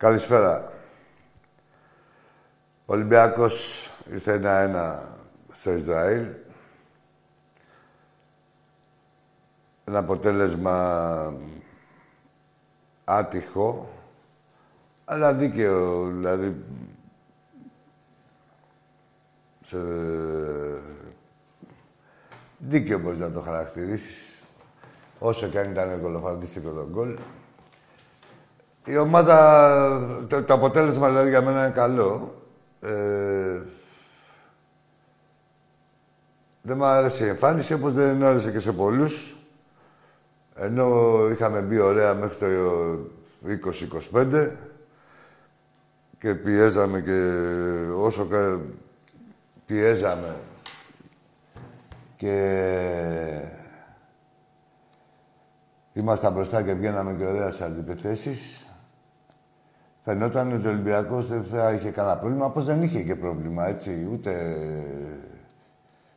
Καλησπέρα. 0.00 0.72
Ο 2.86 2.92
Ολυμπιακός 2.92 3.90
ήρθε 4.10 4.32
ένα-ένα 4.32 5.16
στο 5.50 5.72
Ισραήλ. 5.72 6.26
Ένα 9.84 9.98
αποτέλεσμα 9.98 11.34
άτυχο, 13.04 13.88
αλλά 15.04 15.34
δίκαιο, 15.34 16.06
δηλαδή 16.06 16.64
σε... 19.60 19.78
δίκαιο 22.58 22.98
μπορείς 22.98 23.18
να 23.18 23.32
το 23.32 23.40
χαρακτηρίσεις. 23.40 24.42
Όσο 25.18 25.48
και 25.48 25.58
αν 25.58 25.70
ήταν 25.70 26.00
κολοφαντίστικο 26.00 26.70
το 26.70 26.88
γκολ. 26.88 27.18
Η 28.84 28.96
ομάδα, 28.96 30.26
το, 30.28 30.42
το, 30.42 30.54
αποτέλεσμα 30.54 31.08
δηλαδή 31.08 31.28
για 31.28 31.42
μένα 31.42 31.64
είναι 31.64 31.74
καλό. 31.74 32.34
Ε, 32.80 33.60
δεν 36.62 36.76
μου 36.76 36.84
άρεσε 36.84 37.24
η 37.24 37.28
εμφάνιση, 37.28 37.72
όπως 37.72 37.92
δεν 37.92 38.22
άρεσε 38.22 38.50
και 38.50 38.60
σε 38.60 38.72
πολλούς. 38.72 39.36
Ενώ 40.54 41.18
είχαμε 41.30 41.60
μπει 41.60 41.78
ωραία 41.78 42.14
μέχρι 42.14 42.36
το 42.38 42.46
20-25 44.12 44.50
και 46.18 46.34
πιέζαμε 46.34 47.00
και 47.00 47.30
όσο 47.96 48.28
πιέζαμε 49.66 50.36
και 52.16 52.60
ήμασταν 55.92 56.32
μπροστά 56.32 56.62
και 56.62 56.72
βγαίναμε 56.72 57.14
και 57.14 57.24
ωραία 57.24 57.50
σε 57.50 57.64
αντιπιθέσεις. 57.64 58.59
Φαινόταν 60.04 60.52
ότι 60.52 60.66
ο 60.66 60.70
Ολυμπιακός 60.70 61.26
δεν 61.26 61.44
θα 61.44 61.72
είχε 61.72 61.90
κανένα 61.90 62.16
πρόβλημα, 62.16 62.50
πως 62.50 62.64
δεν 62.64 62.82
είχε 62.82 63.02
και 63.02 63.16
πρόβλημα, 63.16 63.66
έτσι, 63.68 64.08
ούτε... 64.12 64.56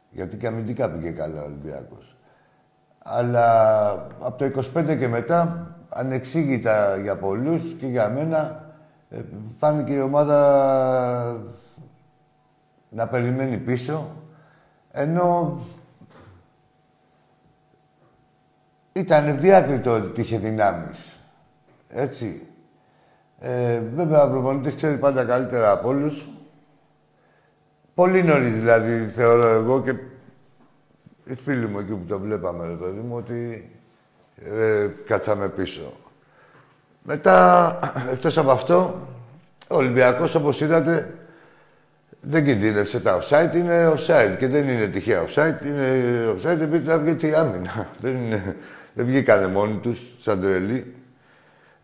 Γιατί 0.09 0.37
και 0.37 0.47
αμυντικά 0.47 0.89
πήγε 0.89 1.11
καλά 1.11 1.41
ο 1.41 1.45
Ολυμπιακός. 1.45 2.17
Αλλά 2.99 3.91
από 4.19 4.37
το 4.37 4.61
25 4.75 4.97
και 4.97 5.07
μετά, 5.07 5.67
ανεξήγητα 5.89 6.97
για 6.97 7.17
πολλούς 7.17 7.73
και 7.73 7.87
για 7.87 8.09
μένα, 8.09 8.63
ε, 9.09 9.21
φάνηκε 9.59 9.93
η 9.93 9.99
ομάδα 9.99 11.41
να 12.89 13.07
περιμένει 13.07 13.57
πίσω, 13.57 14.15
ενώ 14.91 15.59
ήταν 18.93 19.27
ευδιάκριτο 19.27 19.91
ότι 19.91 20.21
είχε 20.21 20.37
δυνάμεις. 20.37 21.19
Έτσι. 21.89 22.47
Ε, 23.45 23.81
βέβαια, 23.93 24.23
ο 24.23 24.29
προπονητής 24.29 24.75
ξέρει 24.75 24.97
πάντα 24.97 25.25
καλύτερα 25.25 25.71
από 25.71 25.89
όλους. 25.89 26.27
Πολύ 27.93 28.23
νωρίς, 28.23 28.59
δηλαδή, 28.59 29.07
θεωρώ 29.07 29.47
εγώ 29.47 29.81
και 29.81 29.95
οι 31.23 31.35
φίλοι 31.35 31.67
μου 31.67 31.79
εκεί 31.79 31.91
που 31.91 32.05
το 32.07 32.19
βλέπαμε, 32.19 32.67
ρε 32.67 32.73
παιδί 32.73 32.99
μου, 32.99 33.15
ότι 33.15 33.69
ε, 34.53 34.87
κάτσαμε 35.05 35.49
πίσω. 35.49 35.93
Μετά, 37.03 37.79
εκτός 38.11 38.37
από 38.37 38.51
αυτό, 38.51 39.07
ο 39.67 39.75
Ολυμπιακός, 39.75 40.35
όπως 40.35 40.61
είδατε, 40.61 41.13
δεν 42.21 42.45
κινδύνευσε 42.45 42.99
τα 42.99 43.19
offside, 43.19 43.55
είναι 43.55 43.93
offside 43.95 44.35
και 44.37 44.47
δεν 44.47 44.67
είναι 44.67 44.87
τυχαία 44.87 45.25
offside, 45.25 45.65
είναι 45.65 46.25
offside 46.35 46.59
επειδή 46.61 46.87
θα 46.87 46.97
βγει 46.97 47.35
άμυνα. 47.35 47.89
δεν, 48.01 48.15
είναι, 48.15 48.55
δεν 48.93 49.05
βγήκανε 49.05 49.47
μόνοι 49.47 49.77
τους, 49.77 50.01
σαν 50.19 50.41
τρελή. 50.41 50.93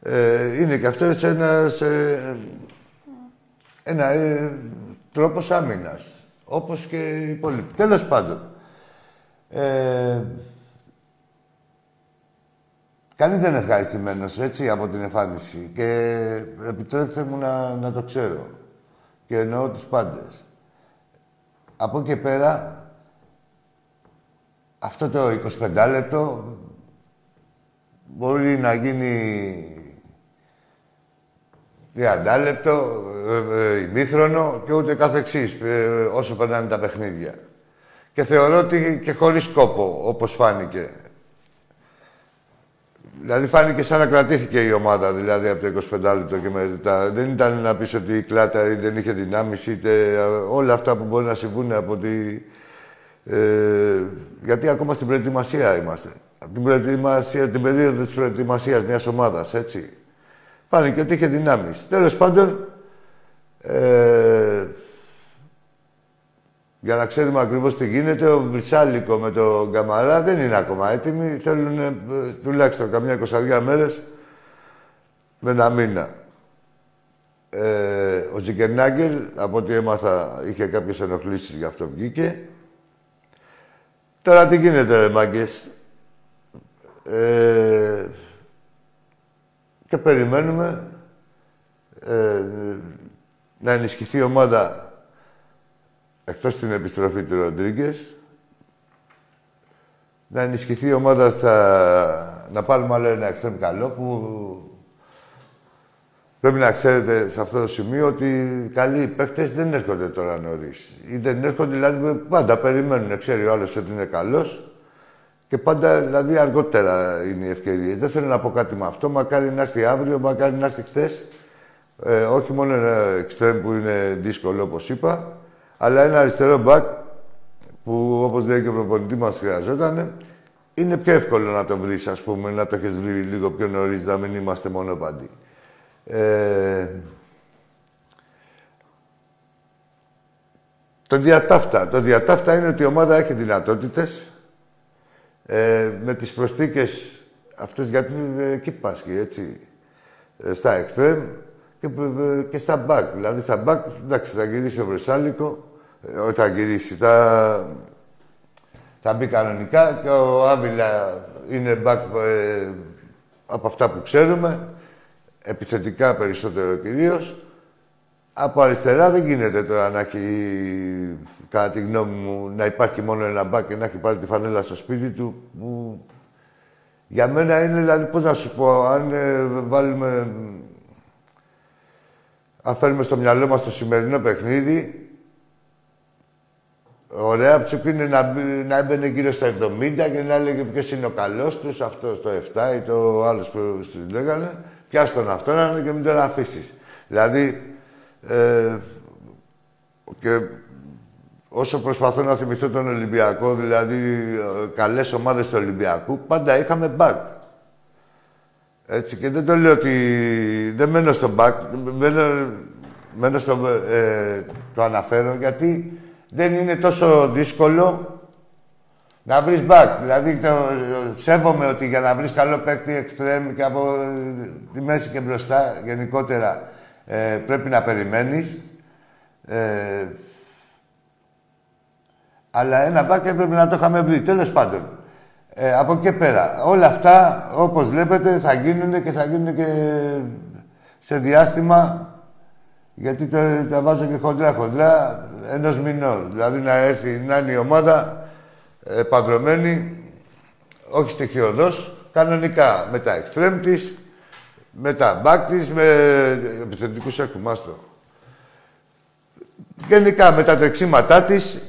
Ε, 0.02 0.62
είναι 0.62 0.78
και 0.78 0.88
αυτός 0.88 1.18
σε 1.18 1.28
ένα, 1.28 1.70
σε, 1.70 1.88
ένα 3.84 4.06
ε, 4.06 4.58
τρόπος 5.12 5.52
άμυνας, 5.52 6.28
όπως 6.46 6.86
και 6.86 7.10
οι 7.10 7.30
υπόλοιποι. 7.30 7.74
Τέλος 7.74 8.06
πάντων, 8.06 8.52
ε, 9.50 10.22
κανείς 13.16 13.40
δεν 13.40 13.50
είναι 13.50 13.60
ευχαριστημένος, 13.60 14.40
έτσι, 14.40 14.70
από 14.70 14.88
την 14.88 15.02
εμφάνιση. 15.02 15.72
Και 15.76 15.86
επιτρέψτε 16.68 17.24
μου 17.24 17.38
να, 17.38 17.74
να 17.76 17.92
το 17.92 18.04
ξέρω. 18.04 18.48
Και 19.26 19.38
εννοώ 19.38 19.70
τους 19.70 19.86
πάντες. 19.86 20.44
Από 21.78 22.00
εκεί 22.00 22.16
πέρα, 22.16 22.84
αυτό 24.80 25.10
το 25.10 25.30
25 25.60 25.88
λεπτό 25.92 26.44
μπορεί 28.06 28.58
να 28.58 28.74
γίνει 28.74 29.79
30 32.00 32.44
λεπτό, 32.44 33.04
ε, 33.28 33.62
ε, 33.62 33.80
ημίχρονο 33.80 34.62
και 34.66 34.74
ούτε 34.74 34.96
καθεξής, 34.96 35.54
ε, 35.62 36.10
όσο 36.14 36.36
περνάνε 36.36 36.68
τα 36.68 36.80
παιχνίδια. 36.80 37.34
Και 38.14 38.24
θεωρώ 38.24 38.58
ότι 38.58 39.02
και 39.04 39.14
χωρίς 39.14 39.48
κόπο, 39.48 40.02
όπως 40.04 40.32
φάνηκε. 40.32 40.90
Δηλαδή 43.22 43.48
φάνηκε 43.48 43.84
σαν 43.84 44.00
να 44.00 44.06
κρατήθηκε 44.06 44.60
η 44.60 44.72
ομάδα, 44.72 45.14
δηλαδή 45.14 45.50
από 45.50 45.62
το 45.62 45.68
25 45.68 46.16
λεπτό 46.16 46.38
και 46.38 46.50
μετά. 46.50 47.10
Δεν 47.10 47.30
ήταν 47.30 47.62
να 47.62 47.76
πεις 47.76 47.94
ότι 47.94 48.18
η 48.18 48.22
Κλάτα 48.22 48.64
δεν 48.64 48.98
είχε 48.98 49.12
δυνάμεις, 49.12 49.68
είτε 49.68 50.18
όλα 50.50 50.74
αυτά 50.74 50.96
που 50.96 51.04
μπορεί 51.04 51.26
να 51.26 51.34
συμβούν 51.34 51.72
από 51.72 51.98
τη... 51.98 52.42
Ε, 53.26 54.04
γιατί 54.44 54.70
ακόμα 54.70 54.94
στην 54.94 55.08
προετοιμασία 55.08 55.78
είμαστε. 55.78 56.10
Από 56.40 56.54
την, 56.54 56.64
προετοιμασία, 56.64 57.50
την 57.50 57.62
περίοδο 57.62 58.04
της 58.04 58.14
προετοιμασίας 58.14 58.84
μιας 58.84 59.08
ομάδας, 59.08 59.54
έτσι. 59.54 59.90
Φάνηκε 60.70 61.02
ότι 61.02 61.14
είχε 61.14 61.28
δυνάμεις. 61.28 61.88
Τέλος 61.88 62.16
πάντων, 62.16 62.68
ε, 63.62 64.66
για 66.80 66.96
να 66.96 67.06
ξέρουμε 67.06 67.42
ακριβώς 67.42 67.78
τι 67.78 67.88
γίνεται, 67.88 68.28
ο 68.28 68.40
Βρυσάλικο 68.40 69.18
με 69.18 69.32
τον 69.32 69.72
Καμαρά 69.72 70.22
δεν 70.22 70.40
είναι 70.40 70.56
ακόμα 70.56 70.92
έτοιμοι. 70.92 71.38
Θέλουν 71.38 71.80
ε, 71.80 71.94
τουλάχιστον 72.44 72.92
καμιά 72.92 73.14
εικοσαριά 73.14 73.62
μέρες 73.62 74.02
με 75.40 75.52
ένα 75.52 75.70
μήνα. 75.70 76.10
Ε, 77.50 78.26
ο 78.34 78.38
Ζικερνάγκελ, 78.38 79.22
από 79.36 79.58
ό,τι 79.58 79.74
έμαθα, 79.74 80.42
είχε 80.48 80.66
κάποιες 80.66 81.02
ενοχλήσεις, 81.02 81.56
γι' 81.56 81.66
αυτό 81.66 81.90
βγήκε. 81.96 82.40
Τώρα 84.22 84.48
τι 84.48 84.58
γίνεται, 84.58 84.98
ρε 84.98 85.10
μάγκες; 85.10 85.70
Ε, 87.10 88.06
και 89.90 89.98
περιμένουμε 89.98 90.84
ε, 92.06 92.44
να 93.60 93.72
ενισχυθεί 93.72 94.18
η 94.18 94.22
ομάδα 94.22 94.94
εκτός 96.24 96.58
την 96.58 96.72
επιστροφή 96.72 97.24
του 97.24 97.36
Ροντρίγκες, 97.36 98.16
να 100.28 100.42
ενισχυθεί 100.42 100.88
η 100.88 100.94
ομάδα 100.94 101.30
στα... 101.30 102.48
να 102.52 102.64
πάρουμε 102.64 102.94
άλλο 102.94 103.08
ένα 103.08 103.28
εξτρέμ 103.28 103.58
καλό 103.58 103.90
που 103.90 104.24
πρέπει 106.40 106.60
να 106.60 106.72
ξέρετε 106.72 107.30
σε 107.30 107.42
αυτό 107.42 107.62
το 107.62 107.68
σημείο 107.68 108.08
ότι 108.08 108.72
καλοί 108.74 109.08
παίχτε 109.08 109.46
δεν 109.46 109.74
έρχονται 109.74 110.10
τώρα 110.10 110.38
νωρίς. 110.38 110.96
Ή 111.06 111.18
δεν 111.18 111.44
έρχονται, 111.44 111.74
δηλαδή 111.76 112.14
πάντα 112.14 112.58
περιμένουν. 112.58 113.18
Ξέρει 113.18 113.46
ο 113.46 113.52
άλλος 113.52 113.76
ότι 113.76 113.92
είναι 113.92 114.06
καλός 114.06 114.69
και 115.50 115.58
πάντα 115.58 116.02
δηλαδή 116.02 116.38
αργότερα 116.38 117.24
είναι 117.24 117.46
οι 117.46 117.50
ευκαιρίες. 117.50 117.98
Δεν 118.00 118.10
θέλω 118.10 118.28
να 118.28 118.40
πω 118.40 118.52
κάτι 118.52 118.76
με 118.76 118.86
αυτό. 118.86 119.10
Μακάρι 119.10 119.52
να 119.52 119.62
έρθει 119.62 119.86
αύριο, 119.86 120.20
μακάρι 120.20 120.56
να 120.56 120.66
έρθει 120.66 120.82
χθες. 120.82 121.26
Ε, 122.04 122.24
όχι 122.24 122.54
μόνο 122.54 122.74
ένα 122.74 122.96
εξτρέμ 123.18 123.62
που 123.62 123.72
είναι 123.72 124.18
δύσκολο 124.22 124.64
όπως 124.64 124.90
είπα, 124.90 125.38
αλλά 125.78 126.04
ένα 126.04 126.20
αριστερό 126.20 126.58
μπακ 126.58 126.84
που 127.84 128.22
όπως 128.24 128.46
λέει 128.46 128.62
και 128.62 128.68
ο 128.68 128.74
προπονητής 128.74 129.18
μας 129.18 129.38
χρειαζόταν, 129.38 130.12
είναι 130.74 130.98
πιο 130.98 131.14
εύκολο 131.14 131.52
να 131.52 131.66
το 131.66 131.78
βρεις, 131.78 132.08
ας 132.08 132.22
πούμε, 132.22 132.52
να 132.52 132.68
το 132.68 132.76
έχεις 132.76 133.00
βρει 133.00 133.22
λίγο 133.22 133.52
πιο 133.52 133.68
νωρίς, 133.68 134.06
να 134.06 134.18
μην 134.18 134.36
είμαστε 134.36 134.70
μονοπαντοί. 134.70 135.30
Ε, 136.06 136.88
το 141.08 141.18
διατάφτα. 141.18 141.88
Το 141.88 142.02
διατάφτα 142.02 142.56
είναι 142.58 142.68
ότι 142.68 142.84
η 142.84 142.86
ομάδα 142.86 143.16
έχει 143.16 143.34
δυνατότητες 143.34 144.32
ε, 145.52 145.92
με 146.04 146.14
τις 146.14 146.34
προσθήκες 146.34 147.22
αυτές, 147.56 147.88
γιατί 147.88 148.14
εκεί 148.52 148.72
πάσχει, 148.72 149.18
έτσι, 149.18 149.60
ε, 150.44 150.54
στα 150.54 150.74
εξτρέμ 150.74 151.20
και, 151.80 151.88
ε, 151.88 152.44
και 152.44 152.58
στα 152.58 152.78
μπακ. 152.78 153.14
Δηλαδή 153.14 153.42
στα 153.42 153.58
μπακ, 153.58 153.86
εντάξει, 154.04 154.36
θα 154.36 154.44
γυρίσει 154.44 154.82
ο 154.82 154.86
Βρεσάλικο, 154.86 155.72
όταν 156.28 156.56
γυρίσει. 156.56 156.96
Θα, 156.96 157.68
θα 159.00 159.14
μπει 159.14 159.28
κανονικά 159.28 160.00
και 160.04 160.10
ο 160.10 160.50
Άβυλα 160.50 161.24
είναι 161.50 161.82
back 161.86 162.00
ε, 162.26 162.70
από 163.46 163.68
αυτά 163.68 163.90
που 163.90 164.02
ξέρουμε. 164.04 164.68
Επιθετικά 165.44 166.16
περισσότερο 166.16 166.76
κυρίως. 166.76 167.44
Από 168.42 168.62
αριστερά 168.62 169.12
δεν 169.12 169.26
γίνεται 169.26 169.64
τώρα 169.64 169.90
να 169.90 170.00
έχει, 170.00 170.20
κατά 171.50 171.70
τη 171.70 171.80
γνώμη 171.82 172.16
μου, 172.16 172.50
να 172.50 172.66
υπάρχει 172.66 173.02
μόνο 173.02 173.26
ένα 173.26 173.44
μπακ 173.44 173.68
και 173.68 173.76
να 173.76 173.86
έχει 173.86 173.98
πάρει 173.98 174.18
τη 174.18 174.26
φανέλα 174.26 174.62
στο 174.62 174.76
σπίτι 174.76 175.10
του. 175.10 175.44
Που 175.60 176.00
για 177.08 177.28
μένα 177.28 177.64
είναι, 177.64 177.80
δηλαδή, 177.80 178.06
πώς 178.06 178.24
να 178.24 178.34
σου 178.34 178.56
πω, 178.56 178.86
αν 178.86 179.12
ε, 179.12 179.44
βάλουμε... 179.44 180.28
αν 182.64 182.76
φέρουμε 182.76 183.04
στο 183.04 183.18
μυαλό 183.18 183.48
μας 183.48 183.64
το 183.64 183.72
σημερινό 183.72 184.20
παιχνίδι, 184.20 185.10
Ωραία 187.14 187.64
ψουκ 187.64 187.86
είναι 187.86 188.06
να, 188.06 188.34
να 188.68 188.78
έμπαινε 188.78 189.08
γύρω 189.08 189.32
στα 189.32 189.48
70 189.48 189.94
και 189.96 190.24
να 190.28 190.34
έλεγε 190.34 190.64
ποιος 190.64 190.92
είναι 190.92 191.06
ο 191.06 191.10
καλός 191.10 191.60
τους, 191.60 191.82
αυτός 191.82 192.22
το 192.22 192.30
7 192.54 192.76
ή 192.76 192.80
το 192.80 193.26
άλλος 193.26 193.50
που 193.50 193.60
του 193.92 194.08
λέγανε. 194.10 194.52
Πιάσ' 194.90 195.14
τον 195.14 195.30
αυτόν 195.30 195.84
και 195.84 195.92
μην 195.92 196.04
τον 196.04 196.20
αφήσεις. 196.20 196.74
Δηλαδή, 197.08 197.69
ε, 198.28 198.78
και 200.20 200.40
όσο 201.50 201.82
προσπαθώ 201.82 202.24
να 202.24 202.36
θυμηθώ 202.36 202.70
τον 202.70 202.88
Ολυμπιακό, 202.88 203.54
δηλαδή 203.56 203.96
ε, 204.34 204.68
καλές 204.76 205.14
ομάδες 205.14 205.48
του 205.48 205.58
Ολυμπιακού, 205.58 206.20
πάντα 206.28 206.58
είχαμε 206.58 206.96
back. 206.98 207.16
Έτσι, 208.88 209.18
και 209.18 209.30
δεν 209.30 209.46
το 209.46 209.56
λέω 209.56 209.72
ότι 209.72 210.74
δεν 210.76 210.90
μένω 210.90 211.14
στο 211.14 211.32
back, 211.38 211.54
μένω, 211.98 212.22
μένω 213.16 213.40
στο, 213.40 213.68
ε, 213.90 214.46
το 214.76 214.84
αναφέρω 214.84 215.36
γιατί 215.36 216.00
δεν 216.30 216.54
είναι 216.54 216.76
τόσο 216.76 217.30
δύσκολο 217.34 218.20
να 219.24 219.42
βρεις 219.42 219.64
back. 219.68 219.88
Δηλαδή, 220.02 220.36
το, 220.36 220.48
σέβομαι 221.16 221.66
ότι 221.66 221.88
για 221.88 222.00
να 222.00 222.16
βρεις 222.16 222.34
καλό 222.34 222.58
παίκτη 222.58 222.96
εξτρέμ 222.96 223.56
και 223.56 223.64
από 223.64 223.96
τη 224.74 224.82
μέση 224.82 225.10
και 225.10 225.20
μπροστά 225.20 225.74
γενικότερα 225.86 226.70
ε, 227.12 227.38
πρέπει 227.46 227.70
να 227.70 227.84
περιμένεις. 227.84 228.58
Ε, 229.48 230.08
αλλά 232.52 232.82
ένα 232.82 233.08
back 233.10 233.26
έπρεπε 233.26 233.56
να 233.56 233.68
το 233.68 233.76
είχαμε 233.76 234.02
βρει. 234.02 234.22
Τέλος 234.22 234.52
πάντων. 234.52 234.90
Ε, 235.54 235.74
από 235.74 235.94
εκεί 235.94 236.12
πέρα. 236.12 236.64
Όλα 236.64 236.86
αυτά, 236.86 237.48
όπως 237.56 237.90
βλέπετε, 237.90 238.40
θα 238.40 238.54
γίνουν 238.54 239.04
και 239.04 239.12
θα 239.12 239.24
γίνουν 239.24 239.56
και 239.56 239.66
σε 241.00 241.18
διάστημα 241.18 242.10
γιατί 242.94 243.28
τα 243.70 243.82
βάζω 243.82 244.06
και 244.06 244.18
χοντρά-χοντρά 244.18 245.26
ενός 245.52 245.80
μηνός. 245.80 246.28
Δηλαδή 246.32 246.60
να 246.60 246.74
έρθει, 246.74 247.24
να 247.28 247.38
είναι 247.38 247.52
η 247.52 247.56
ομάδα 247.56 248.28
ε, 248.86 249.04
παντρωμένη, 249.04 249.98
όχι 250.90 251.12
στοιχειοδός, 251.12 251.98
κανονικά 252.12 252.88
με 252.92 253.00
τα 253.00 253.14
εξτρέμ 253.14 253.60
της, 253.60 253.98
με 254.72 254.94
τα 254.94 255.20
μπακ 255.24 255.50
της, 255.50 255.70
με 255.70 255.84
επιθετικούς 256.62 257.20
έχουμε, 257.20 257.58
Γενικά 259.88 260.32
με 260.32 260.44
τα 260.44 260.58
τρεξίματά 260.58 261.22
της, 261.22 261.62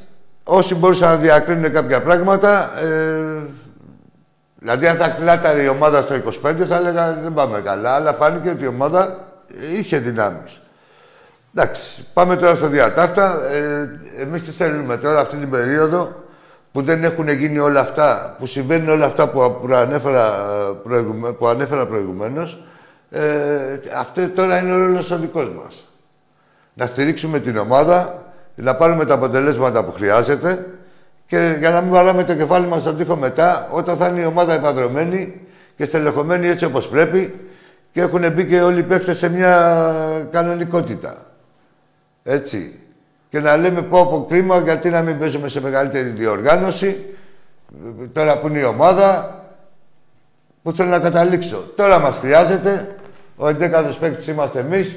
όσοι 0.45 0.75
μπορούσαν 0.75 1.11
να 1.11 1.17
διακρίνουν 1.17 1.73
κάποια 1.73 2.03
πράγματα, 2.03 2.81
ε, 2.83 3.21
δηλαδή 4.59 4.87
αν 4.87 4.97
θα 4.97 5.09
κλάταρε 5.09 5.63
η 5.63 5.69
ομάδα 5.69 6.03
στο 6.03 6.15
25 6.15 6.21
θα 6.69 6.77
έλεγα 6.77 7.13
δεν 7.13 7.35
πάμε 7.35 7.61
καλά, 7.61 7.95
αλλά 7.95 8.13
φάνηκε 8.13 8.51
ότι 8.51 8.65
η 8.65 8.67
ομάδα 8.67 9.19
είχε 9.77 9.99
δυνάμεις. 9.99 10.61
Εντάξει, 11.55 12.07
πάμε 12.13 12.37
τώρα 12.37 12.55
στο 12.55 12.67
διατάφτα. 12.67 13.41
Ε, 13.51 13.89
εμείς 14.21 14.45
τι 14.45 14.51
θέλουμε 14.51 14.97
τώρα 14.97 15.21
αυτή 15.21 15.37
την 15.37 15.51
περίοδο 15.51 16.13
που 16.73 16.83
δεν 16.83 17.05
έχουν 17.05 17.29
γίνει 17.29 17.59
όλα 17.59 17.81
αυτά, 17.81 18.37
που 18.39 18.47
συμβαίνουν 18.47 18.89
όλα 18.89 19.07
αυτά 19.07 19.29
που 19.29 19.69
ανέφερα, 19.73 20.31
προηγουμένω. 20.83 21.35
που 21.35 21.47
ανέφερα 21.47 21.87
προηγουμένως, 21.87 22.59
ε, 23.11 23.81
αυτό 23.97 24.29
τώρα 24.29 24.59
είναι 24.59 24.73
ο 24.73 24.79
ρόλος 24.79 25.11
ο 25.11 25.19
δικός 25.19 25.55
μας. 25.55 25.85
Να 26.75 26.87
στηρίξουμε 26.87 27.41
την 27.41 27.57
ομάδα, 27.57 28.23
να 28.55 28.75
πάρουμε 28.75 29.07
τα 29.07 29.15
αποτελέσματα 29.15 29.85
που 29.85 29.93
χρειάζεται 29.93 30.67
και 31.27 31.57
για 31.59 31.71
να 31.71 31.81
μην 31.81 31.91
βαράμε 31.91 32.25
το 32.25 32.35
κεφάλι 32.35 32.67
μας 32.67 32.81
στον 32.81 32.97
τοίχο 32.97 33.17
μετά, 33.17 33.69
όταν 33.73 33.97
θα 33.97 34.09
είναι 34.09 34.21
η 34.21 34.25
ομάδα 34.25 34.53
επαδρομένη 34.53 35.41
και 35.77 35.85
στελεχωμένη 35.85 36.47
έτσι 36.47 36.65
όπως 36.65 36.89
πρέπει 36.89 37.35
και 37.93 38.01
έχουν 38.01 38.33
μπει 38.33 38.47
και 38.47 38.61
όλοι 38.61 38.79
οι 38.79 38.83
παίχτες 38.83 39.19
σε 39.19 39.29
μια 39.29 40.29
κανονικότητα. 40.31 41.17
Έτσι. 42.25 42.81
Και 43.29 43.41
να 43.41 43.57
λέμε 43.57 43.83
πω 43.83 44.01
από 44.01 44.27
κρίμα 44.29 44.59
γιατί 44.59 44.91
να 44.91 45.03
μην 45.03 45.19
παίζουμε 45.19 45.49
σε 45.49 45.61
μεγαλύτερη 45.61 46.09
διοργάνωση. 46.09 47.15
Τώρα 48.13 48.39
που 48.39 48.49
είναι 48.49 48.59
η 48.59 48.65
ομάδα, 48.65 49.35
που 50.63 50.73
θέλω 50.73 50.89
να 50.89 50.99
καταλήξω. 50.99 51.65
Τώρα 51.77 51.99
μας 51.99 52.17
χρειάζεται, 52.17 52.97
ο 53.41 53.47
11ος 53.47 53.97
παίκτης 54.01 54.27
είμαστε 54.27 54.59
εμείς, 54.59 54.97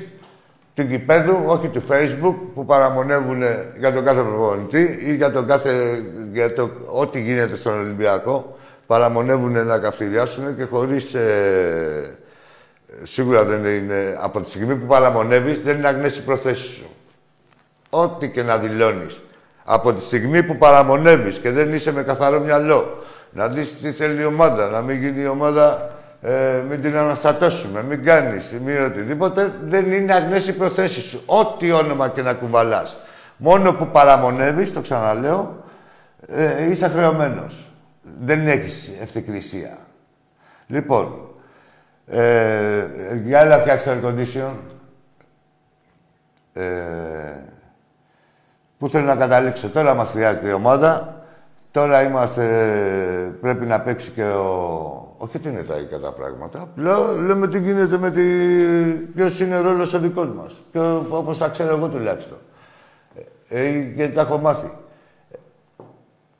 του 0.73 0.81
γηπέδου, 0.81 1.43
όχι 1.45 1.67
του 1.67 1.83
Facebook, 1.89 2.35
που 2.53 2.65
παραμονεύουν 2.65 3.43
για 3.77 3.93
τον 3.93 4.05
κάθε 4.05 4.21
προπονητή 4.21 4.99
ή 5.05 5.15
για 5.15 5.31
τον 5.31 5.47
κάθε, 5.47 6.01
για 6.31 6.53
το, 6.53 6.69
ό,τι 6.85 7.21
γίνεται 7.21 7.55
στον 7.55 7.79
Ολυμπιακό. 7.79 8.57
Παραμονεύουν 8.87 9.65
να 9.65 9.77
καυτηριάσουν 9.77 10.57
και 10.57 10.63
χωρίς... 10.63 11.13
Ε, 11.13 12.17
σίγουρα 13.03 13.43
δεν 13.43 13.65
είναι... 13.65 14.17
Από 14.21 14.41
τη 14.41 14.49
στιγμή 14.49 14.75
που 14.75 14.85
παραμονεύεις, 14.85 15.61
δεν 15.61 15.77
είναι 15.77 15.87
αγνές 15.87 16.17
οι 16.17 16.21
προθέσεις 16.21 16.71
σου. 16.71 16.89
Ό,τι 17.89 18.29
και 18.29 18.43
να 18.43 18.57
δηλώνεις. 18.57 19.21
Από 19.63 19.93
τη 19.93 20.01
στιγμή 20.01 20.43
που 20.43 20.57
παραμονεύεις 20.57 21.37
και 21.37 21.51
δεν 21.51 21.73
είσαι 21.73 21.93
με 21.93 22.03
καθαρό 22.03 22.39
μυαλό, 22.39 23.03
να 23.31 23.47
δεις 23.47 23.79
τι 23.79 23.91
θέλει 23.91 24.21
η 24.21 24.25
ομάδα, 24.25 24.69
να 24.69 24.81
μην 24.81 25.01
γίνει 25.01 25.21
η 25.21 25.27
ομάδα, 25.27 25.92
ε, 26.25 26.63
μην 26.69 26.81
την 26.81 26.97
αναστατώσουμε, 26.97 27.83
μην 27.83 28.03
κάνεις 28.03 28.51
μην 28.63 28.83
οτιδήποτε, 28.83 29.53
δεν 29.63 29.91
είναι 29.91 30.13
αγνές 30.13 30.47
οι 30.47 30.53
προθέσεις 30.53 31.03
σου. 31.03 31.23
Ό,τι 31.25 31.71
όνομα 31.71 32.09
και 32.09 32.21
να 32.21 32.33
κουβαλάς. 32.33 32.97
Μόνο 33.37 33.73
που 33.73 33.87
παραμονεύεις, 33.87 34.73
το 34.73 34.81
ξαναλέω, 34.81 35.63
ε, 36.27 36.69
είσαι 36.69 36.87
χρεωμένος. 36.87 37.73
Δεν 38.21 38.47
έχεις 38.47 38.91
ευθυκρισία. 39.01 39.77
Λοιπόν, 40.67 41.27
ε, 42.07 42.87
για 43.23 43.39
άλλα 43.39 43.59
φτιάξει 43.59 43.85
το 43.85 43.91
air 43.91 44.05
condition. 44.05 44.53
Ε, 46.53 46.63
Πού 48.77 48.89
θέλω 48.89 49.05
να 49.05 49.15
καταλήξω. 49.15 49.69
Τώρα 49.69 49.93
μας 49.93 50.09
χρειάζεται 50.09 50.49
η 50.49 50.51
ομάδα. 50.51 51.22
Τώρα 51.73 52.03
είμαστε... 52.03 52.43
Πρέπει 53.41 53.65
να 53.65 53.81
παίξει 53.81 54.11
και 54.11 54.23
ο... 54.23 55.15
Όχι 55.17 55.37
ότι 55.37 55.49
είναι 55.49 55.63
τραγικά 55.63 55.99
τα 55.99 56.11
πράγματα. 56.11 56.59
Απλά 56.61 57.11
λέμε 57.11 57.47
τι 57.47 57.59
γίνεται 57.59 57.97
με 57.97 58.11
τη... 58.11 58.21
Ποιος 59.15 59.39
είναι 59.39 59.57
ο 59.57 59.61
ρόλος 59.61 59.93
ο 59.93 59.99
δικός 59.99 60.27
μας. 60.27 60.63
Και 60.71 60.79
όπως 61.09 61.37
τα 61.37 61.47
ξέρω 61.47 61.75
εγώ 61.75 61.87
τουλάχιστον. 61.87 62.37
Ε, 63.49 63.69
και 63.69 64.07
τα 64.07 64.21
έχω 64.21 64.37
μάθει. 64.37 64.71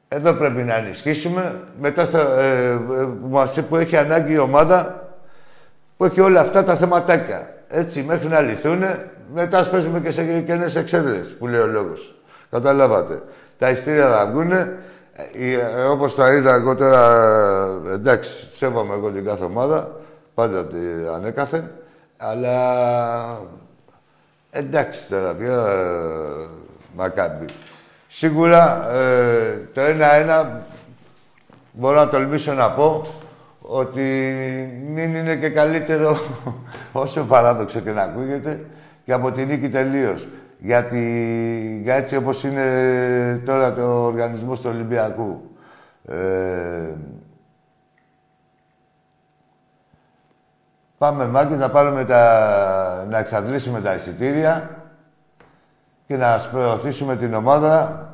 Εδώ 0.08 0.34
πρέπει 0.34 0.64
να 0.64 0.76
ενισχύσουμε. 0.76 1.60
Μετά 1.80 2.06
στα, 2.06 2.40
ε, 2.40 2.80
που, 3.22 3.64
που 3.70 3.76
έχει 3.76 3.98
ανάγκη 3.98 4.34
η 4.34 4.38
ομάδα 4.38 5.08
που 5.98 6.06
έχει 6.06 6.22
όλα 6.22 6.40
αυτά 6.40 6.64
τα 6.64 6.76
θεματάκια. 6.76 7.54
Έτσι, 7.68 8.04
μέχρι 8.08 8.28
να 8.28 8.40
λυθούν, 8.40 8.84
μετά 9.34 9.68
παίζουμε 9.72 10.00
και 10.00 10.12
σε 10.12 10.42
κενές 10.42 10.76
εξέδρες, 10.76 11.36
που 11.40 11.48
λέει 11.48 11.60
ο 11.60 11.68
λόγος. 11.68 12.16
Καταλάβατε. 12.52 13.22
Τα 13.58 13.70
ειστήρια 13.70 14.10
θα 14.10 14.26
βγουνε. 14.32 14.78
Ε, 15.16 15.84
όπως 15.84 16.16
τα 16.16 16.34
είδα 16.34 16.54
εγώ 16.54 16.76
τώρα, 16.76 17.26
εντάξει, 17.94 18.48
σέβομαι 18.54 18.94
εγώ 18.94 19.10
την 19.10 19.26
κάθε 19.26 19.44
ομάδα, 19.44 19.92
πάντα 20.34 20.66
την 20.66 21.08
ανέκαθεν, 21.16 21.72
αλλά 22.18 23.40
εντάξει 24.52 25.10
τώρα, 25.10 25.34
πια 25.34 25.66
ε, 25.68 26.48
μακάμπι. 26.96 27.46
Σίγουρα 28.08 28.92
ε, 28.92 29.68
το 29.74 29.82
ένα-ένα 29.82 30.66
μπορώ 31.72 31.98
να 31.98 32.10
τολμήσω 32.10 32.54
να 32.54 32.72
πω 32.72 33.08
ότι 33.62 34.02
μην 34.94 35.16
είναι 35.16 35.36
και 35.36 35.50
καλύτερο 35.50 36.20
όσο 36.92 37.24
παράδοξο 37.24 37.80
και 37.80 37.92
να 37.92 38.02
ακούγεται 38.02 38.66
και 39.04 39.14
από 39.14 39.32
την 39.32 39.48
νίκη 39.48 39.70
τελείως 39.70 40.28
γιατί 40.64 41.80
για 41.84 41.96
έτσι 41.96 42.16
όπως 42.16 42.44
είναι 42.44 43.42
τώρα 43.46 43.74
το 43.74 44.04
οργανισμό 44.04 44.56
του 44.56 44.66
Ολυμπιακού. 44.66 45.42
Ε, 46.06 46.94
πάμε 50.98 51.28
μάγκες 51.28 51.58
να 51.58 51.70
πάρουμε 51.70 52.06
τα... 52.06 53.06
να 53.10 53.18
εξαντλήσουμε 53.18 53.82
τα 53.82 53.94
εισιτήρια 53.94 54.70
και 56.06 56.18
να 56.18 56.40
προωθήσουμε 56.52 57.16
την 57.16 57.34
ομάδα 57.34 58.10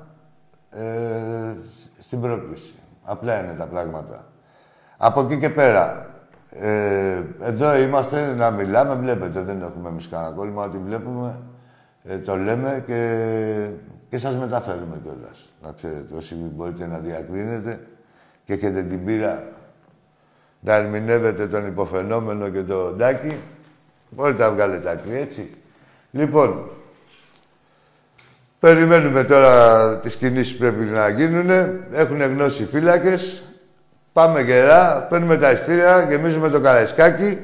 ε, 0.72 1.54
στην 2.00 2.22
πρόκληση. 2.22 2.76
Απλά 3.04 3.44
είναι 3.44 3.54
τα 3.54 3.68
πράγματα. 3.68 4.26
Από 4.98 5.22
εκεί 5.22 5.40
και 5.40 5.50
πέρα, 5.50 6.10
ε, 6.50 7.24
εδώ 7.42 7.78
είμαστε 7.78 8.34
να 8.34 8.52
μιλάμε, 8.52 8.94
βλέπετε, 8.96 9.42
δεν 9.42 9.62
έχουμε 9.62 9.90
εμείς 9.90 10.10
κανένα 10.10 10.32
κόλλημα, 10.32 10.64
ό,τι 10.64 10.78
βλέπουμε 10.78 11.40
ε, 12.04 12.18
το 12.18 12.36
λέμε 12.36 12.84
και, 12.88 13.70
και 14.10 14.18
σας 14.18 14.36
μεταφέρουμε 14.36 15.02
κιόλας. 15.04 15.50
Να 15.64 15.72
ξέρετε, 15.72 16.16
όσοι 16.16 16.36
μπορείτε 16.36 16.88
να 16.88 16.98
διακρίνετε 16.98 17.80
και 18.46 18.54
έχετε 18.54 18.84
την 18.84 19.06
πείρα 19.06 19.44
να 20.60 20.76
ερμηνεύετε 20.76 21.48
τον 21.48 21.68
υποφαινόμενο 21.68 22.50
και 22.50 22.64
το 22.64 22.92
ντάκι, 22.92 23.38
μπορείτε 24.10 24.44
να 24.44 24.52
βγάλετε 24.52 24.90
άκρη, 24.90 25.18
έτσι. 25.18 25.54
Λοιπόν, 26.12 26.70
περιμένουμε 28.60 29.24
τώρα 29.24 29.98
τις 29.98 30.16
κινήσεις 30.16 30.54
που 30.54 30.60
πρέπει 30.60 30.84
να 30.84 31.10
γίνουν. 31.10 31.50
Έχουν 31.92 32.22
γνώση 32.22 32.64
οι 32.64 32.66
φύλακες. 32.66 33.44
Πάμε 34.14 34.42
γερά, 34.42 35.08
παίρνουμε 35.10 35.38
τα 35.38 35.52
ειστήρια, 35.52 36.04
γεμίζουμε 36.10 36.50
το 36.50 36.62
καραϊσκάκι 36.62 37.38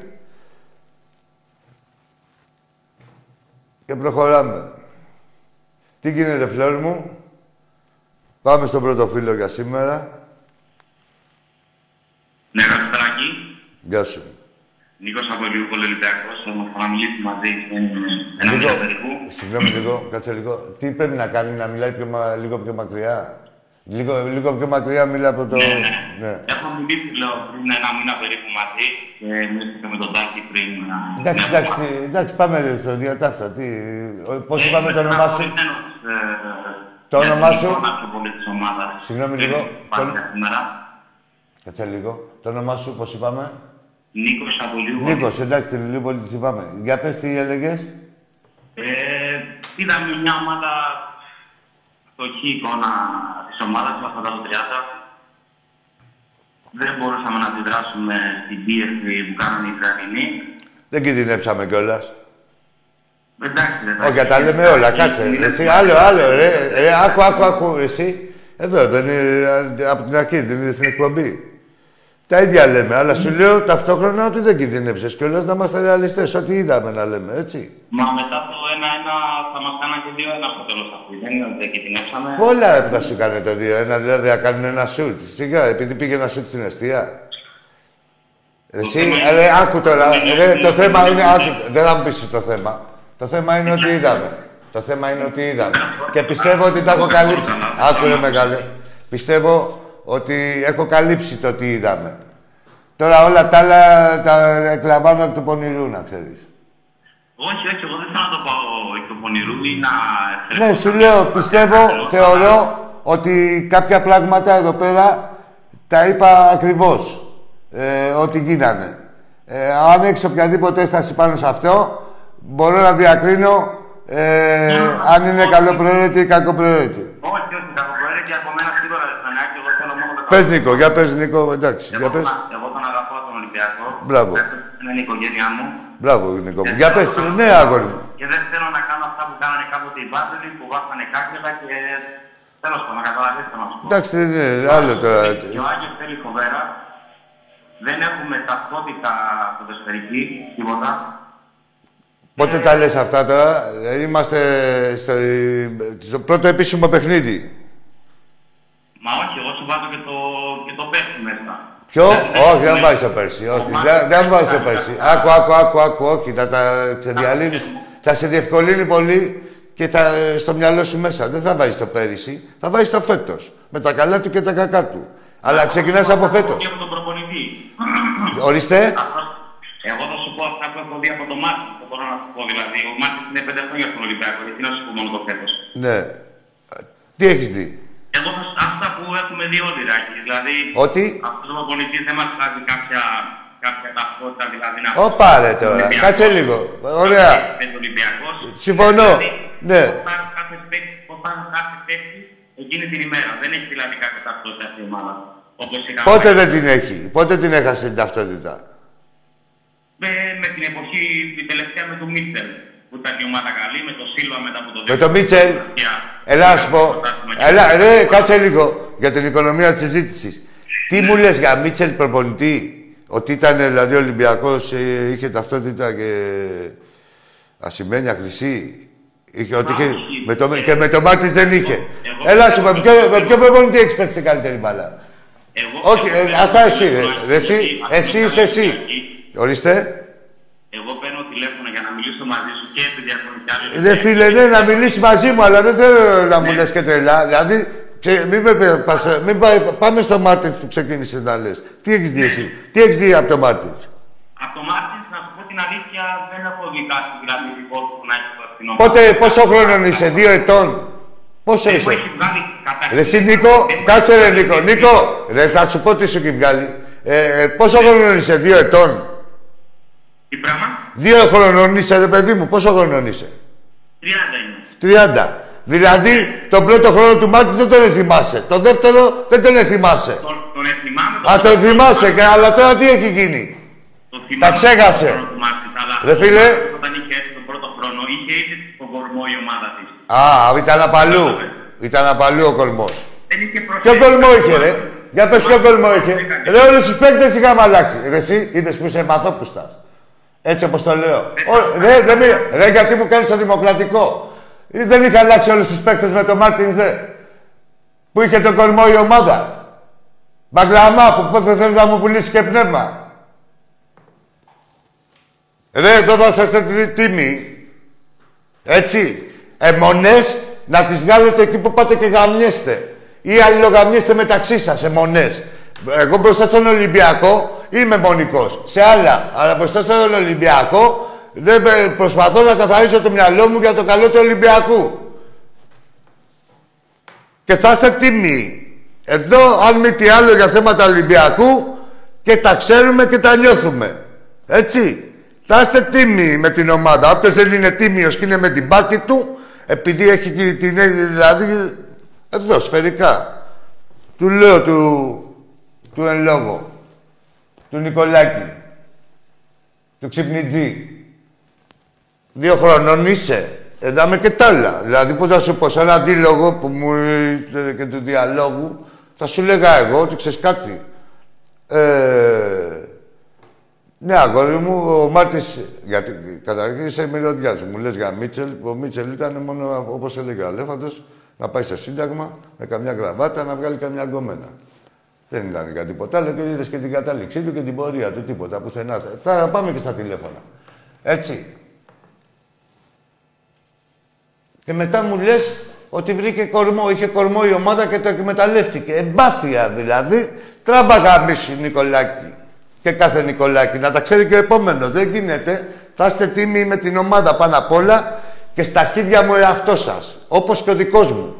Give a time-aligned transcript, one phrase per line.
[3.86, 4.72] Και προχωράμε.
[6.02, 7.18] Τι γίνεται, φλόρ μου;
[8.42, 10.20] Πάμε στον πρώτο φίλο για σήμερα.
[12.52, 13.04] Ναι, καλησπέρα
[13.82, 14.22] Γεια σου.
[14.98, 16.44] Νίκος από Λιούπολ Ολυμπιακός,
[16.78, 17.50] θα μιλήσει μαζί
[18.40, 19.08] ένα Λίγο, μήνα περίπου.
[19.28, 20.56] συγγνώμη λίγο, κάτσε λίγο.
[20.80, 23.40] Τι πρέπει να κάνει, να μιλάει πιο, μα- λίγο πιο μακριά;
[23.88, 25.56] Λίγο, λίγο πιο μακριά μιλά από το...
[25.56, 25.92] Ναι, ναι.
[26.20, 26.34] ναι.
[26.54, 28.86] Έχω μιλήσει, λέω, πριν ένα μήνα περίπου μαζί
[29.20, 30.70] και μιλήσατε με τον Τάκη πριν.
[30.96, 31.88] α, Εντάξει, ναι, εντάξει, ακόμα.
[32.08, 33.46] εντάξει, πάμε στο διατάφτα.
[33.56, 33.66] Τι,
[34.32, 36.16] ο- πώς Ε, είπαμε το είμαι όνομά σου; στεναχωρημένος, ε,
[37.12, 38.90] Το για όνομά την σου; εικόνα πιο πολύ της ομάδας.
[39.06, 39.58] Συγγνώμη Δεν λίγο,
[39.90, 40.60] Πάμε το- σήμερα.
[41.66, 42.12] Κάτσε λίγο.
[42.42, 43.44] Το όνομά σου, πώς είπαμε;
[44.26, 45.06] Νίκος από Λιούπολ.
[45.14, 46.64] Νίκος, εντάξει, λίγο τι είπαμε.
[46.86, 47.80] Για πες τι έλεγες.
[48.76, 48.84] Ε,
[49.76, 50.72] είδαμε μια ομάδα
[52.18, 52.92] φτωχή εικόνα
[53.50, 54.80] της ομάδας μας μετά το 30.
[56.72, 60.26] Δεν μπορούσαμε να αντιδράσουμε στην πίεση που κάνανε οι Ισραηλινοί.
[60.90, 62.14] Δεν κινδυνεύσαμε κιόλας.
[63.44, 65.24] Εντάξει, δεν Όχι, τα λέμε όλα, κάτσε.
[65.42, 66.50] Εσύ, άλλο, άλλο, ρε.
[66.80, 68.34] ρε άκου, άκου, άκου, εσύ.
[68.58, 69.48] Εδώ, δεν είναι,
[69.90, 71.55] από την αρχή, δεν είναι στην εκπομπή.
[72.28, 76.54] Τα ίδια λέμε, αλλά σου λέω ταυτόχρονα ότι δεν κινδυνεύσες κιόλας να είμαστε ρεαλιστές, ό,τι
[76.54, 77.72] είδαμε να λέμε, έτσι.
[77.90, 81.12] Μα μετά το 1-1 θα μας κάναν και 2-1 στο τέλος αυτού.
[81.24, 82.28] Δεν είναι ότι δεν κινδυνεύσαμε.
[82.38, 85.18] Πολλά που θα σου κάνει το 2-1, δηλαδή να κάνουν ένα σουτ.
[85.36, 87.20] Σιγά, επειδή πήγε ένα σουτ στην αιστεία.
[88.72, 91.84] Εσύ, θέμα ρε, είναι- άκου τώρα, είναι- ρε, το είναι- θέμα είναι- είναι, άκου, δεν
[91.86, 92.86] θα μου πεις το θέμα.
[93.18, 94.38] Το θέμα είναι ότι είδαμε.
[94.72, 95.78] Το θέμα είναι ότι είδαμε.
[96.12, 97.52] Και πιστεύω ότι τα έχω καλύψει.
[97.90, 98.58] Άκου ρε μεγάλε.
[99.10, 102.18] Πιστεύω ότι έχω καλύψει το τι είδαμε.
[102.96, 106.50] Τώρα όλα τα άλλα τα εκλαμβάνω εκ του πονηρού, να ξέρεις.
[107.36, 110.66] Όχι, όχι, εγώ δεν θέλω να το πάω εκ του πονηρού ή να...
[110.66, 111.78] Ναι, σου λέω, πιστεύω,
[112.10, 115.38] θεωρώ ότι κάποια πράγματα εδώ πέρα
[115.88, 117.20] τα είπα ακριβώς.
[117.72, 118.98] Ε, ότι γίνανε.
[119.46, 122.02] Ε, αν έχεις οποιαδήποτε έσταση πάνω σε αυτό,
[122.40, 123.54] μπορώ να διακρίνω
[124.08, 124.78] ε,
[125.14, 127.04] αν είναι καλοπροαίρετη ή κακοπροαίρετη.
[127.20, 129.42] Όχι, όχι, κακοπροαίρετη από μένα σίγουρα δεν θα είναι.
[130.04, 132.24] Εγώ θέλω μόνο το Πες Νίκο, για πες Νίκο, εντάξει, για Εγώ, πες.
[132.28, 133.86] τον- εγώ τον αγαπάω τον Ολυμπιακό.
[134.10, 134.32] Μπράβο.
[134.82, 135.66] Είναι η οικογένειά μου.
[136.04, 136.74] Μπράβο Νίκο μου.
[136.82, 138.00] Για πες, ναι αγόρι μου.
[138.20, 141.76] Και δεν θέλω να κάνω αυτά που κάνανε κάποτε οι Βάζελοι που βάφανε κάκελα και
[142.64, 143.86] τέλος πάντων, να καταλαβαίνετε να σου πω.
[143.90, 144.46] Εντάξει, δεν είναι
[144.78, 145.22] άλλο τώρα.
[145.54, 146.62] Και ο Άγιος θέλει φοβέρα.
[147.88, 149.12] Δεν έχουμε ταυτότητα
[149.58, 150.22] ποδοσφαιρική,
[150.56, 150.90] τίποτα.
[152.40, 153.50] Πότε τα λες αυτά τώρα,
[153.84, 154.40] Ε, είμαστε
[154.98, 155.14] στο,
[156.08, 157.38] στο πρώτο επίσημο παιχνίδι.
[159.06, 160.16] Μα όχι, εγώ σου βάζω και το,
[160.66, 161.54] και το πέφτει μέσα.
[161.92, 163.44] Ποιο; Δεν- όχι, δεν δεν- βάζεις το πέρσι.
[163.56, 164.92] Όχι, Ο δεν, Μάρτιν δεν βάζεις το κάνει πέρσι.
[165.00, 165.12] αυτά.
[165.14, 166.30] Άκου, άκου, άκου, άκου, όχι.
[166.40, 166.62] Θα τα
[167.02, 167.58] ξεδιαλύνει.
[168.06, 169.20] Θα σε διευκολύνει πολύ
[169.78, 170.02] και θα,
[170.44, 171.24] στο μυαλό σου μέσα.
[171.34, 173.42] Δεν θα βάζεις το πέρυσι, θα βάζεις το φέτος.
[173.70, 175.02] Με τα καλά του και τα κακά του.
[175.42, 176.58] Αλλά ξεκινάς από φέτος.
[176.64, 177.44] Και από τον προπονητή.
[178.50, 178.78] Ορίστε.
[178.86, 179.34] Αυτός-
[179.92, 181.70] Εγώ θα σου πω αυτά που έχω δει από τον Μάρτιν.
[181.80, 182.80] Δεν μπορώ να σου πω δηλαδή.
[182.92, 184.40] Ο Μάρτιν είναι πέντε χρόνια στον Ολυμπιακό.
[184.48, 185.52] Γιατί να σου πω μόνο το φέτος.
[185.84, 185.98] Ναι.
[187.18, 187.68] Τι έχεις δει;
[188.18, 190.12] Εγώ θα, αυτά που έχουμε δει όλοι, Ράκη.
[190.28, 190.56] Δηλαδή,
[190.86, 193.02] Ότι; αυτός ο προπονητής δεν μας βγάζει κάποια,
[193.66, 195.76] κάποια ταυτότητα, δηλαδή να Ωπα ρε τώρα.
[195.78, 196.06] Ολυμπιακός.
[196.06, 196.56] Κάτσε λίγο.
[197.04, 197.32] Ωραία.
[197.62, 198.36] Είναι Ολυμπιακός.
[198.66, 199.10] Συμφωνώ.
[199.18, 199.30] Δηλαδή,
[199.72, 199.82] Ναι.
[199.90, 202.20] πώς θα- κάθε παίκτη- πώς θα κάθε παίκτη
[202.64, 203.32] εκείνη την ημέρα.
[203.42, 205.14] Δεν έχει δηλαδή κάποια ταυτότητα αυτή η ομάδα.
[205.64, 208.54] Όπως είχαμε Πότε δεν την έχει; Πότε την έχασε την ταυτότητα;
[210.02, 210.10] με,
[210.42, 211.04] με την εποχή
[211.38, 212.50] την τελευταία με τον Μίτσελ.
[212.96, 215.50] Που ήταν η ομάδα καλή, με τον Σίλβα μετά από το Με τον Μίτσελ.
[216.24, 217.02] Έλα να σου πω.
[217.38, 220.48] Έλα, ρε, κάτσε λίγο για την οικονομία της συζήτησης.
[220.88, 222.60] Τι μου λες για Μίτσελ προπονητή,
[223.08, 224.72] ότι ήταν δηλαδή Ολυμπιακός,
[225.14, 226.10] είχε ταυτότητα και
[227.60, 228.88] ασημένια χρυσή.
[229.32, 230.24] Είχε, ότι είχε, όχι.
[230.26, 231.74] με το, και με τον Μάρτιν δεν είχε.
[231.74, 235.04] Εγώ- Έλα σου πω, με ποιο, με ποιο προπονητή έχεις παίξει την καλύτερη μπάλα;
[235.54, 237.28] Εγώ, Όχι, εγώ ε, παίρνω άστα εσύ, τηλέφωνο, ρε.
[237.28, 238.60] Ρε, εσύ, αυτή εσύ είναι είσαι καλή εσύ.
[238.60, 239.00] Ολυμπιακή.
[239.44, 239.72] Ορίστε.
[240.78, 241.90] Εγώ παίρνω τηλέφωνο για να
[242.26, 243.88] μιλήσω μαζί σου και επειδή έχουν κι άλλοι.
[243.88, 247.26] Ρε φίλε, ναι, να μιλήσεις μαζί μου, αλλά δεν θέλω να μου λες και τρελά.
[247.26, 247.68] Δηλαδή,
[248.00, 251.64] και μην με πε- πας- μην πάει- πάμε στο Μάρτινς που ξεκίνησες να λες.
[251.84, 253.80] Τι έχεις δει εσύ, τι έχεις δει από το Μάρτινς;
[254.44, 257.94] Από το Μάρτινς, να σου πω την αλήθεια, δεν έχω δει κάτι δηλαδή δικό του
[258.00, 258.84] που να έχει στο στην ομάδα.
[258.84, 260.68] Πότε, πόσο χρόνο είσαι, δύο ετών;
[261.44, 262.96] Πόσο Δεν μου είσαι; έχει βγάλει καταρχήν.
[262.98, 264.56] Ρε εσύ Νίκο, δεν μου κάτσε έχει ρε βγάλει Νίκο.
[264.56, 264.74] τίποτα.
[264.74, 264.94] Νίκο,
[265.36, 266.68] ρε θα σου πω τι σου έχει βγάλει.
[267.04, 268.90] Ε, ε, πόσο χρόνο είσαι, δύο ετών;
[270.30, 273.28] Τι πράγμα, Δύο χρονών είσαι ρε παιδί μου, πόσο χρονών είσαι;
[274.02, 274.06] 30
[274.42, 274.96] είναι.
[275.16, 275.28] 30.
[275.64, 276.16] Δηλαδή,
[276.50, 278.44] τον πρώτο χρόνο του Μάρτιν δεν τον θυμάσαι.
[278.50, 280.18] Το δεύτερο δεν τον θυμάσαι.
[280.22, 281.18] Τον, τον θυμάμαι.
[281.32, 283.42] Α, τον θυμάσαι, και- αλλά τώρα τι έχει γίνει;
[284.10, 285.06] Το θυμάμαι ξέχασε.
[285.06, 286.46] τον χρόνο του Μάρτιν, αλλά Ρε φίλε.
[286.78, 289.88] Όταν είχε έρθει τον πρώτο χρόνο, είχε ήδη τον κορμό η ομάδα της.
[290.20, 290.24] Α,
[290.64, 291.26] ήταν απαλού.
[291.80, 292.86] Ήταν απαλού ο κολμό.
[293.28, 293.84] Δεν είχε προσέξει.
[293.90, 294.72] Ποιο κολμό είχε, ρε;
[295.12, 296.14] Για πες ποιο κολμό είχε.
[296.54, 297.96] Ρε, όλους τους παίκτες είχαμε αλλάξει.
[298.10, 299.70] Ρε, εσύ είδες που είσαι μαθόπουστας.
[300.48, 301.34] Έτσι όπως το λέω.
[301.80, 304.32] ρε, ρε, ρε, γιατί μου κάνεις το δημοκρατικό;
[304.68, 306.92] Δεν είχε αλλάξει όλους τους παίκτες με τον Μάρτιν Δε.
[308.14, 309.66] Που είχε τον κορμό η ομάδα.
[310.50, 313.12] Μπαγκλαμά που πότε θέλεις να μου πουλήσεις και πνεύμα;
[315.74, 317.58] Ρε, εδώ θα είστε τίμοι.
[318.64, 319.34] Έτσι.
[319.58, 322.96] Εμονές να τις βγάλετε εκεί που πάτε και γαμιέστε.
[323.22, 325.44] Ή αλληλογαμιέστε μεταξύ σας, εμονές.
[325.98, 328.62] Εγώ μπροστά στον Ολυμπιακό είμαι μονικός.
[328.66, 329.32] Σε άλλα.
[329.36, 331.64] Αλλά μπροστά στον Ολυμπιακό δεν
[331.98, 335.00] προσπαθώ να καθαρίσω το μυαλό μου για το καλό του Ολυμπιακού.
[337.46, 338.60] Και θα είστε τίμοι.
[339.06, 341.76] Εδώ, αν μη τι άλλο για θέματα Ολυμπιακού,
[342.22, 344.06] και τα ξέρουμε και τα νιώθουμε.
[344.48, 345.14] Έτσι.
[345.48, 347.12] Θα είστε τίμοι με την ομάδα.
[347.12, 350.76] Όποιο δεν είναι τίμιος και είναι με την πάρτη του, επειδή έχει την.
[350.76, 351.78] Δηλαδή.
[352.30, 353.44] Εδώ, σφαιρικά.
[354.18, 355.36] Του λέω του.
[355.96, 356.75] του εν λόγω.
[357.76, 358.52] Του Νικολάκη.
[360.00, 360.90] Του Ξυπνιτζή.
[362.34, 363.60] Δύο χρονών είσαι.
[363.80, 364.82] Εδάμε και τα άλλα.
[364.84, 368.86] Δηλαδή, πώ θα σου πω, σε ένα αντίλογο που μου ήρθε και του διαλόγου,
[369.16, 370.82] θα σου λέγα εγώ ότι ξέρεις κάτι.
[371.68, 371.80] Ε,
[373.98, 375.60] ναι, αγόρι μου, ο Μάρτης.
[375.86, 377.62] Γιατί καταρχήν είσαι μυρωδιάς.
[377.62, 378.50] Μου λες για Μίτσελ.
[378.62, 381.04] Ο Μίτσελ ήταν μόνο όπως έλεγε ο Αλέφαντος
[381.38, 384.48] να πάει στο Σύνταγμα με καμιά γραβάτα να βγάλει καμιά γκόμενα.
[385.36, 388.24] Δεν ήταν για τίποτα άλλο και είδε και την κατάληξή του και την πορεία του.
[388.24, 389.02] Τίποτα πουθενά.
[389.24, 390.42] Θα πάμε και στα τηλέφωνα.
[391.04, 391.46] Έτσι.
[394.66, 395.56] Και μετά μου λες
[395.90, 398.94] ότι βρήκε κορμό, είχε κορμό η ομάδα και το εκμεταλλεύτηκε.
[398.94, 400.42] Εμπάθεια δηλαδή.
[400.64, 402.34] Τράβα γαμίσου, Νικολάκη.
[402.82, 403.78] Και κάθε Νικολάκη.
[403.78, 404.90] Να τα ξέρει και ο επόμενος.
[404.90, 405.74] Δεν γίνεται.
[405.94, 408.22] Θα είστε τίμοι με την ομάδα πάνω απ' όλα
[408.54, 410.18] και στα αρχίδια μου ο εαυτός σας.
[410.28, 411.36] Όπως και ο δικός μου.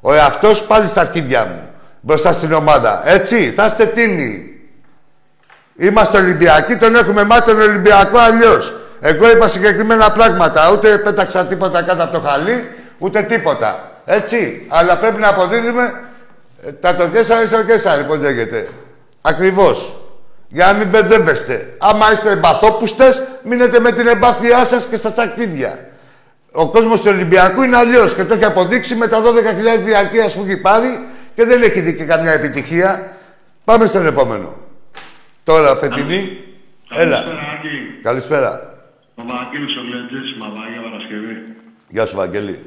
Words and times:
Ο 0.00 0.12
εαυτός 0.12 0.62
πάλι 0.62 0.88
στα 0.88 1.00
αρχίδια 1.00 1.44
μου. 1.44 1.68
Μπροστά 2.04 2.32
στην 2.32 2.52
ομάδα. 2.52 3.02
Έτσι. 3.04 3.50
Θα 3.50 3.64
είστε 3.64 3.86
τίμοι. 3.86 4.48
Είμαστε 5.76 6.18
Ολυμπιακοί, 6.18 6.76
τον 6.76 6.96
έχουμε 6.96 7.24
μάθει 7.24 7.42
τον 7.42 7.60
Ολυμπιακό 7.60 8.18
αλλιώς. 8.18 8.78
Εγώ 9.00 9.30
είπα 9.30 9.48
συγκεκριμένα 9.48 10.10
πράγματα. 10.10 10.70
Ούτε 10.72 10.98
πέταξα 10.98 11.46
τίποτα 11.46 11.82
κάτω 11.82 12.02
από 12.02 12.12
το 12.12 12.20
χαλί, 12.20 12.68
ούτε 12.98 13.22
τίποτα. 13.22 14.00
Έτσι. 14.04 14.66
Αλλά 14.68 14.96
πρέπει 14.96 15.20
να 15.20 15.28
αποδίδουμε 15.28 15.94
ε, 16.66 16.72
τα 16.72 16.94
το 16.94 17.06
κέσσαρ 17.06 17.46
στο 17.46 17.62
κέσσαρ, 17.62 18.04
πώς 18.04 18.18
λέγεται. 18.18 18.68
Ακριβώς. 19.20 19.96
Για 20.48 20.66
να 20.66 20.72
μην 20.72 20.88
μπερδεύεστε. 20.88 21.74
Άμα 21.78 22.12
είστε 22.12 22.30
εμπαθόπουστες, 22.30 23.22
μείνετε 23.42 23.80
με 23.80 23.92
την 23.92 24.06
εμπάθειά 24.06 24.64
σας 24.64 24.86
και 24.86 24.96
στα 24.96 25.12
τσακίδια. 25.12 25.78
Ο 26.52 26.68
κόσμος 26.68 27.00
του 27.00 27.08
Ολυμπιακού 27.10 27.62
είναι 27.62 27.76
αλλιώς 27.76 28.14
και 28.14 28.24
το 28.24 28.34
έχει 28.34 28.44
αποδείξει 28.44 28.94
με 28.94 29.06
τα 29.06 29.22
12.000 29.22 29.84
διαρκείας 29.84 30.34
που 30.34 30.44
έχει 30.46 30.56
πάρει 30.56 31.08
και 31.34 31.44
δεν 31.44 31.62
έχει 31.62 31.80
δει 31.80 31.96
και 31.96 32.04
καμιά 32.04 32.32
επιτυχία. 32.32 33.16
Πάμε 33.64 33.86
στον 33.86 34.06
επόμενο. 34.06 34.54
Τώρα, 35.44 35.76
φετινή. 35.76 36.38
Έλα. 36.90 37.24
Καλησπέρα. 38.02 38.74
Ο 39.14 39.22
Βαγγέλης 39.26 39.76
ο 39.76 39.82
Λεντζής, 39.82 40.36
Μαβάγια 40.38 40.80
Παρασκευή. 40.82 41.42
Γεια 41.88 42.06
σου, 42.06 42.16
Βαγγέλη. 42.16 42.64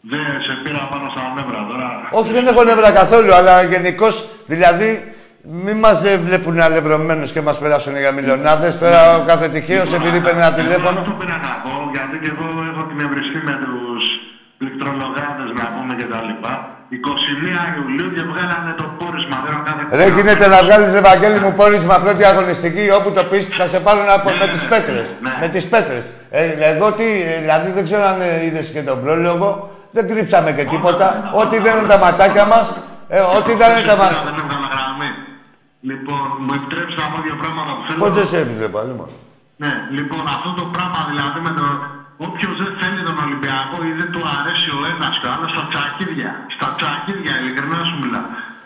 Δεν 0.00 0.18
σε 0.18 0.52
πήρα 0.64 0.88
πάνω 0.90 1.10
στα 1.10 1.32
νεύρα 1.34 1.66
τώρα. 1.70 2.08
Όχι, 2.10 2.32
δεν 2.32 2.46
έχω 2.46 2.64
νεύρα 2.64 2.92
καθόλου, 2.92 3.34
αλλά 3.34 3.62
γενικώς 3.62 4.28
δηλαδή 4.46 5.14
μην 5.42 5.76
μας 5.76 6.02
βλέπουν 6.26 6.60
αλευρωμένους 6.60 7.32
και 7.32 7.40
μας 7.40 7.58
περάσουν 7.58 7.96
για 7.98 8.12
μιλιονάδες. 8.12 8.78
Τώρα 8.78 9.16
ο 9.16 9.24
κάθε 9.26 9.48
τυχαίος 9.48 9.92
επειδή 9.92 10.20
παίρνει 10.20 10.40
ένα 10.40 10.52
τηλέφωνο. 10.52 10.98
Αυτό 10.98 11.10
πήρα 11.10 11.36
να 11.36 11.52
πω, 11.64 11.90
γιατί 11.92 12.16
και 12.22 12.32
εγώ 12.34 12.46
έχω 12.70 12.82
την 12.88 12.98
ευρυστή 13.06 13.38
με 13.44 13.52
τους 13.62 14.04
πληκτρολογάτε 14.86 15.42
να 15.60 15.66
πούμε 15.74 15.92
και 15.98 16.06
τα 16.12 16.20
λοιπά. 16.28 16.52
21 16.90 17.78
Ιουλίου 17.78 18.10
και 18.16 18.22
βγάλανε 18.30 18.72
το 18.80 18.86
πόρισμα. 18.98 19.36
Δεν 19.44 19.54
κάθε 19.66 19.82
Δεν 20.00 20.08
γίνεται 20.16 20.46
να 20.54 20.58
βγάλεις 20.66 20.92
Ευαγγέλη 21.02 21.38
μου 21.44 21.52
πόρισμα 21.60 21.94
πρώτη 22.04 22.24
αγωνιστική 22.32 22.84
όπου 22.98 23.10
το 23.16 23.22
πεις 23.30 23.44
θα 23.58 23.66
σε 23.72 23.78
πάρουν 23.86 24.08
από, 24.16 24.28
ναι, 24.30 24.36
με 24.40 24.46
τις 24.52 24.62
πέτρες. 24.72 25.06
Ναι. 25.24 25.34
Με 25.42 25.48
τις 25.54 25.64
πέτρες. 25.72 26.04
Ε, 26.30 26.42
εγώ 26.72 26.86
τι, 26.98 27.06
δηλαδή 27.42 27.68
δεν 27.76 27.84
ξέρω 27.88 28.02
αν 28.12 28.18
είδες 28.46 28.66
και 28.74 28.82
τον 28.88 28.96
πρόλογο. 29.02 29.48
Δεν 29.96 30.04
κρύψαμε 30.10 30.50
και 30.52 30.64
τίποτα. 30.72 31.06
Ό,τι 31.40 31.56
δεν 31.64 31.72
είναι 31.76 31.88
τα 31.94 31.98
ματάκια 32.04 32.44
μας. 32.52 32.66
Ε, 33.08 33.20
ό,τι 33.36 33.52
δεν 33.60 33.68
είναι 33.72 33.86
τα 33.92 33.96
ματάκια. 34.00 34.22
Δεν 34.28 34.36
έβγαλα 34.42 34.68
γραμμή. 34.74 35.10
Λοιπόν, 35.90 36.26
μου 36.44 36.52
επιτρέψτε 36.58 37.00
να 37.02 37.08
πω 37.12 37.18
δύο 37.26 37.36
πράγματα 37.42 37.70
που 37.76 37.82
θέλω. 37.86 37.98
Πώς 38.02 38.12
δεν 38.18 38.26
σε 38.32 38.38
έπεισε 38.42 38.68
πάλι 38.76 38.92
μόνο. 38.98 39.14
Ναι, 39.62 39.72
λοιπόν, 39.96 40.22
αυτό 40.36 40.50
το 40.58 40.64
πράγμα 40.74 41.00
δηλαδή 41.10 41.38
με 41.46 41.52
το. 41.58 41.64
Όποιος 42.26 42.54
δεν 42.62 42.72
θέλει 42.80 43.00
τον 43.08 43.16
Ολυμπιακό 43.26 43.76
ή 43.90 43.92
δεν 44.00 44.08
του 44.14 44.22
αρέσει 44.36 44.68
ο 44.78 44.80
ένας 44.92 45.14
και 45.20 45.26
ο 45.28 45.30
άλλος 45.34 45.50
στα 45.54 45.64
τσακίδια. 45.70 46.30
Στα 46.56 46.68
τσακίδια, 46.76 47.34
ειλικρινά 47.40 47.80
σου 47.88 47.96
μιλά. 48.02 48.22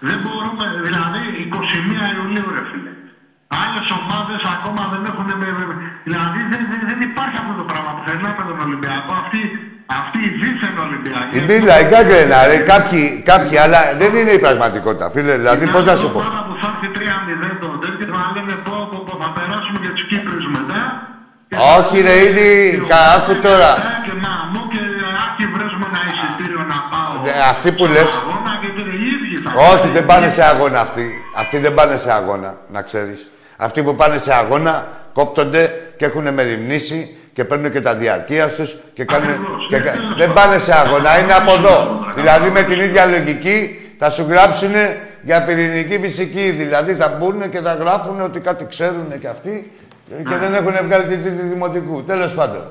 Δεν 0.09 0.19
μπορούμε, 0.23 0.67
δηλαδή 0.87 1.23
21 1.59 2.17
Ιουλίου, 2.17 2.49
ρε 2.57 2.65
φίλε. 2.71 2.93
Άλλες 3.63 3.87
ομάδες 4.01 4.41
ακόμα 4.55 4.83
δεν 4.93 5.03
έχουν. 5.11 5.27
Δηλαδή 6.07 6.41
δεν, 6.53 6.63
δεν, 6.71 6.81
δεν 6.91 6.99
υπάρχει 7.09 7.37
αυτό 7.43 7.55
το 7.61 7.67
πράγμα 7.71 7.91
που 7.95 8.03
θέλει 8.07 8.27
από 8.33 8.43
τον 8.51 8.59
Ολυμπιακό. 8.67 9.11
Αυτή, 9.23 9.41
αυτή 9.99 10.19
η 10.29 10.31
δίθεν 10.41 10.75
Ολυμπιακή. 10.87 11.33
Η 11.39 11.43
μπίλα, 11.47 11.75
η 11.85 11.87
κάγκρενα, 11.93 12.39
ρε, 12.51 12.59
κάποιοι, 12.73 13.05
κάποιοι, 13.31 13.57
αλλά 13.65 13.81
δεν 14.01 14.11
είναι 14.19 14.35
η 14.39 14.41
πραγματικότητα, 14.47 15.07
φίλε. 15.15 15.35
Δηλαδή, 15.43 15.65
πώς 15.75 15.85
να 15.91 15.95
σου 16.01 16.09
πω; 16.13 16.19
Τώρα 16.27 16.41
που 16.47 16.55
θα 16.63 16.69
έρθει 16.73 16.89
3-0 16.97 17.45
το 17.63 17.69
τέτοιο, 17.83 18.07
θα 18.15 18.23
λένε 18.35 18.55
πω, 18.67 18.77
πω, 18.91 18.99
πω, 19.07 19.13
θα 19.23 19.29
περάσουμε 19.37 19.79
και 19.83 19.91
τους 19.95 20.05
Κύπρου 20.11 20.39
μετά. 20.59 20.81
Όχι, 21.59 22.01
ρε, 22.01 22.25
ήδη, 22.25 22.83
άκου 23.17 23.35
τώρα. 23.41 23.71
Και 24.05 24.13
μα 24.23 24.33
μου 24.53 24.69
και 24.73 24.79
άκη 25.25 25.45
βρέσουμε 25.53 25.87
ένα 25.91 26.01
εισιτήριο 26.11 26.63
να 26.73 26.79
πάω. 26.91 27.27
Ε, 27.27 27.49
Αυτοί 27.51 27.73
που 27.73 27.85
λες, 27.87 28.01
Αγώνα 28.23 28.53
και 28.63 28.69
τώρα 28.79 28.93
οι 28.93 29.05
ίδιοι 29.15 29.37
θα 29.45 29.51
όχι, 29.73 29.89
δεν 29.89 30.07
πάνε 30.07 30.29
σε 30.29 30.43
αγώνα 30.45 30.81
αυτοί. 30.81 31.11
Αυτοί 31.37 31.59
δεν 31.59 31.75
πάνε 31.75 31.97
σε 31.97 32.13
αγώνα, 32.13 32.57
να 32.73 32.83
ξέρεις. 32.83 33.31
Αυτοί 33.57 33.83
που 33.83 33.95
πάνε 33.97 34.19
σε 34.19 34.35
αγώνα 34.35 34.89
κόπτονται 35.13 35.75
και 35.97 36.05
έχουν 36.05 36.35
μεριμνήσει 36.35 37.17
και 37.33 37.45
παίρνουν 37.45 37.71
και 37.73 37.81
τα 37.81 37.95
διαρκεία 37.95 38.49
τους 38.49 38.77
και 38.95 39.05
κάνουν. 39.05 39.29
Ακριβώς. 39.31 39.67
Και... 39.69 39.77
Ναι, 39.79 39.83
κα- 39.85 39.93
τέλος 39.93 40.17
Δεν 40.17 40.33
πάντων. 40.33 40.35
πάνε 40.35 40.59
σε 40.59 40.75
αγώνα, 40.79 41.19
είναι 41.21 41.33
από 41.33 41.53
εδώ. 41.53 42.07
Δηλαδή 42.15 42.51
με 42.51 42.63
την 42.63 42.81
ίδια 42.81 43.07
λογική 43.07 43.81
θα 43.99 44.11
σου 44.11 44.27
γράψουν 44.29 44.73
για 45.23 45.43
πυρηνική 45.45 45.99
φυσική. 45.99 46.51
Δηλαδή 46.51 46.95
θα 46.95 47.09
μπουν 47.19 47.51
και 47.51 47.61
θα 47.61 47.75
γράφουν 47.75 48.21
ότι 48.21 48.41
κάτι 48.41 48.67
ξέρουν 48.69 49.19
και 49.21 49.29
αυτοί 49.29 49.73
και 50.29 50.37
δεν 50.43 50.55
έχουν 50.55 50.75
βγάλει 50.87 51.05
τη 51.05 51.17
τρίτη 51.17 51.43
δημοτικού. 51.43 52.03
Τέλος 52.05 52.35
πάντων. 52.35 52.65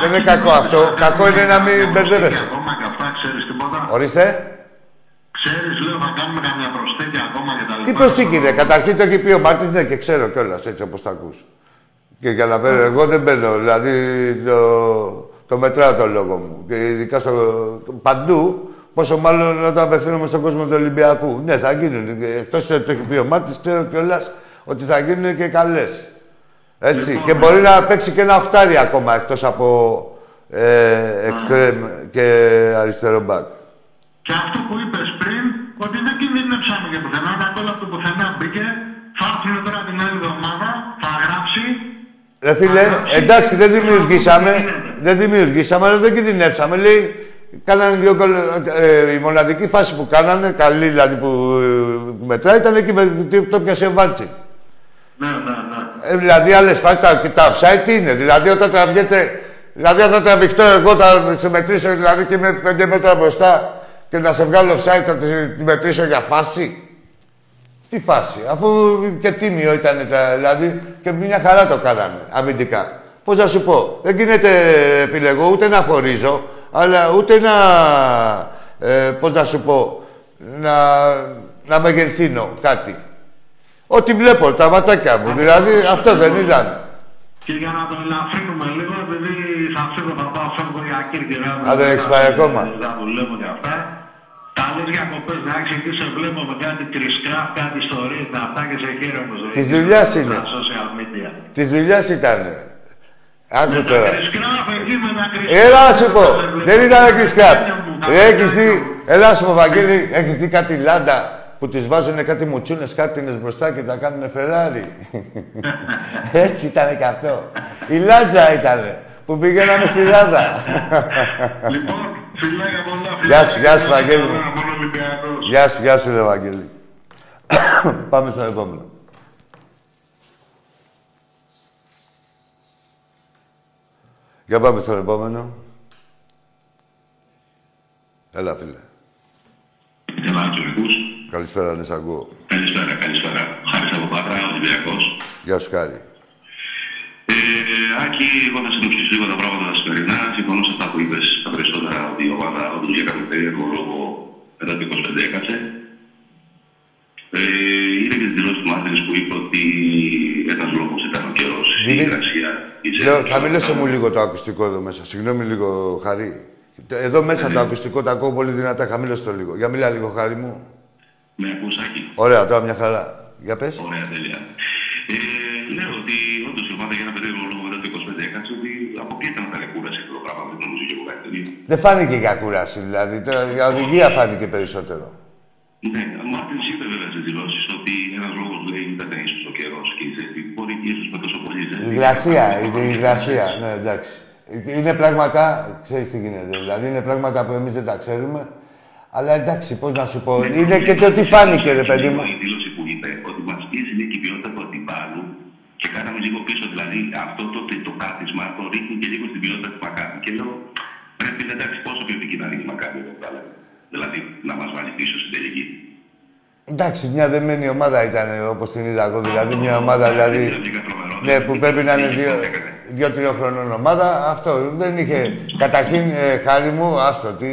Δεν 0.00 0.08
είναι 0.10 0.24
κακό 0.24 0.50
αυτό. 0.50 0.78
Κακό 1.04 1.28
είναι 1.28 1.44
να 1.44 1.58
μην 1.60 1.92
μπερδεύεσαι. 1.92 2.42
Ακόμα 2.48 2.72
και 2.78 2.86
αυτά 2.90 3.04
ξέρεις 3.18 3.42
τίποτα; 3.46 3.88
Ορίστε. 3.90 4.24
Ξέρεις, 5.38 5.74
λέω, 5.84 5.98
θα 6.04 6.10
κάνουμε 6.18 6.40
καμιά 6.46 6.68
προσθήκη 6.76 7.18
ακόμα 7.28 7.50
και 7.58 7.64
τα 7.68 7.74
λοιπά. 7.76 7.84
Τι 7.86 7.92
προσθήκη 7.92 8.36
ρε, 8.38 8.52
καταρχήν 8.52 8.96
το 8.96 9.02
έχει 9.02 9.18
πει 9.18 9.32
ο 9.32 9.38
Μάρτιν, 9.38 9.70
ναι, 9.70 9.84
και 9.84 9.96
ξέρω 9.96 10.28
κιόλας 10.28 10.66
έτσι 10.66 10.82
όπως 10.82 11.02
το 11.02 11.10
ακούς. 11.10 11.44
Και 12.20 12.30
για 12.30 12.46
να 12.46 12.60
παίρνω, 12.60 12.82
εγώ 12.82 13.06
δεν 13.06 13.24
παίρνω, 13.24 13.58
δηλαδή 13.58 13.94
το, 14.46 14.58
το 15.48 15.58
μετράω 15.58 15.94
το 15.94 16.06
λόγο 16.06 16.36
μου. 16.36 16.64
Και 16.68 16.76
ειδικά 16.88 17.18
στο, 17.18 17.32
παντού, 18.02 18.70
πόσο 18.94 19.16
μάλλον 19.18 19.64
όταν 19.64 19.84
απευθύνομαι 19.84 20.26
στον 20.26 20.40
κόσμο 20.40 20.64
του 20.64 20.74
Ολυμπιακού. 20.74 21.42
Ναι, 21.44 21.58
θα 21.58 21.72
γίνουν. 21.72 22.22
Εκτός 22.22 22.70
ότι 22.70 22.84
το 22.84 22.92
έχει 22.92 23.00
πει 23.00 23.16
ο 23.16 23.24
Μάρτιν, 23.24 23.54
ξέρω 23.60 23.84
κιόλας 23.84 24.30
ότι 24.64 24.84
θα 24.84 24.98
γίνουν 24.98 25.36
και 25.36 25.48
καλές. 25.48 26.11
Έτσι. 26.90 27.10
Λοιπόν, 27.10 27.24
και 27.24 27.34
μπορεί 27.34 27.60
να 27.60 27.82
παίξει 27.82 28.10
και 28.10 28.20
ένα 28.20 28.36
οχτάρι 28.36 28.76
ακόμα 28.76 29.14
εκτός 29.14 29.44
από 29.44 29.66
ε, 30.50 31.28
εξτρέμ 31.28 31.76
και 32.10 32.26
αριστερό 32.76 33.20
μπακ. 33.20 33.46
Και 34.22 34.32
αυτό 34.42 34.58
που 34.68 34.74
είπες 34.82 35.08
πριν, 35.18 35.44
ότι 35.84 35.98
δεν 36.06 36.14
κινδυνεύσαμε 36.20 36.86
για 36.92 37.00
πουθενά, 37.02 37.32
τα 37.40 37.52
κόλλα 37.54 37.70
από 37.74 37.80
το 37.84 37.86
πουθενά 37.92 38.26
μπήκε, 38.38 38.64
θα 39.18 39.24
έρθουν 39.32 39.64
τώρα 39.66 39.80
την 39.88 39.96
άλλη 40.02 40.16
εβδομάδα, 40.20 40.68
θα 41.02 41.10
γράψει 41.24 41.64
Ρε 42.42 42.54
φίλε, 42.54 42.82
εντάξει, 43.16 43.56
δεν 43.56 43.72
δημιουργήσαμε. 43.72 44.64
Δεν 44.96 45.18
δημιουργήσαμε, 45.18 45.86
αλλά 45.86 45.98
δεν 45.98 46.14
κινδυνεύσαμε. 46.14 46.76
Λέει, 46.76 47.30
κάνανε 47.64 47.96
δύο 47.96 48.14
γκολ. 48.14 48.30
Ε, 48.76 49.12
η 49.12 49.18
μοναδική 49.18 49.66
φάση 49.66 49.96
που 49.96 50.06
κάνανε, 50.10 50.50
καλή 50.50 50.88
δηλαδή 50.88 51.16
που 51.16 51.58
ε, 52.20 52.26
μετράει, 52.26 52.56
ήταν 52.56 52.76
εκεί 52.76 52.92
με 52.92 53.10
το 53.50 53.60
πιασε 53.60 53.86
ο 53.86 53.92
Βάλτσι. 53.92 54.30
Ναι, 55.16 55.26
ναι, 55.26 55.34
ναι. 55.34 55.71
Ε, 56.02 56.16
δηλαδή, 56.16 56.52
άλλες 56.52 56.78
φάσεις 56.78 57.00
τα, 57.00 57.20
τα 57.34 57.52
offside 57.52 57.82
τι 57.84 57.96
είναι; 57.96 58.12
Δηλαδή, 58.12 58.48
όταν 58.48 58.70
τραβιέται. 58.70 59.40
Δηλαδή, 59.74 60.02
όταν 60.02 60.24
τραβηχτώ 60.24 60.62
εγώ, 60.62 60.96
θα 60.96 61.34
σε 61.36 61.50
μετρήσω 61.50 61.88
δηλαδή 61.90 62.24
και 62.24 62.34
είμαι 62.34 62.52
πέντε 62.52 62.86
μέτρα 62.86 63.14
μπροστά 63.14 63.80
και 64.08 64.18
να 64.18 64.32
σε 64.32 64.44
βγάλω 64.44 64.72
offside, 64.72 65.02
θα 65.06 65.16
τη, 65.16 65.48
τη 65.56 65.64
μετρήσω 65.64 66.04
για 66.04 66.20
φάση; 66.20 66.82
Τι 67.90 68.00
φάση, 68.00 68.40
αφού 68.48 68.68
και 69.20 69.32
τίμιο 69.32 69.72
ήταν, 69.72 70.06
τα, 70.10 70.36
δηλαδή, 70.36 70.82
και 71.02 71.12
μια 71.12 71.40
χαρά 71.46 71.66
το 71.66 71.76
κάνανε 71.76 72.18
αμυντικά. 72.30 73.02
Πώς 73.24 73.36
να 73.36 73.46
σου 73.46 73.62
πω, 73.62 73.98
δεν 74.02 74.16
γίνεται, 74.16 74.48
φίλε, 75.12 75.28
εγώ 75.28 75.48
ούτε 75.48 75.68
να 75.68 75.76
χωρίζω, 75.76 76.42
αλλά 76.72 77.10
ούτε 77.10 77.38
να, 77.38 77.52
ε, 78.78 79.10
πώς 79.20 79.32
να 79.32 79.44
σου 79.44 79.60
πω, 79.60 80.02
να, 80.60 81.04
να 81.66 81.80
μεγενθύνω 81.80 82.48
κάτι. 82.60 82.96
Ό,τι 83.98 84.12
βλέπω, 84.20 84.46
τα 84.60 84.66
ματάκια 84.74 85.14
μου, 85.20 85.28
δηλαδή 85.40 85.72
αυτό 85.94 86.10
δεν 86.22 86.32
ήταν. 86.44 86.64
Και 87.46 87.54
για 87.62 87.72
να 87.78 87.82
το 87.90 87.94
ελαφρύνουμε 88.04 88.66
λίγο, 88.78 88.94
επειδή 89.04 89.34
θα 89.74 89.82
φύγω, 89.92 90.12
θα 90.20 90.26
πάω 90.34 90.48
φεύγω 90.56 90.80
για 90.88 90.98
Κύρκυρα. 91.10 91.50
Α, 91.68 91.70
δεν 91.78 91.86
έχεις 91.92 92.06
πάει 92.12 92.26
ακόμα; 92.34 92.60
Θα 92.84 92.90
δουλεύω 93.00 93.34
και 93.40 93.48
αυτά. 93.54 93.74
Καλές 94.60 94.86
διακοπές 94.94 95.38
να 95.46 95.52
έχεις, 95.58 95.72
εκεί 95.78 95.90
σε 96.00 96.06
βλέπω 96.16 96.40
με 96.48 96.54
κάτι 96.64 96.82
τρισκράφ, 96.94 97.46
κάτι 97.60 97.76
ιστορίες, 97.84 98.26
τα 98.32 98.40
αυτά 98.46 98.60
και 98.68 98.76
σε 98.82 98.88
χαίρομαι. 98.98 99.34
ζωή. 99.40 99.52
Της 99.58 99.66
δουλειάς 99.74 100.08
είναι. 100.18 100.36
Στα 100.40 100.46
social 100.56 100.88
media. 100.98 101.28
Τη 101.56 101.62
δουλειάς 101.72 102.04
ήταν. 102.18 102.38
Άκου 103.60 103.72
Με 103.76 103.82
τα 103.82 103.90
τώρα. 103.90 104.08
τρισκράφ, 104.16 104.64
εκεί 104.78 104.94
με 105.04 105.10
τα 105.18 105.24
τρισκράφ. 105.32 105.60
Έλα 105.64 105.80
να 105.88 105.92
σου 105.98 106.06
πω, 106.16 106.24
Τα 106.28 106.34
βλέπω. 106.52 106.66
δεν 106.68 106.78
ήταν 106.88 107.02
κρυσκάτ. 107.18 107.58
Τα 108.02 108.06
Έχεις 108.26 108.50
παιδιά 108.52 108.56
δει, 108.56 108.68
μου. 108.76 109.12
έλα 109.14 109.26
να 109.30 109.34
σου 109.38 109.44
πω, 109.46 109.52
Βαγγέλη, 109.62 109.98
έχεις 110.18 110.34
δει 110.40 110.48
κάτι 110.56 110.74
λάντα; 110.86 111.18
Που 111.62 111.68
τις 111.68 111.88
βάζουν 111.88 112.24
κάτι 112.24 112.44
μουτσούνες 112.46 112.94
χάρτινες 112.94 113.38
μπροστά 113.40 113.72
και 113.72 113.82
τα 113.82 113.96
κάνουν 113.96 114.30
Φεράρι. 114.30 114.96
Έτσι 116.46 116.66
ήταν 116.66 116.98
και 116.98 117.04
αυτό. 117.04 117.50
Η 117.88 117.98
λάντζα 117.98 118.52
ήταν 118.52 118.98
που 119.26 119.38
πηγαίναμε 119.38 119.86
στη 119.86 120.04
Λάδα. 120.04 120.62
Λοιπόν, 121.70 122.16
φιλάκια 122.34 122.84
πολλά. 122.84 123.26
Γεια 123.26 123.44
σου, 123.44 123.60
γεια 123.60 123.78
σου, 123.78 123.84
φιλάκια 123.84 123.88
Βαγγέλη. 123.88 124.26
πολλά, 124.26 124.52
Μόνο 124.54 124.72
Ολυμπιακός. 124.78 125.48
Γεια 125.48 125.68
σου, 125.68 125.82
γεια 125.82 125.98
σου, 125.98 126.10
ρε 126.10 126.22
Βαγγέλη. 126.22 126.70
Πάμε 128.10 128.30
στο 128.30 128.42
επόμενο. 128.42 128.84
Για 134.46 134.60
πάμε 134.60 134.80
στο 134.80 134.92
επόμενο. 134.92 135.54
Έλα, 138.32 138.54
φίλε. 138.54 138.78
Έλα, 140.26 140.50
Τζορικούς. 140.50 141.20
Καλησπέρα, 141.34 141.70
ναι, 141.76 141.84
σ' 141.88 141.90
ακούω. 141.98 142.22
Καλησπέρα, 142.54 142.92
καλησπέρα. 143.04 143.40
Χάρης 143.70 143.90
από 143.96 144.06
Πάτρα, 144.12 144.36
Ολυμπιακός. 144.50 145.02
Γεια 145.46 145.58
σου, 145.62 145.70
Χάρη. 145.74 145.98
Ε, 147.32 147.36
Άκη, 148.04 148.26
εγώ 148.48 148.58
θα 148.64 148.70
συνοψίσω 148.74 149.08
λίγο 149.12 149.26
τα 149.32 149.36
πράγματα 149.40 149.64
τα 149.70 149.74
σημερινά. 149.80 150.16
Συμφωνώ 150.36 150.60
σε 150.66 150.70
αυτά 150.74 150.86
που 150.90 150.98
είπες 151.02 151.24
τα 151.44 151.50
περισσότερα 151.54 151.98
ότι 152.12 152.22
η 152.28 152.30
ομάδα 152.36 152.62
όντως 152.76 152.92
για 152.98 153.04
κάποιο 153.08 153.24
περίεργο 153.30 153.64
λόγο 153.76 153.96
μετά 154.58 154.72
το 154.78 154.82
25 154.88 155.20
έκατσε. 155.28 155.54
Ε, 157.38 157.40
είναι 158.02 158.14
και 158.20 158.26
τις 158.28 158.34
δηλώσεις 158.38 158.60
του 158.62 158.68
Μάρτινες 158.72 159.00
που 159.06 159.12
είπε 159.18 159.34
ότι 159.42 159.60
ένας 160.52 160.68
λόγος 160.78 161.00
ήταν 161.10 161.22
ο 161.30 161.32
καιρός, 161.38 161.66
η 161.80 161.82
Δημή- 161.88 162.06
υγρασία. 162.06 162.50
η 162.86 162.88
Λέω, 163.04 163.14
ζέστη. 163.16 163.30
χαμήλωσε 163.32 163.72
μου 163.78 163.86
λίγο 163.92 164.06
το 164.14 164.20
ακουστικό 164.26 164.62
εδώ 164.70 164.80
μέσα. 164.86 165.02
Συγγνώμη 165.10 165.42
λίγο, 165.50 165.68
Χαρή. 166.04 166.30
Εδώ 167.08 167.20
μέσα 167.30 167.44
το 167.54 167.60
ακουστικό 167.66 167.98
το 168.02 168.10
ακούω 168.14 168.32
πολύ 168.38 168.50
δυνατά. 168.60 168.82
Χαμήλωσε 168.86 169.24
το 169.28 169.32
λίγο. 169.38 169.52
Για 169.56 169.68
μιλά 169.68 169.88
λίγο, 169.90 170.08
Χάρη 170.16 170.36
μου. 170.42 170.52
Με 171.42 171.48
ακούς, 171.54 171.74
Άκη. 171.84 172.02
Ωραία, 172.24 172.40
τώρα 172.48 172.60
μια 172.66 172.76
χαρά. 172.80 173.02
Για 173.46 173.56
πες. 173.60 173.74
Ωραία, 173.88 174.04
τέλεια. 174.12 174.38
Ε, 175.14 175.16
λέω 175.76 175.92
ότι 176.02 176.16
όντως 176.48 176.64
η 176.70 176.72
ομάδα 176.76 176.92
για 176.96 177.04
ένα 177.06 177.14
περίεργο 177.16 177.42
λόγο 177.50 177.62
μετά 177.66 177.78
το 177.82 177.86
25 177.96 178.20
έκατσε 178.28 178.50
ότι 178.58 178.70
αποκλείεται 179.02 179.40
να 179.42 179.46
ήταν 179.50 179.60
κούραση 179.72 179.98
αυτό 180.02 180.12
το 180.18 180.22
πράγμα. 180.24 180.42
Δεν 180.50 180.58
νομίζω 180.64 180.82
και 180.88 180.94
εγώ 180.96 181.04
κάτι 181.10 181.20
τέτοιο. 181.24 181.42
Δεν 181.70 181.78
φάνηκε 181.84 182.16
για 182.24 182.32
κούραση, 182.42 182.78
δηλαδή. 182.88 183.16
Τώρα 183.26 183.40
για 183.56 183.64
οδηγία 183.72 184.06
φάνηκε 184.16 184.46
περισσότερο. 184.56 185.06
Ναι, 185.94 186.02
ο 186.22 186.24
Μάρτιν 186.32 186.58
είπε 186.70 186.84
βέβαια 186.92 187.08
στις 187.14 187.24
δηλώσεις 187.28 187.64
ότι 187.76 187.94
ένας 188.18 188.32
λόγος 188.38 188.60
λέει 188.70 188.84
ήταν 188.96 189.10
ίσως 189.26 189.42
ο 189.50 189.52
καιρός 189.58 189.88
και 189.96 190.04
η 190.08 190.10
ζέστη. 190.16 190.40
Μπορεί 190.54 190.74
και 190.82 190.88
ίσως 190.94 191.06
με 191.12 191.18
τόσο 191.24 191.38
πολύ 191.44 191.60
ζέστη. 191.68 191.84
Η 191.86 191.90
υγρασία, 191.94 192.44
η 192.64 192.68
η 192.86 192.90
υγρασία, 192.94 193.46
ναι, 193.62 193.70
εντάξει. 193.80 194.12
Είναι 194.78 194.94
πράγματα, 195.00 195.42
ξέρεις 195.86 196.08
τι 196.10 196.18
γίνεται, 196.24 196.56
δηλαδή 196.64 196.84
είναι 196.90 197.02
πράγματα 197.08 197.38
που 197.46 197.52
εμείς 197.60 197.72
δεν 197.78 197.84
τα 197.90 197.96
ξέρουμε, 198.02 198.40
αλλά 199.16 199.32
εντάξει, 199.40 199.70
πώς 199.80 199.92
να 200.00 200.04
σου 200.12 200.20
πω, 200.26 200.34
είναι 200.60 200.78
και 200.86 200.94
το 201.02 201.08
τι 201.16 201.22
φάνηκε, 201.32 201.70
ρε 201.80 201.84
παιδί 201.88 202.08
μου. 202.14 202.22
Η 202.34 202.36
δήλωση 202.42 202.68
που 202.76 202.82
είπε 202.92 203.08
ότι 203.28 203.40
μας 203.48 203.62
πίεσε 203.70 203.92
λίγο 203.98 204.12
η 204.18 204.20
ποιότητα 204.22 204.48
του 204.54 204.60
αντιπάλου 204.66 205.22
και 205.80 205.88
κάναμε 205.94 206.18
λίγο 206.26 206.38
πίσω. 206.46 206.64
Δηλαδή 206.72 206.98
αυτό 207.26 207.42
το, 207.54 207.60
το 207.88 207.92
κάθισμα 208.02 208.44
το 208.56 208.62
ρίχνει 208.72 208.94
και 209.02 209.08
λίγο 209.12 209.24
στην 209.30 209.40
ποιότητα 209.44 209.68
του 209.72 209.80
Μακάβη. 209.84 210.16
Και 210.24 210.30
λέω 210.36 210.50
πρέπει 211.20 211.42
να 211.48 211.52
εντάξει 211.56 211.78
πόσο 211.86 212.00
πιο 212.06 212.14
επικίνδυνα 212.18 212.52
είναι 212.52 212.64
η 212.66 212.68
Μακάβη 212.72 212.98
εδώ 213.04 213.14
πέρα. 213.22 213.40
Δηλαδή 213.92 214.18
να 214.48 214.54
μας 214.60 214.70
βάλει 214.74 214.90
πίσω 214.98 215.14
στην 215.22 215.32
τελική. 215.36 215.64
Εντάξει, 216.72 217.02
μια 217.14 217.26
δεμένη 217.34 217.66
ομάδα 217.76 217.98
ήταν 218.10 218.26
όπως 218.54 218.68
την 218.72 218.82
είδα 218.88 219.04
εγώ, 219.08 219.20
δηλαδή 219.28 219.54
μια 219.64 219.74
ομάδα, 219.82 220.06
δηλαδή, 220.14 220.42
ναι, 221.26 221.36
που 221.46 221.52
πρέπει 221.62 221.82
να 221.88 221.92
είναι 221.96 222.08
δύο, 222.18 222.32
δύο-τρία 222.94 223.32
χρονών 223.38 223.72
ομάδα. 223.72 224.28
Αυτό 224.30 224.72
δεν 224.76 224.96
είχε. 224.96 225.32
Καταρχήν, 225.58 226.10
ε, 226.10 226.36
χάρη 226.46 226.70
μου, 226.70 227.00
άστο, 227.00 227.28
τι 227.28 227.46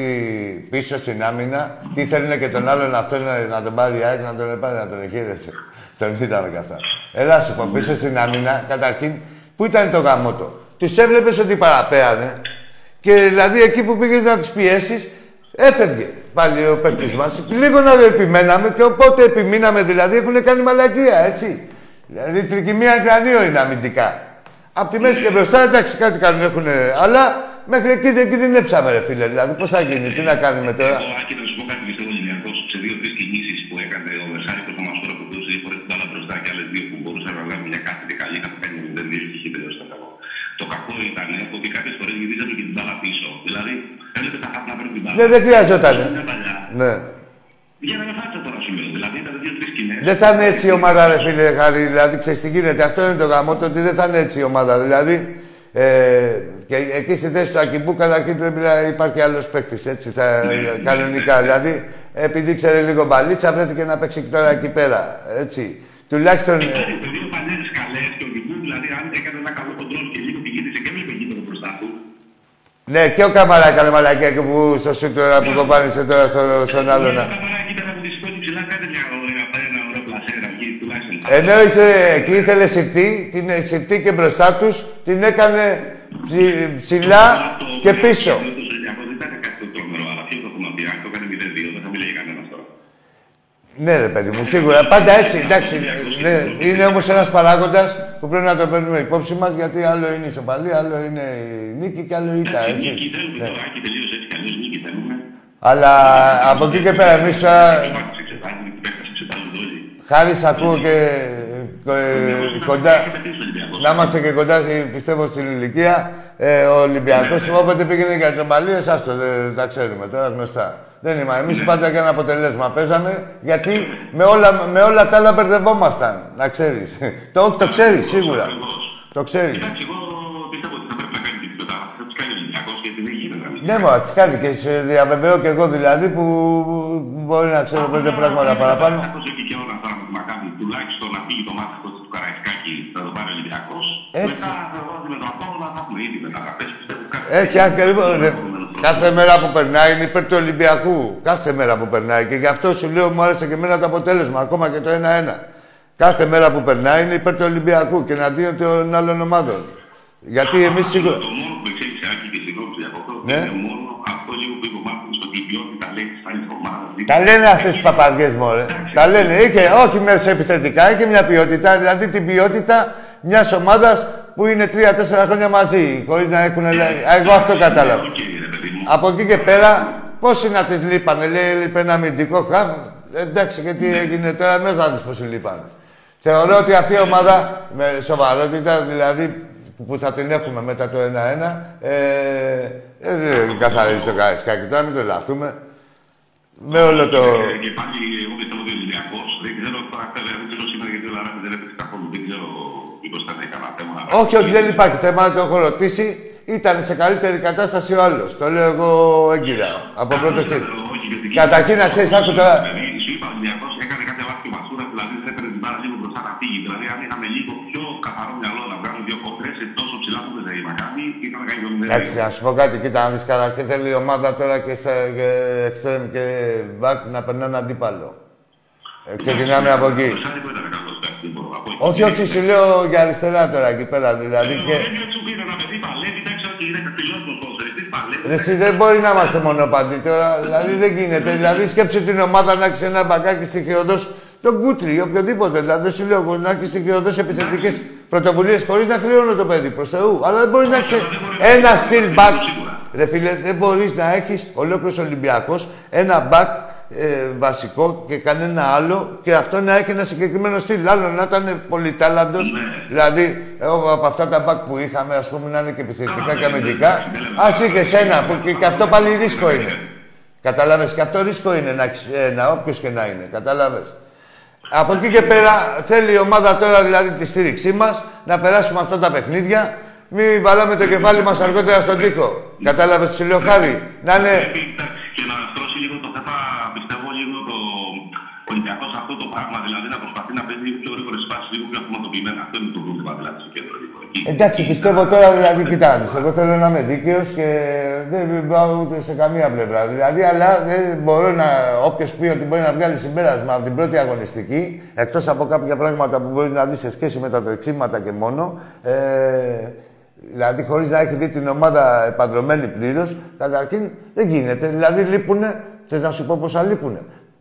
πίσω 0.70 0.98
στην 0.98 1.24
άμυνα, 1.24 1.78
τι 1.94 2.06
θέλουν 2.06 2.40
και 2.40 2.50
τον 2.50 2.68
άλλον 2.68 2.96
αυτό 2.96 3.18
να, 3.18 3.40
να 3.40 3.62
τον 3.62 3.76
πάρει 3.76 3.98
η 3.98 4.04
ΑΕΚ, 4.04 4.22
να 4.22 4.36
τον 4.36 4.60
πάρει, 4.60 4.76
να 4.76 4.88
τον 4.88 5.02
εχείρεται. 5.02 5.52
Τον 6.00 6.16
είδαμε 6.20 6.50
κι 6.50 6.58
αυτά. 6.58 6.76
Έλα 7.14 7.42
σου 7.42 7.56
πω, 7.56 7.70
πίσω 7.74 7.96
στην 7.96 8.18
άμυνα, 8.18 8.64
καταρχήν, 8.68 9.14
πού 9.56 9.66
ήταν 9.66 9.92
το 9.92 10.00
γαμότο. 10.00 10.60
Τους 10.78 10.98
έβλεπες 10.98 11.40
ότι 11.40 11.56
παραπέανε 11.56 12.42
και 13.00 13.14
δηλαδή 13.14 13.62
εκεί 13.62 13.84
που 13.84 13.98
πήγες 13.98 14.24
να 14.24 14.38
τους 14.38 14.50
πιέσεις, 14.50 15.10
έφευγε 15.56 16.06
πάλι 16.34 16.68
ο 16.68 16.78
παίκτης 16.78 17.14
μας. 17.14 17.44
Λίγο 17.50 17.80
να 17.80 17.92
το 17.92 18.04
επιμέναμε 18.04 18.74
και 18.78 18.84
οπότε 18.84 19.24
επιμείναμε 19.24 19.84
δηλαδή 19.84 20.18
έχουν 20.18 20.44
κάνει 20.44 20.62
μαλακία, 20.62 21.18
έτσι. 21.26 21.70
Δηλαδή 22.08 22.44
τρικυμία 22.44 22.98
κρανίο 22.98 23.44
είναι 23.44 23.60
αμυντικά. 23.60 24.29
Απ' 24.82 24.90
τη 24.92 24.98
μέση 25.04 25.20
και 25.26 25.32
μπροστά 25.36 25.58
εντάξει 25.68 25.94
κάτι 26.04 26.18
κάνουν, 26.24 26.42
έχουν. 26.50 26.68
Αλλά 27.04 27.22
μέχρι 27.74 27.90
εκεί 27.98 28.10
δεν 28.18 28.26
κινδυνεύσαμε, 28.32 28.90
ρε 28.96 29.02
φίλε. 29.08 29.26
Δηλαδή 29.34 29.54
πώς 29.60 29.70
θα 29.76 29.82
γίνει, 29.90 30.08
τι 30.16 30.22
να 30.32 30.36
κάνουμε 30.44 30.72
τώρα; 30.80 30.98
Εγώ, 31.02 31.12
Άκη, 31.22 31.34
να 31.40 31.44
σου 31.48 31.56
πω 31.58 31.64
κάτι 31.72 31.84
πιστεύω 31.88 32.10
Ολυμπιακό 32.16 32.50
σε 32.72 32.78
δύο-τρει 32.84 33.10
κινήσεις 33.18 33.60
που 33.68 33.76
έκανε 33.86 34.12
ο 34.24 34.26
Μεσάρικο 34.34 34.72
ο 34.82 34.84
Μαστόρα 34.88 35.14
που 35.18 35.26
δώσε 35.32 35.48
δύο 35.52 35.60
φορέ 35.64 35.76
την 35.82 35.88
μπάλα 35.90 36.06
μπροστά 36.12 36.36
και 36.44 36.50
άλλες 36.54 36.68
δύο 36.74 36.84
που 36.90 36.98
μπορούσαν 37.04 37.32
να 37.38 37.42
βγάλουν 37.46 37.66
μια 37.72 37.82
κάθετη 37.88 38.14
καλή 38.22 38.38
να 38.46 38.50
κάνει 38.62 38.78
με 38.86 38.90
δεν 38.98 39.06
είχε 39.14 39.28
είχε 39.36 39.50
τελειώσει 39.54 39.78
το 39.82 39.88
κακό. 39.92 40.10
Το 40.60 40.66
κακό 40.74 40.94
ήταν 41.12 41.28
ότι 41.56 41.68
κάποιες 41.76 41.96
φορές 42.00 42.16
γυρίζαμε 42.20 42.54
και 42.58 42.66
την 42.68 42.74
μπάλα 42.76 42.94
πίσω. 43.04 43.28
Δηλαδή, 43.48 43.74
έβλεπε 44.18 44.38
τα 44.44 44.50
χάπια 44.54 44.70
να 44.72 44.76
παίρνουν 44.78 44.94
την 44.96 45.02
μπάλα. 45.04 45.16
Ναι, 45.20 45.26
δεν 45.34 45.40
χρειαζόταν. 45.46 45.96
Είναι 46.00 46.24
παλιά. 46.30 46.56
Ναι. 46.82 46.92
Για 47.88 47.98
να 48.00 48.04
με 48.08 48.14
φάτε 48.20 48.38
τώρα 48.46 48.60
σου 48.66 48.72
λέω. 48.78 48.90
Δηλαδή, 48.98 49.18
ήταν 49.24 49.29
δύο-τρει 49.29 49.29
σκηνέ. 49.29 49.29
Δεν 50.04 50.16
θα 50.16 50.30
είναι 50.30 50.46
έτσι 50.46 50.68
η 50.68 50.72
ομάδα, 50.72 51.08
ρε 51.08 51.18
φίλε, 51.18 51.52
Χαρή. 51.58 51.86
Δηλαδή, 51.86 52.18
ξέρεις 52.18 52.42
τι 52.42 52.50
γίνεται. 52.50 52.84
Αυτό 52.84 53.02
είναι 53.06 53.14
το 53.14 53.26
γαμό, 53.26 53.56
το 53.56 53.66
ότι 53.66 53.80
δεν 53.82 53.94
θα 53.94 54.06
είναι 54.08 54.18
έτσι 54.18 54.40
η 54.40 54.44
ομάδα. 54.44 54.80
Δηλαδή, 54.80 55.40
ε, 55.74 55.84
και 56.68 56.76
εκεί 56.94 57.16
στη 57.16 57.28
θέση 57.28 57.52
του 57.52 57.60
Ακυμπού, 57.60 57.96
καταρχήν 57.96 58.38
πρέπει 58.38 58.60
να 58.60 58.82
υπάρχει 58.82 59.22
άλλος 59.22 59.48
παίκτης. 59.48 59.86
Έτσι, 59.86 60.10
θα, 60.10 60.44
κανονικά. 60.84 61.42
Δηλαδή, 61.42 61.90
επειδή 62.14 62.56
ξέρει 62.56 62.80
λίγο 62.86 63.06
μπαλίτσα, 63.06 63.54
βρέθηκε 63.54 63.84
να 63.84 63.98
παίξει 63.98 64.22
και 64.22 64.30
τώρα 64.32 64.50
εκεί 64.52 64.70
πέρα. 64.70 65.20
Έτσι. 65.40 65.82
Τουλάχιστον. 66.10 66.60
ε, 66.62 66.64
Οι 66.64 66.68
δύο 67.14 67.26
παλιέ 67.34 67.58
καλέ 67.80 68.02
και 68.18 68.24
ο 68.28 68.30
Γιμπού, 68.34 68.54
δηλαδή, 68.66 68.88
αν 68.98 69.04
έκανε 69.20 69.38
ένα 69.44 69.52
καλό 69.58 69.72
κοντρόλ 69.80 70.06
και 70.14 70.20
λίγο 70.28 70.40
πηγαίνησε 70.46 70.80
και 70.84 70.90
έβλεπε 70.92 71.14
γύρω 71.20 71.42
μπροστά 71.48 71.70
του. 71.80 71.88
Ναι, 72.94 73.04
και 73.16 73.24
ο 73.24 73.32
Καμαρά 73.38 73.68
έκανε 73.74 73.90
μαλακία 73.96 74.32
και 74.36 74.42
που 74.48 74.76
στο 74.84 74.94
σουτ 75.00 75.16
τώρα 75.20 75.38
που 75.44 75.52
κοπάνισε 75.60 76.02
τώρα 76.12 76.26
στο, 76.34 76.42
στον 76.72 76.90
άλλον. 76.96 77.16
Ενώ 81.32 81.62
είσαι, 81.64 81.86
εκεί 82.16 82.32
ήθελε 82.36 82.68
συρτή, 82.68 83.30
την 83.34 83.50
ε, 83.50 83.62
συρτή 83.62 84.02
και 84.04 84.12
μπροστά 84.12 84.54
του, 84.60 84.70
την 85.06 85.24
έκανε 85.24 85.64
ψη- 86.24 86.82
ψηλά 86.82 87.24
και 87.82 87.94
πίσω. 87.94 88.34
Δεν 88.44 89.16
ήταν 89.18 89.30
κάτι 89.46 89.58
το 89.60 89.68
τρομερό, 89.76 90.06
αλλά 90.12 90.24
ποιο 90.28 90.38
το 90.44 90.48
έχουμε 90.52 90.68
πει, 90.76 90.84
αν 90.92 90.98
το 91.04 91.08
έκανε 91.12 91.26
0-2, 91.32 91.70
δεν 91.76 91.82
θα 91.86 91.90
μιλάει 91.94 92.14
κανένα 92.20 92.42
τώρα. 92.52 92.66
Ναι, 93.86 93.94
ρε 94.06 94.10
παιδί 94.14 94.30
μου, 94.36 94.44
σίγουρα. 94.54 94.80
Πάντα 94.94 95.12
έτσι, 95.22 95.38
εντάξει. 95.46 95.76
Ναι, 96.26 96.36
είναι 96.68 96.86
όμω 96.92 97.00
ένα 97.16 97.24
παράγοντα 97.38 97.84
που 98.20 98.28
πρέπει 98.32 98.46
να 98.52 98.56
το 98.60 98.66
παίρνουμε 98.72 99.00
υπόψη 99.08 99.34
μα 99.42 99.48
γιατί 99.60 99.80
άλλο 99.92 100.06
είναι 100.14 100.26
η 100.30 100.32
ισοπαλία, 100.36 100.76
άλλο 100.82 100.98
είναι 101.08 101.26
η 101.44 101.74
νίκη 101.82 102.02
και 102.08 102.16
άλλο 102.20 102.32
η 102.38 102.40
ήττα. 102.46 102.60
Νίκη 102.68 102.88
Έτσι. 102.92 103.10
θέλουμε 103.16 103.38
Ναι. 103.42 103.48
τώρα, 103.50 103.62
Άκη, 103.68 103.80
τελείως 103.86 104.08
έτσι 104.16 104.26
κι 104.30 104.36
αλλιώς 104.38 104.56
νίκη 104.62 104.78
θέλουμε. 104.86 105.14
Αλλά 105.70 105.92
από 106.52 106.64
εκεί 106.68 106.80
και 106.86 106.94
πέρα, 107.00 107.14
εμεί 107.20 107.30
Οι 107.30 107.34
παίκτες 110.10 110.32
εξετάζουν, 110.32 110.34
οι 110.34 110.34
παίκτες 110.34 110.34
εξετάζουν 110.34 110.34
όλοι. 110.34 110.34
χάρη 110.34 110.36
σ' 110.36 110.44
ακούω 110.44 110.78
και 110.78 111.20
ε, 111.86 112.66
κοντά, 112.66 113.04
να 113.82 113.92
είμαστε 113.92 114.22
και 114.22 114.32
κοντά, 114.32 114.62
πιστεύω, 114.94 115.28
στην 115.28 115.52
ηλικία. 115.52 116.12
Ε, 116.38 116.64
ο 116.66 116.82
Ολυμπιακός, 116.82 117.50
όποτε 117.50 117.86
πήγαινε 117.86 118.16
για 118.16 118.32
τι 118.32 118.40
αμπαλίε, 118.40 118.78
άστο, 118.78 119.16
δεν 119.16 119.56
τα 119.56 119.68
ξέρουμε 119.68 120.08
τώρα 120.08 120.28
γνωστά. 120.28 120.78
Δεν 121.02 121.20
είμαστε. 121.20 121.44
Εμείς 121.44 121.64
πάντα 121.64 121.90
για 121.90 122.00
ένα 122.00 122.10
αποτελέσμα 122.10 122.70
παίζαμε, 122.70 123.24
γιατί 123.42 123.88
με 124.12 124.24
όλα, 124.24 124.68
με 124.74 124.82
όλα 124.82 125.10
τα 125.10 125.18
άλλα 125.18 125.34
μπερδευόμασταν. 125.34 126.22
Να 126.38 126.48
ξέρεις. 126.48 126.98
το, 127.34 127.52
το 127.60 127.68
ξέρεις, 127.68 128.10
σίγουρα. 128.10 128.48
Το 129.14 129.24
ξέρεις. 129.24 129.56
Εντάξει, 129.56 129.82
εγώ 129.88 129.98
πιστεύω 130.52 130.76
ότι 130.76 130.86
θα 130.90 130.96
πρέπει 130.96 131.14
να 131.18 131.22
κάνει 131.26 131.40
τίποτα. 131.46 131.76
Θα 131.98 132.04
τους 132.06 132.16
κάνει 132.20 132.32
ο 132.32 132.36
Ολυμπιακός 132.36 132.78
γιατί 132.84 133.02
δεν 133.02 133.14
γίνεται. 133.14 133.29
Ναι, 133.70 133.78
μου 133.80 133.88
τις 134.02 134.14
κάνει 134.20 134.36
και 134.44 134.52
σε 134.54 134.72
διαβεβαιώ 134.90 135.38
και 135.44 135.48
εγώ 135.54 135.66
δηλαδή 135.76 136.08
που 136.16 136.24
μπορεί 137.26 137.50
να 137.58 137.64
ξέρω 137.64 137.86
πέντε 137.94 138.12
πράγματα 138.20 138.56
παραπάνω. 138.62 138.96
Θα 139.02 139.08
έχω 139.10 139.20
και 139.26 139.44
καιρό 139.50 139.64
να 139.72 139.76
τώρα 139.82 139.96
με 140.00 140.04
τη 140.08 140.12
Μακάμπη 140.18 140.48
τουλάχιστον 140.60 141.08
να 141.16 141.20
φύγει 141.26 141.44
το 141.50 141.54
μάτι 141.58 141.74
αυτό 141.78 141.90
του 141.96 142.04
Καραϊσκάκη 142.14 142.74
θα 142.94 143.02
το 143.06 143.12
πάρει 143.16 143.30
ο 143.32 143.36
Ολυμπιακός. 143.38 143.86
Έτσι. 144.24 144.42
Μετά 144.44 144.54
θα 144.74 144.80
βάζει 144.88 145.08
με 145.14 145.18
τον 145.22 145.28
Απόλλωνα 145.34 145.68
θα 145.74 145.80
έχουμε 145.84 146.00
ήδη 146.08 146.18
μεταγραφές 146.26 146.70
πιστεύω. 146.78 147.04
κάτι. 147.12 147.26
Έτσι 147.42 147.58
ακριβώς. 147.70 148.10
ρε. 148.24 148.30
Κάθε 148.88 149.08
μέρα 149.18 149.34
που 149.42 149.50
περνάει 149.58 149.90
είναι 149.94 150.06
υπέρ 150.10 150.24
του 150.30 150.38
Ολυμπιακού. 150.44 150.98
Κάθε 151.30 151.52
μέρα 151.60 151.74
που 151.80 151.88
περνάει. 151.94 152.24
Και 152.30 152.38
γι' 152.44 152.52
αυτό 152.56 152.68
σου 152.80 152.88
λέω 152.96 153.08
μου 153.14 153.22
άρεσε 153.26 153.44
και 153.50 153.56
εμένα 153.60 153.76
το 153.82 153.86
αποτέλεσμα, 153.92 154.40
ακόμα 154.46 154.66
και 154.74 154.80
το 154.86 154.90
1-1. 154.90 155.36
Κάθε 156.04 156.24
μέρα 156.32 156.48
που 156.54 156.62
περνάει 156.68 157.00
είναι 157.04 157.16
υπέρ 157.22 157.34
του 157.40 157.46
Ολυμπιακού 157.52 157.98
και 158.08 158.14
εναντίον 158.18 158.54
των 158.62 158.96
άλλων 159.00 159.18
ομάδων. 159.28 159.60
Γιατί 160.36 160.58
εμείς 160.70 160.86
σίγουρα. 160.94 161.18
Το 161.26 161.30
μόνο 161.40 161.54
που 161.62 161.68
εξήγησε 161.72 162.06
Άκη 162.12 162.28
και 162.34 162.40
συγγνώμη 162.46 162.70
που 162.72 162.78
διακόπτω 162.82 163.12
Ναι. 163.30 163.40
είναι 163.40 163.52
μόνο 163.68 163.88
αυτό 164.14 164.32
λίγο 164.42 164.54
που 164.60 164.66
είπε 164.68 164.78
ο 164.82 164.84
Μάρκος 164.88 165.14
στο 165.18 165.26
ότι 165.30 165.38
η 165.44 165.46
ποιότητα 165.50 165.86
λέει 165.96 166.08
τη 166.14 166.20
άλλη 166.30 166.44
ομάδα. 166.56 166.86
Τα 167.12 167.18
λένε 167.26 167.46
αυτές 167.56 167.72
τις 167.76 167.82
παπαριές 167.88 168.32
μου, 168.40 168.48
ρε. 168.58 168.66
Τα 168.98 169.04
λένε. 169.14 169.34
Είχε, 169.46 169.64
όχι 169.86 170.00
μέσα 170.08 170.20
σε 170.26 170.32
επιθετικά, 170.38 170.92
είχε 170.92 171.06
μια 171.14 171.24
ποιότητα. 171.30 171.70
Δηλαδή 171.82 172.06
την 172.16 172.24
ποιότητα 172.30 172.78
μιας 173.22 173.52
ομάδας 173.60 173.98
που 174.36 174.46
είναι 174.52 174.66
3-4 174.74 175.26
χρόνια 175.28 175.50
μαζί, 175.50 176.04
χωρίς 176.08 176.28
να 176.36 176.40
έχουν. 176.48 176.66
Εγώ 177.20 177.32
αυτό 177.40 177.54
κατάλαβα. 177.58 178.02
Οκ, 178.04 178.18
ρε 178.18 178.48
παιδί 178.52 178.70
μου. 178.76 178.84
Από 178.96 179.08
εκεί 179.14 179.26
και 179.26 179.38
πέρα, 179.38 179.72
πόσοι 180.20 180.50
να 180.50 180.64
τις 180.64 180.80
λείπανε, 180.92 181.26
λέει, 181.28 181.54
λείπει 181.62 181.80
ένα 181.80 181.94
αμυντικό 181.94 182.42
χαφ. 182.52 182.70
Εντάξει, 183.16 183.62
και 183.62 183.74
τι 183.74 183.98
έγινε 183.98 184.34
τώρα, 184.34 184.60
μέσα 184.60 184.76
να 184.76 184.88
δεις 184.88 185.02
πόσοι 185.02 185.24
λείπανε. 185.24 185.62
Θεωρώ 186.18 186.58
ότι 186.58 186.74
αυτή 186.74 186.94
η 186.94 187.00
ομάδα, 187.00 187.62
με 187.78 187.98
σοβαρότητα, 188.02 188.82
δηλαδή, 188.82 189.44
που- 189.78 189.86
που 189.86 189.98
θα 190.02 190.14
την 190.14 190.32
έχουμε 190.32 190.62
μετά 190.62 190.90
το 190.90 190.98
1-1, 191.00 191.76
ε, 191.82 191.92
ε, 193.00 193.46
δεν 193.50 193.58
καθαρίζει 193.64 194.04
το 194.10 194.14
Καραϊσκάκι 194.20 194.66
τώρα, 194.72 194.82
μην 194.86 194.94
το 194.98 195.04
λαθούμε. 195.12 195.48
Με 196.72 196.82
όλο 196.90 197.04
το... 197.14 197.18
Ε, 197.18 197.58
Και 197.66 197.72
πάλι 197.80 198.00
εγώ 198.26 198.34
πιστεύω 198.40 198.62
ότι 198.64 198.72
ο 198.74 198.78
Ολυμπιακό 198.80 199.20
δεν 199.44 199.52
ξέρω 199.58 199.78
τώρα 199.92 200.06
βέβαια 200.16 200.36
δεν 200.40 200.46
ξέρω 200.50 200.64
σήμερα 200.72 200.90
γιατί 200.94 201.06
ο 201.12 201.14
Λαράκη 201.16 201.40
δεν 201.46 201.54
έπαιξε 201.56 201.76
καθόλου. 201.82 202.06
Δεν 202.14 202.22
ξέρω 202.26 202.46
μήπως 203.04 203.22
ήταν 203.26 203.36
κανένα 203.54 203.72
θέμα. 203.78 203.94
Όχι, 204.22 204.36
όχι, 204.42 204.52
δεν 204.58 204.66
υπάρχει 204.74 204.98
θέμα, 205.06 205.22
το 205.36 205.40
έχω 205.46 205.58
ρωτήσει. 205.68 206.06
Ήταν 206.58 206.76
σε 206.90 206.94
καλύτερη 207.04 207.38
κατάσταση 207.48 207.92
ο 208.00 208.02
άλλος. 208.08 208.30
Το 208.40 208.46
λέω 208.56 208.70
εγώ 208.74 208.90
έγκυρα, 209.36 209.70
από 210.02 210.14
πρώτο 210.24 210.42
χέρι. 210.50 210.66
Όχι, 210.94 211.06
γιατί 211.12 211.28
Καταρχήν, 211.42 211.78
να 211.84 211.88
ξέρεις, 211.94 212.12
άκου 212.20 212.32
τώρα. 212.40 212.56
Δηλαδή, 212.62 212.86
σου 213.04 213.12
είπα 213.14 213.26
ο 213.28 213.30
Ολυμπιακός 213.34 213.72
Εντάξει, 221.84 222.18
να 222.18 222.30
σου 222.30 222.42
πω 222.44 222.54
κάτι, 222.54 222.78
κοίτα 222.78 223.04
να 223.04 223.10
δεις 223.10 223.26
καλά 223.26 223.50
και 223.50 223.64
θέλει 223.64 223.90
η 223.90 223.94
ομάδα 223.94 224.36
τώρα 224.36 224.60
και 224.60 224.76
σε 224.76 224.94
και 225.18 225.28
extreme 225.70 226.08
και 226.14 226.24
back 226.82 226.98
να 227.12 227.22
περνάνε 227.22 227.58
αντίπαλο. 227.58 228.16
Ε, 229.06 229.16
ξεκινάμε 229.24 229.72
από 229.72 229.86
εκεί. 229.86 230.10
Το 230.10 230.22
Σάρικο 230.26 230.50
ήταν 230.54 230.66
καλός 230.76 230.98
παίκτης, 231.02 231.20
δεν 231.22 231.32
μπορώ 231.32 231.50
να 231.50 231.60
πω. 231.64 231.88
Όχι, 231.88 232.04
όχι, 232.04 232.26
σου 232.26 232.42
λέω 232.50 232.86
για 232.90 233.02
αριστερά 233.02 233.50
τώρα 233.50 233.68
εκεί 233.68 233.86
πέρα, 233.86 234.10
δηλαδή 234.16 234.54
και... 234.66 234.74
Ο 234.74 234.80
Έντρεξ 234.88 235.14
σου 235.16 235.22
πήρε 235.26 235.42
ένα 235.48 235.56
παιδί 235.60 235.78
παλεύει, 235.86 236.20
εντάξει, 236.24 236.46
ότι 236.54 236.64
είναι 236.70 236.82
τελειώσιμος 236.98 237.36
ποδοσφαιριστής, 237.42 237.88
παλεύει. 237.94 238.28
Ρε, 238.28 238.34
Εσύ 238.34 238.54
δεν 238.64 238.74
μπορεί 238.78 239.00
να 239.06 239.10
είμαστε 239.14 239.40
μονοπαντή 239.48 239.98
τώρα, 240.08 240.28
δηλαδή 240.46 240.74
δεν 240.84 240.92
γίνεται. 240.98 241.30
Δηλαδή 241.40 241.68
σκέψου 241.74 242.00
την 242.10 242.20
ομάδα 242.20 242.52
να 242.62 242.66
έχει 242.70 242.84
ένα 242.92 243.02
μπακάκι 243.08 243.46
στοιχειοδό 243.52 243.96
τον 244.42 244.54
Κούτρι 244.62 244.92
ή 244.98 245.02
οποιοδήποτε. 245.08 245.58
Δηλαδή 245.66 245.82
δεν 245.88 245.94
σου 245.98 246.06
λέω 246.10 246.20
εγώ 246.22 246.34
να 246.38 246.50
έχει 246.50 246.66
στοιχειοδό 246.66 247.10
επιθετικές 247.24 247.76
πρωτοβουλίες 248.10 248.64
χωρίς 248.68 248.88
να 248.88 248.96
χρεώνω 248.96 249.34
το 249.34 249.46
παιδί 249.46 249.70
προς 249.70 249.90
Θεού. 249.90 250.22
Αλλά 250.24 250.40
δεν 250.40 250.50
μπορείς 250.50 250.70
να 250.70 250.78
έχει 250.78 250.96
ένα 251.56 251.76
στυλ 251.76 252.04
back. 252.18 252.68
Ρε 252.94 253.06
φίλε, 253.06 253.36
δεν 253.44 253.56
μπορείς 253.56 253.96
να 253.96 254.14
έχεις 254.14 254.48
ολόκληρος 254.54 254.98
Ολυμπιακός 254.98 255.68
ένα 255.90 256.30
back 256.32 256.48
ε, 256.98 257.30
βασικό 257.40 258.06
και 258.08 258.18
κανένα 258.18 258.64
άλλο 258.64 259.20
και 259.22 259.34
αυτό 259.36 259.62
να 259.62 259.78
έχει 259.78 259.92
ένα 259.92 260.06
συγκεκριμένο 260.06 260.60
στυλ. 260.60 260.88
Άλλο 260.88 261.08
να 261.10 261.24
ήταν 261.24 261.62
πολυτάλαντος, 261.70 262.54
δηλαδή 262.88 263.56
εγώ 263.60 263.94
από 263.94 264.06
αυτά 264.06 264.28
τα 264.28 264.46
back 264.48 264.68
που 264.70 264.78
είχαμε, 264.78 265.16
ας 265.16 265.30
πούμε, 265.30 265.50
να 265.50 265.60
είναι 265.60 265.72
και 265.72 265.82
επιθετικά 265.82 266.36
και 266.36 266.46
αμυντικά. 266.46 266.90
Α 267.36 267.66
είχες 267.66 267.94
ένα 267.94 268.24
που 268.28 268.38
και, 268.44 268.54
και 268.54 268.66
αυτό 268.66 268.88
πάλι 268.88 269.16
ρίσκο 269.16 269.52
είναι. 269.52 269.80
Κατάλαβε 270.42 270.90
και 270.96 271.02
αυτό 271.02 271.22
ρίσκο 271.22 271.56
είναι 271.56 271.72
να 271.72 271.84
έχεις 271.84 272.08
ένα, 272.30 272.52
όποιος 272.52 272.80
και 272.80 272.90
να 272.90 273.06
είναι. 273.06 273.28
Κατάλαβε. 273.32 273.82
Από 274.70 274.94
εκεί 274.94 275.10
και 275.10 275.22
πέρα 275.22 275.54
θέλει 275.86 276.12
η 276.14 276.18
ομάδα 276.18 276.58
τώρα 276.58 276.84
δηλαδή 276.84 277.10
τη 277.20 277.26
στήριξή 277.26 277.72
μας 277.74 278.04
να 278.30 278.40
περάσουμε 278.40 278.80
αυτά 278.80 279.00
τα 279.00 279.12
παιχνίδια. 279.12 279.62
Μην 280.16 280.42
βαλάμε 280.46 280.76
το 280.76 280.88
κεφάλι 280.94 281.22
μας 281.28 281.40
αργότερα 281.46 281.80
στον 281.82 281.98
τοίχο. 282.02 282.28
Κατάλαβες 282.70 283.08
τι 283.10 283.16
σου 283.16 283.26
λέω 283.30 283.40
χάρη; 283.50 283.74
Να 284.08 284.14
είναι 284.18 284.34
Πρέπει, 284.42 284.64
εντάξει, 284.74 285.04
και 285.16 285.24
να 285.30 285.36
στρώσει 285.52 285.78
λίγο 285.84 285.96
το 286.06 286.10
θέμα, 286.16 286.36
πιστεύω 286.76 287.08
λίγο 287.20 287.38
το 287.50 287.58
Ολυμπιακός 288.52 288.92
αυτό 289.02 289.14
το 289.22 289.26
πράγμα, 289.34 289.58
δηλαδή 289.68 289.88
να 289.94 289.98
προσπαθεί 290.04 290.32
να 290.40 290.44
παίζει 290.48 290.64
λίγο 290.68 290.78
πιο 290.84 290.92
γρήγορες 290.96 291.24
φάσεις, 291.30 291.50
λίγο 291.54 291.66
πιο 291.70 291.78
αυτοματοποιημένα. 291.82 292.40
Αυτό 292.46 292.56
είναι 292.60 292.74
το 292.78 292.82
πρόβλημα 292.86 293.12
δηλαδή 293.20 293.38
στο 293.44 293.50
κέντρο. 293.56 293.76
Λίγο 294.14 294.30
εκεί. 294.30 294.32
Εντάξει, 294.32 294.68
πιστεύω 294.68 295.06
τώρα 295.06 295.32
δηλαδή, 295.32 295.64
κοιτάξτε, 295.64 296.18
εγώ 296.18 296.32
θέλω 296.32 296.56
να 296.56 296.68
είμαι 296.68 296.82
δίκαιος 296.82 297.30
και 297.30 297.60
δεν 298.10 298.48
πάω 298.48 298.82
ούτε 298.82 299.02
σε 299.02 299.14
καμία 299.14 299.50
πλευρά. 299.50 299.88
Δηλαδή, 299.88 300.22
αλλά 300.22 300.64
δεν 300.66 300.98
μπορώ 301.04 301.32
να. 301.32 301.46
Όποιος 301.86 302.14
πει 302.14 302.28
ότι 302.28 302.46
μπορεί 302.46 302.62
να 302.62 302.74
βγάλει 302.74 302.98
συμπέρασμα 302.98 303.54
από 303.54 303.64
την 303.64 303.76
πρώτη 303.76 303.98
αγωνιστική, 303.98 304.82
εκτός 304.96 305.28
από 305.28 305.46
κάποια 305.46 305.76
πράγματα 305.76 306.20
που 306.20 306.30
μπορείς 306.30 306.52
να 306.52 306.66
δεις 306.66 306.80
σε 306.80 306.92
σχέση 306.92 307.20
με 307.20 307.30
τα 307.30 307.42
τρεξίματα 307.42 308.00
και 308.00 308.12
μόνο, 308.12 308.60
ε, 308.84 308.92
δηλαδή 310.32 310.64
χωρίς 310.64 310.90
να 310.90 311.00
έχει 311.00 311.16
δει 311.16 311.30
την 311.30 311.48
ομάδα 311.48 312.06
επαντρωμένη 312.08 312.68
πλήρως, 312.68 313.18
καταρχήν 313.38 313.90
δεν 314.14 314.28
γίνεται. 314.28 314.68
Δηλαδή 314.68 315.02
λείπουνε, 315.02 315.64
θες 315.86 316.02
να 316.02 316.12
σου 316.12 316.26
πω 316.26 316.38
πόσα 316.42 316.64
λείπουνε. 316.64 317.00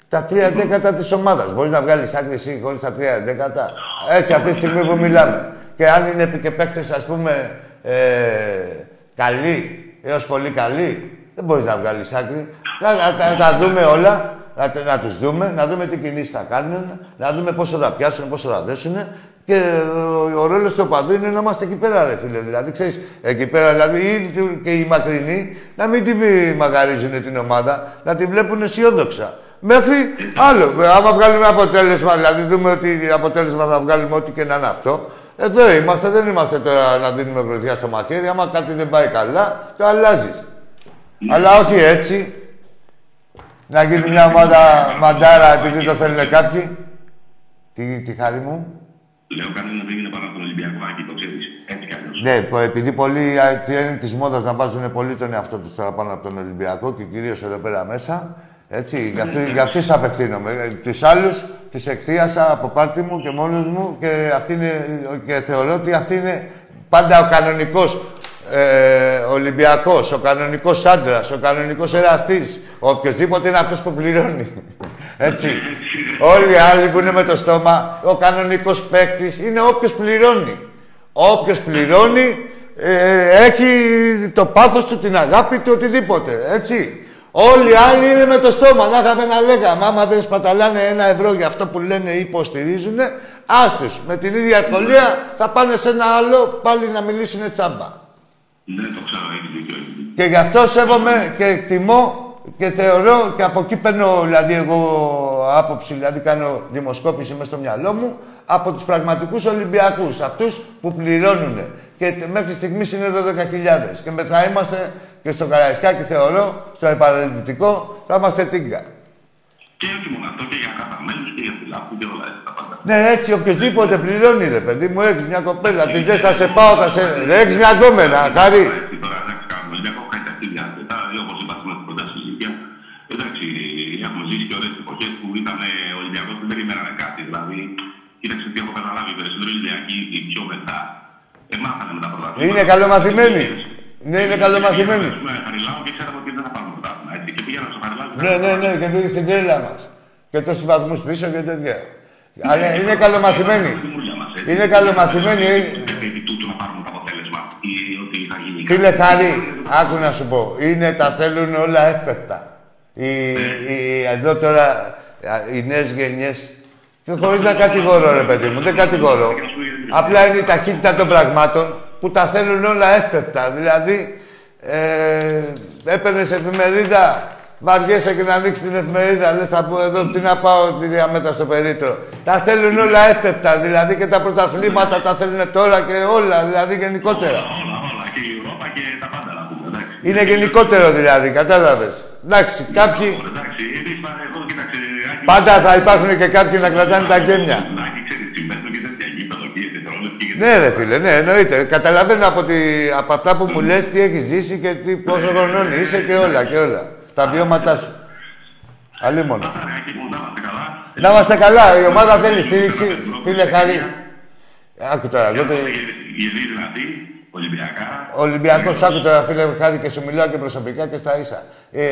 Τα 0.09 0.25
τρία 0.25 0.51
δέκατα 0.51 0.93
της 0.93 1.13
ομάδας. 1.13 1.53
Μπορείς 1.53 1.71
να 1.71 1.81
βγάλεις 1.81 2.15
άκρη 2.15 2.35
εσύ 2.35 2.61
χωρίς 2.63 2.81
τα 2.81 2.93
τρία 2.93 3.21
δέκατα. 3.25 3.71
Έτσι, 4.19 4.33
αυτή 4.33 4.51
τη 4.53 4.57
στιγμή 4.57 4.87
που 4.87 4.97
μιλάμε. 4.97 5.53
Και 5.79 5.89
αν 5.91 6.07
είναι 6.13 6.39
και 6.43 6.51
παίχτε, 6.51 6.81
ας 6.81 7.05
πούμε, 7.07 7.51
ε, 7.83 7.93
καλοί 9.15 9.85
έως 10.03 10.27
πολύ 10.27 10.51
καλοί, 10.51 11.19
δεν 11.35 11.45
μπορείς 11.45 11.65
να 11.65 11.77
βγάλεις 11.77 12.13
άκρη. 12.13 12.49
Να, 12.81 12.93
να, 12.95 13.17
τα- 13.19 13.31
να 13.31 13.37
τα 13.37 13.59
δούμε 13.61 13.85
όλα, 13.85 14.35
να, 14.57 14.71
τα- 14.71 14.83
να 14.83 14.99
τους 14.99 15.19
δούμε, 15.19 15.53
να 15.57 15.67
δούμε 15.67 15.87
τι 15.87 15.97
κινήσεις 15.97 16.31
θα 16.31 16.47
κάνουν, 16.51 17.01
να 17.19 17.33
δούμε 17.33 17.53
πόσο 17.53 17.79
θα 17.79 17.91
πιάσουν, 17.91 18.29
πόσο 18.29 18.49
θα 18.49 18.61
δέσουν. 18.63 18.97
Και 19.45 19.63
ο, 19.97 20.41
ο 20.41 20.47
ρόλος 20.47 20.75
του 20.75 20.83
οπαδού 20.87 21.13
είναι 21.13 21.29
να 21.29 21.41
είμαστε 21.41 21.65
εκεί 21.65 21.75
πέρα, 21.75 22.05
ρε 22.05 22.19
φίλε. 22.23 22.39
Δηλαδή, 22.39 22.71
ξέρεις, 22.73 23.01
εκεί 23.23 23.47
πέρα, 23.47 23.73
δηλαδή, 23.73 23.99
ή 24.01 24.33
και 24.65 24.71
οι 24.71 24.85
μακρινοί, 24.89 25.57
να 25.77 25.87
μην 25.87 26.05
τη 26.05 26.15
μαγαρίζουν 26.57 27.23
την 27.23 27.37
ομάδα, 27.37 27.93
να 28.05 28.15
τη 28.15 28.25
βλέπουν 28.25 28.63
αισιόδοξα. 28.63 29.35
Μέχρι 29.61 29.97
άλλο. 30.37 30.73
Άμα 30.97 31.13
βγάλουμε 31.13 31.47
αποτέλεσμα, 31.47 32.15
δηλαδή 32.17 32.43
δούμε 32.43 32.71
ότι 32.71 33.11
αποτέλεσμα 33.13 33.67
θα 33.67 33.81
βγάλουμε 33.81 34.15
ό,τι 34.15 34.31
και 34.31 34.45
να 34.45 34.57
είναι 34.57 34.67
αυτό. 34.67 35.11
Εδώ 35.41 35.73
είμαστε, 35.73 36.09
δεν 36.09 36.27
είμαστε 36.27 36.59
τώρα 36.59 36.99
να 36.99 37.13
δίνουμε 37.13 37.41
γροθιά 37.41 37.75
στο 37.75 37.89
μαχαίρι. 37.89 38.29
Άμα 38.29 38.51
κάτι 38.53 38.73
δεν 38.73 38.89
πάει 38.89 39.07
καλά, 39.09 39.75
το 39.77 39.85
αλλάζεις. 39.85 40.45
Αλλά 41.31 41.59
όχι 41.59 41.75
έτσι. 41.75 42.33
Να 43.67 43.83
γίνει 43.83 44.11
μια 44.11 44.27
ομάδα 44.27 44.59
μαντάρα 45.01 45.53
επειδή 45.59 45.85
το 45.85 45.95
θέλουν 45.95 46.29
κάποιοι. 46.29 46.77
Τι, 47.75 48.01
τι 48.03 48.15
χάρη 48.15 48.39
μου; 48.39 48.67
Λέω 49.37 49.47
κανένα 49.55 49.85
δεν 49.89 49.99
είναι 49.99 50.09
παρά 50.09 50.33
τον 50.33 50.43
Ολυμπιακό, 50.43 50.79
Άκη, 50.93 51.03
το 51.09 51.15
ξέρεις. 51.15 51.45
Έτσι 51.67 51.87
κι 51.87 51.95
αλλιώς. 51.95 52.21
Ναι, 52.23 52.43
πο- 52.43 52.59
επειδή 52.59 52.93
πολλοί 52.93 53.41
α, 53.41 53.59
τι 53.59 53.73
είναι 53.73 53.99
της 54.01 54.15
μόδας 54.15 54.43
να 54.43 54.55
βάζουν 54.55 54.93
πολύ 54.93 55.15
τον 55.15 55.33
εαυτό 55.33 55.59
τους 55.59 55.75
τώρα 55.75 55.93
πάνω 55.93 56.13
από 56.13 56.29
τον 56.29 56.39
Ολυμπιακό 56.39 56.95
και 56.95 57.05
κυρίως 57.05 57.43
εδώ 57.43 57.57
πέρα 57.57 57.85
μέσα. 57.85 58.37
Έτσι, 58.69 59.11
για, 59.11 59.23
αυτού, 59.23 59.39
για 59.53 59.63
αυτούς 59.63 59.91
απευθύνομαι. 59.91 60.79
Τους 60.83 61.03
άλλους 61.03 61.45
του 61.71 61.83
εκθίασα 61.87 62.53
από 62.53 62.69
πάρτι 62.69 63.03
μου 63.03 63.21
και 63.21 63.31
μόνος 63.31 63.67
μου 63.67 63.97
και, 64.01 64.33
αυτή 64.35 64.53
είναι, 64.53 65.01
και 65.27 65.33
θεωρώ 65.33 65.75
ότι 65.75 65.93
αυτή 65.93 66.15
είναι 66.15 66.51
πάντα 66.89 67.21
ο 67.21 67.29
κανονικός 67.31 68.01
ε, 68.53 69.19
Ολυμπιακός, 69.19 70.13
ο 70.13 70.19
κανονικός 70.19 70.87
άντρας, 70.87 71.31
ο 71.31 71.39
κανονικός 71.39 71.95
εραστής. 71.95 72.61
Οποιοδήποτε 72.79 73.49
είναι 73.49 73.59
αυτός 73.59 73.81
που 73.81 73.93
πληρώνει. 73.93 74.53
Έτσι. 75.19 75.49
Όλοι 76.19 76.53
οι 76.53 76.57
άλλοι 76.73 76.89
που 76.89 76.99
είναι 76.99 77.13
με 77.13 77.23
το 77.23 77.37
στόμα, 77.37 78.01
ο 78.03 78.17
κανονικός 78.17 78.83
παίκτης 78.83 79.39
είναι 79.39 79.61
όποιος 79.61 79.95
πληρώνει. 79.95 80.59
Όποιος 81.13 81.61
πληρώνει 81.61 82.37
ε, 82.77 83.45
έχει 83.45 83.67
το 84.35 84.45
πάθος 84.45 84.85
του, 84.85 84.99
την 84.99 85.17
αγάπη 85.17 85.59
του, 85.59 85.73
οτιδήποτε. 85.75 86.39
Έτσι. 86.55 87.07
Όλοι 87.53 87.71
οι 87.71 87.75
άλλοι 87.75 88.11
είναι 88.11 88.27
με 88.27 88.39
το 88.39 88.51
στόμα. 88.51 88.87
Να 88.87 88.99
είχαμε 88.99 89.25
να 89.25 89.41
λέγαμε. 89.41 89.85
Άμα 89.85 90.07
δεν 90.07 90.23
σπαταλάνε 90.23 90.81
ένα 90.81 91.05
ευρώ 91.05 91.33
για 91.33 91.47
αυτό 91.47 91.67
που 91.67 91.79
λένε 91.79 92.11
ή 92.11 92.21
υποστηρίζουν, 92.21 92.99
Άστους. 93.47 93.93
Με 94.07 94.17
την 94.17 94.35
ίδια 94.35 94.57
ευκολία 94.57 95.19
θα 95.37 95.49
πάνε 95.51 95.77
σε 95.77 95.89
ένα 95.89 96.05
άλλο 96.05 96.61
πάλι 96.63 96.89
να 96.95 97.01
μιλήσουν 97.01 97.41
τσάμπα. 97.53 97.89
Ναι, 98.65 98.83
το 98.83 99.01
ξέρω, 99.05 99.23
έχει 99.39 99.49
δίκιο. 99.57 99.77
έχεις 99.77 99.95
δίκιο. 99.97 100.13
Και 100.17 100.23
γι' 100.25 100.37
αυτό 100.37 100.67
σέβομαι 100.67 101.35
και 101.39 101.45
εκτιμώ 101.45 102.27
και 102.59 102.71
θεωρώ 102.71 103.33
και 103.37 103.43
από 103.43 103.61
εκεί 103.61 103.77
παίρνω 103.77 104.21
δηλαδή 104.25 104.55
εγώ 104.55 104.81
άποψη, 105.55 105.95
δηλαδή 105.95 106.21
κάνω 106.21 106.61
δημοσκόπηση 106.71 107.33
μέσα 107.33 107.45
στο 107.45 107.57
μυαλό 107.57 107.93
μου 107.93 108.19
από 108.47 108.73
τους 108.73 108.85
πραγματικούς 108.85 109.45
Ολυμπιακούς, 109.45 110.21
αυτούς 110.21 110.57
που 110.81 110.93
πληρώνουν. 110.95 111.61
Και 111.99 112.13
τε- 112.13 112.29
μέχρι 112.33 112.53
στιγμής 112.53 112.93
είναι 112.93 113.09
12.000. 113.09 114.01
Και 114.05 114.11
μετά 114.11 114.49
είμαστε 114.51 114.93
και 115.29 115.35
στο 115.39 115.47
Καραϊσκάκι 115.53 116.05
θεωρώ, 116.13 116.45
στο 116.79 116.87
επαραληπτικό, 116.97 117.71
θα 118.09 118.15
είμαστε 118.19 118.45
τίγκα. 118.53 118.81
Και 119.81 119.89
όχι 119.97 120.09
μόνο 120.13 120.25
αυτό, 120.31 120.43
και 120.51 120.59
για 120.63 120.73
καταμένους 120.81 121.29
και 121.37 121.43
για 121.47 121.55
φυλάκους 121.59 121.97
και 122.01 122.07
όλα 122.15 122.25
έτσι 122.31 122.43
τα 122.47 122.53
πάντα. 122.57 122.75
Ναι, 122.89 122.97
έτσι 123.15 123.29
οποιοδήποτε 123.39 123.95
πληρώνει 124.05 124.47
ρε 124.59 124.63
παιδί 124.67 124.87
μου, 124.93 125.01
έχεις 125.09 125.25
μια 125.33 125.41
κοπέλα, 125.49 125.83
τη 125.93 125.99
δες, 126.09 126.21
θα 126.27 126.33
σε 126.41 126.47
πάω, 126.57 126.73
θα 126.81 126.89
σε... 126.95 127.03
Ρε, 127.29 127.37
έχεις 127.43 127.57
μια 127.61 127.71
γκόμενα, 127.77 128.21
χάρη. 128.37 128.63
Έτσι, 128.81 128.97
Τώρα 129.05 129.19
εντάξει, 129.25 129.45
κάνουμε 129.53 129.73
Ολυμπιακό, 129.77 130.01
κάνει 130.13 130.25
τα 130.29 130.35
χίλια 130.39 130.63
αρκετά, 130.69 130.97
όπως 131.25 131.37
είπατε 131.43 131.63
με 131.69 131.75
κοντά 131.89 132.05
στη 132.11 132.19
ηλικίας. 132.23 132.57
Εντάξει, 133.13 133.45
έχουμε 134.07 134.25
ζήσει 134.31 134.45
και 134.49 134.57
ωραίες 134.59 134.75
εποχές 134.83 135.11
που 135.19 135.27
ήταν 135.43 135.59
ε, 135.69 135.73
ο 135.97 135.99
Ολυμπιακός 136.03 136.35
δεν 136.41 136.49
περιμένανε 136.53 136.93
κάτι. 137.03 137.21
Δηλαδή, 137.29 137.59
κοίταξε 138.21 138.47
τι 138.53 138.59
έχω 138.63 138.73
καταλάβει, 138.79 139.11
οι 139.15 139.17
περισσότεροι 139.19 139.51
Ολυμπιακοί, 139.55 139.99
οι 140.15 140.19
πιο 140.31 140.43
μετά, 140.53 140.79
ε, 141.53 141.55
μάθανε 141.65 141.93
με 141.97 142.01
τα 142.05 142.09
πρωταθλήματα. 142.13 142.47
Είναι 142.47 142.63
καλομαθημένοι. 142.73 143.45
Ναι, 144.11 144.19
είναι 144.25 144.37
καλομαθημένοι. 144.45 145.09
Με 145.27 145.33
Χαριλάου 145.45 145.81
και 145.85 145.93
ξέραμε 145.97 146.19
ότι 146.23 146.31
δεν 146.37 146.43
θα 146.47 146.51
πάρουμε 146.55 146.73
πρωτάθλημα, 146.77 147.11
έτσι. 147.17 147.29
Και 147.35 147.43
πήγαιναν 147.47 147.69
στο 147.73 147.81
Χαριλάου. 147.85 148.11
Ναι, 148.23 148.33
ναι, 148.43 148.51
ναι, 148.63 148.71
και 148.81 148.89
πήγε 148.93 149.09
στην 149.15 149.25
τρέλα 149.29 149.57
μας. 149.65 149.81
Και 150.31 150.41
τόσους 150.47 150.67
βαθμούς 150.73 150.99
πίσω 151.07 151.27
και 151.35 151.43
τέτοια. 151.51 151.77
Αλλά 152.51 152.67
είναι 152.79 152.95
καλομαθημένοι. 153.05 153.73
Είναι 154.51 154.67
καλομαθημένοι. 154.75 155.47
Επειδή 155.95 156.19
τούτου 156.29 156.47
να 156.51 156.55
πάρουμε 156.61 156.81
το 156.87 156.91
αποτέλεσμα 156.95 157.41
ή 157.71 157.73
ότι 158.05 158.19
θα 158.31 158.37
γίνει 158.45 158.59
κάτι. 158.63 158.75
Φίλε 158.75 158.91
Χάρη, 159.01 159.31
άκου 159.81 159.97
να 160.05 160.11
σου 160.17 160.25
πω. 160.33 160.41
Είναι, 160.67 160.89
τα 161.01 161.07
θέλουν 161.19 161.51
όλα 161.55 161.83
εύπεπτα. 161.93 162.39
Οι, 162.95 163.11
οι, 163.71 164.05
εδώ 164.15 164.33
τώρα 164.45 164.67
οι 165.53 165.63
νέες 165.71 165.91
γενιές 165.99 166.37
και 167.05 167.13
χωρίς 167.21 167.43
να 167.43 167.53
κατηγορώ 167.65 168.13
ρε 168.13 168.27
παιδί 168.29 168.49
μου, 168.49 168.61
δεν 168.61 168.75
κατηγορώ. 168.77 169.29
Απλά 169.91 170.27
είναι 170.27 170.39
η 170.39 170.43
ταχύτητα 170.43 170.95
των 170.95 171.09
πραγμάτων 171.09 171.67
που 172.01 172.11
τα 172.11 172.25
θέλουν 172.27 172.65
όλα 172.65 172.97
εύπεπτα. 172.97 173.51
Δηλαδή, 173.51 174.21
ε, 174.61 175.43
έπαιρνες 175.85 176.31
εφημερίδα, 176.31 177.29
βαριέσαι 177.59 178.15
και 178.15 178.23
να 178.23 178.35
ανοίξεις 178.35 178.63
την 178.65 178.75
εφημερίδα, 178.75 179.33
λες 179.33 179.49
θα 179.49 179.63
πω 179.65 179.83
εδώ 179.83 180.05
τι 180.05 180.21
να 180.21 180.37
πάω 180.37 180.73
τρία 180.73 181.09
μέτρα 181.13 181.33
στο 181.33 181.45
περίπτωρο. 181.45 181.99
Τα 182.25 182.33
θέλουν 182.33 182.79
όλα 182.79 183.09
εύπεπτα, 183.09 183.57
δηλαδή 183.59 183.97
και 183.97 184.07
τα 184.07 184.21
πρωταθλήματα 184.21 185.01
τα 185.01 185.15
θέλουν 185.15 185.53
τώρα 185.53 185.81
και 185.81 185.93
όλα, 186.19 186.45
δηλαδή 186.45 186.75
γενικότερα. 186.77 187.39
Όλα, 187.39 187.77
όλα. 187.91 188.05
Και 188.15 188.21
η 188.21 188.33
Ευρώπα 188.41 188.67
και 188.75 188.81
τα 189.01 189.09
πάντα 189.15 189.33
να 189.39 189.43
πούμε. 189.49 189.67
Εντάξει. 189.69 189.93
Είναι 190.09 190.23
γενικότερο 190.33 190.91
δηλαδή, 190.91 191.31
κατάλαβες. 191.31 191.95
Εντάξει, 192.27 192.61
κάποιοι... 192.81 193.09
Εντάξει, 193.31 193.63
εμείς 193.79 193.97
πα- 194.03 194.17
εγώ 194.27 194.41
κοίταξε. 194.49 194.77
Άκη, 195.13 195.25
Πάντα 195.25 195.53
θα 195.67 195.73
υπάρχουν 195.83 196.19
και 196.21 196.29
κάποιοι 196.37 196.59
να 196.63 196.71
κρατάνε 196.71 197.07
τα 197.13 197.17
γέμια. 197.27 197.59
Ναι 200.39 200.59
ρε 200.59 200.71
φίλε, 200.71 200.99
ναι, 200.99 201.17
εννοείται. 201.17 201.65
Καταλαβαίνω 201.65 202.27
από, 202.27 202.43
τη, 202.45 202.55
από 202.97 203.13
αυτά 203.13 203.37
που 203.37 203.45
μου 203.53 203.61
λες 203.61 203.91
τι 203.91 204.01
έχεις 204.01 204.23
ζήσει 204.27 204.59
και 204.59 204.75
τι, 204.75 204.97
πόσο 204.97 205.27
χρονών 205.27 205.73
είσαι 205.83 206.03
και 206.03 206.15
όλα 206.15 206.45
και 206.45 206.57
όλα. 206.57 206.89
Τα 207.15 207.27
βιώματά 207.27 207.77
σου. 207.77 207.93
Αλλήμον. 209.01 209.43
Αυτά, 209.45 209.63
ρε, 209.67 209.73
Άκη, 209.81 209.93
μου, 209.99 210.09
να 210.11 210.17
είμαστε 210.19 210.41
καλά. 210.41 210.85
Να 210.95 211.09
είμαστε 211.11 211.37
καλά, 211.37 211.81
η 211.81 211.87
ομάδα 211.87 212.17
θέλει 212.17 212.43
στήριξη. 212.43 212.99
Φίλε 213.25 213.45
Χάρη, 213.45 213.83
άκου 214.93 215.09
τώρα, 215.09 215.29
εδώ 215.29 215.43
το- 215.43 215.53
Γερή 216.17 216.47
δυνατή, 216.53 216.85
Ολυμπιακά. 217.31 218.11
Ο 218.17 218.23
Ολυμπιακός, 218.23 218.83
άκου 218.83 219.01
τώρα 219.01 219.23
φίλε 219.23 219.43
Χάρη 219.61 219.79
και 219.79 219.91
σου 219.91 220.03
μιλάω 220.07 220.29
και 220.29 220.39
προσωπικά 220.39 220.87
και 220.87 220.97
στα 220.97 221.19
ίσα. 221.21 221.43
Ε, 221.73 221.85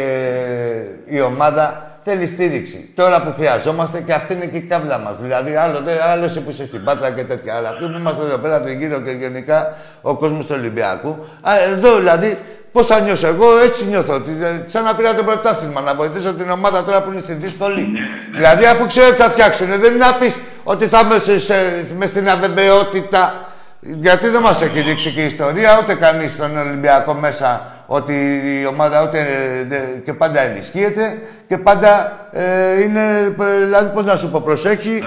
η 1.06 1.20
ομάδα 1.20 1.95
θέλει 2.08 2.26
στήριξη. 2.26 2.90
Τώρα 2.94 3.22
που 3.22 3.32
χρειαζόμαστε 3.36 4.00
και 4.00 4.12
αυτή 4.12 4.32
είναι 4.32 4.46
και 4.46 4.56
η 4.56 4.60
κάβλα 4.60 4.98
μας. 4.98 5.16
Δηλαδή, 5.20 5.54
άλλο, 5.56 5.80
δεν- 5.84 6.00
άλλο 6.12 6.24
εσύ 6.24 6.40
που 6.40 6.50
είσαι 6.50 6.66
στην 6.66 6.84
Πάτρα 6.84 7.10
και 7.10 7.24
τέτοια. 7.24 7.54
Αλλά 7.54 7.68
αυτοί 7.68 7.84
που 7.86 7.98
είμαστε 7.98 8.22
εδώ 8.24 8.36
πέρα 8.36 8.60
τριγύρω 8.62 9.00
και 9.00 9.10
γενικά 9.10 9.76
ο 10.02 10.14
κόσμος 10.16 10.46
του 10.46 10.54
Ολυμπιακού. 10.58 11.26
Α, 11.42 11.50
εδώ 11.72 11.96
δηλαδή, 11.96 12.38
πώς 12.72 12.86
θα 12.86 13.00
νιώσω. 13.00 13.26
Εγώ 13.26 13.58
έτσι 13.58 13.84
νιώθω. 13.84 14.14
Ότι, 14.14 14.30
ε, 14.42 14.62
σαν 14.66 14.84
να 14.84 14.94
πήρα 14.94 15.14
το 15.14 15.22
πρωτάθλημα, 15.22 15.80
να 15.80 15.94
βοηθήσω 15.94 16.32
την 16.32 16.50
ομάδα 16.50 16.84
τώρα 16.84 17.00
που 17.02 17.10
είναι 17.10 17.20
στη 17.20 17.32
δύσκολη. 17.32 17.86
Δηλαδή, 18.34 18.64
αφού 18.66 18.86
ξέρω 18.86 19.06
ότι 19.08 19.16
θα 19.16 19.28
φτιάξουν, 19.30 19.66
δεν 19.66 19.94
είναι 19.94 20.04
να 20.04 20.12
πεις 20.14 20.38
ότι 20.64 20.86
θα 20.86 21.00
είμαι 21.04 21.18
σε- 21.38 21.94
μες 21.96 22.08
στην 22.08 22.28
αβεβαιότητα. 22.30 23.34
Γιατί 23.80 24.28
δεν 24.28 24.40
μας 24.40 24.60
έχει 24.62 24.80
δείξει 24.80 25.10
και 25.10 25.22
η 25.22 25.26
ιστορία, 25.26 25.78
ούτε 25.82 25.94
κανείς 25.94 26.32
στον 26.32 26.58
Ολυμπιακό 26.58 27.14
μέσα 27.14 27.70
ότι 27.86 28.40
η 28.62 28.66
ομάδα 28.66 29.02
ούτε 29.02 29.26
δε- 29.68 29.98
και 30.04 30.12
πάντα 30.12 30.40
ενισχύεται 30.40 31.22
και 31.48 31.58
πάντα 31.58 32.12
ε, 32.32 32.82
είναι, 32.82 33.34
ε, 33.40 33.64
δηλαδή 33.64 33.90
πώς 33.94 34.04
να 34.04 34.16
σου 34.16 34.30
πω, 34.30 34.40
προσέχει, 34.40 35.02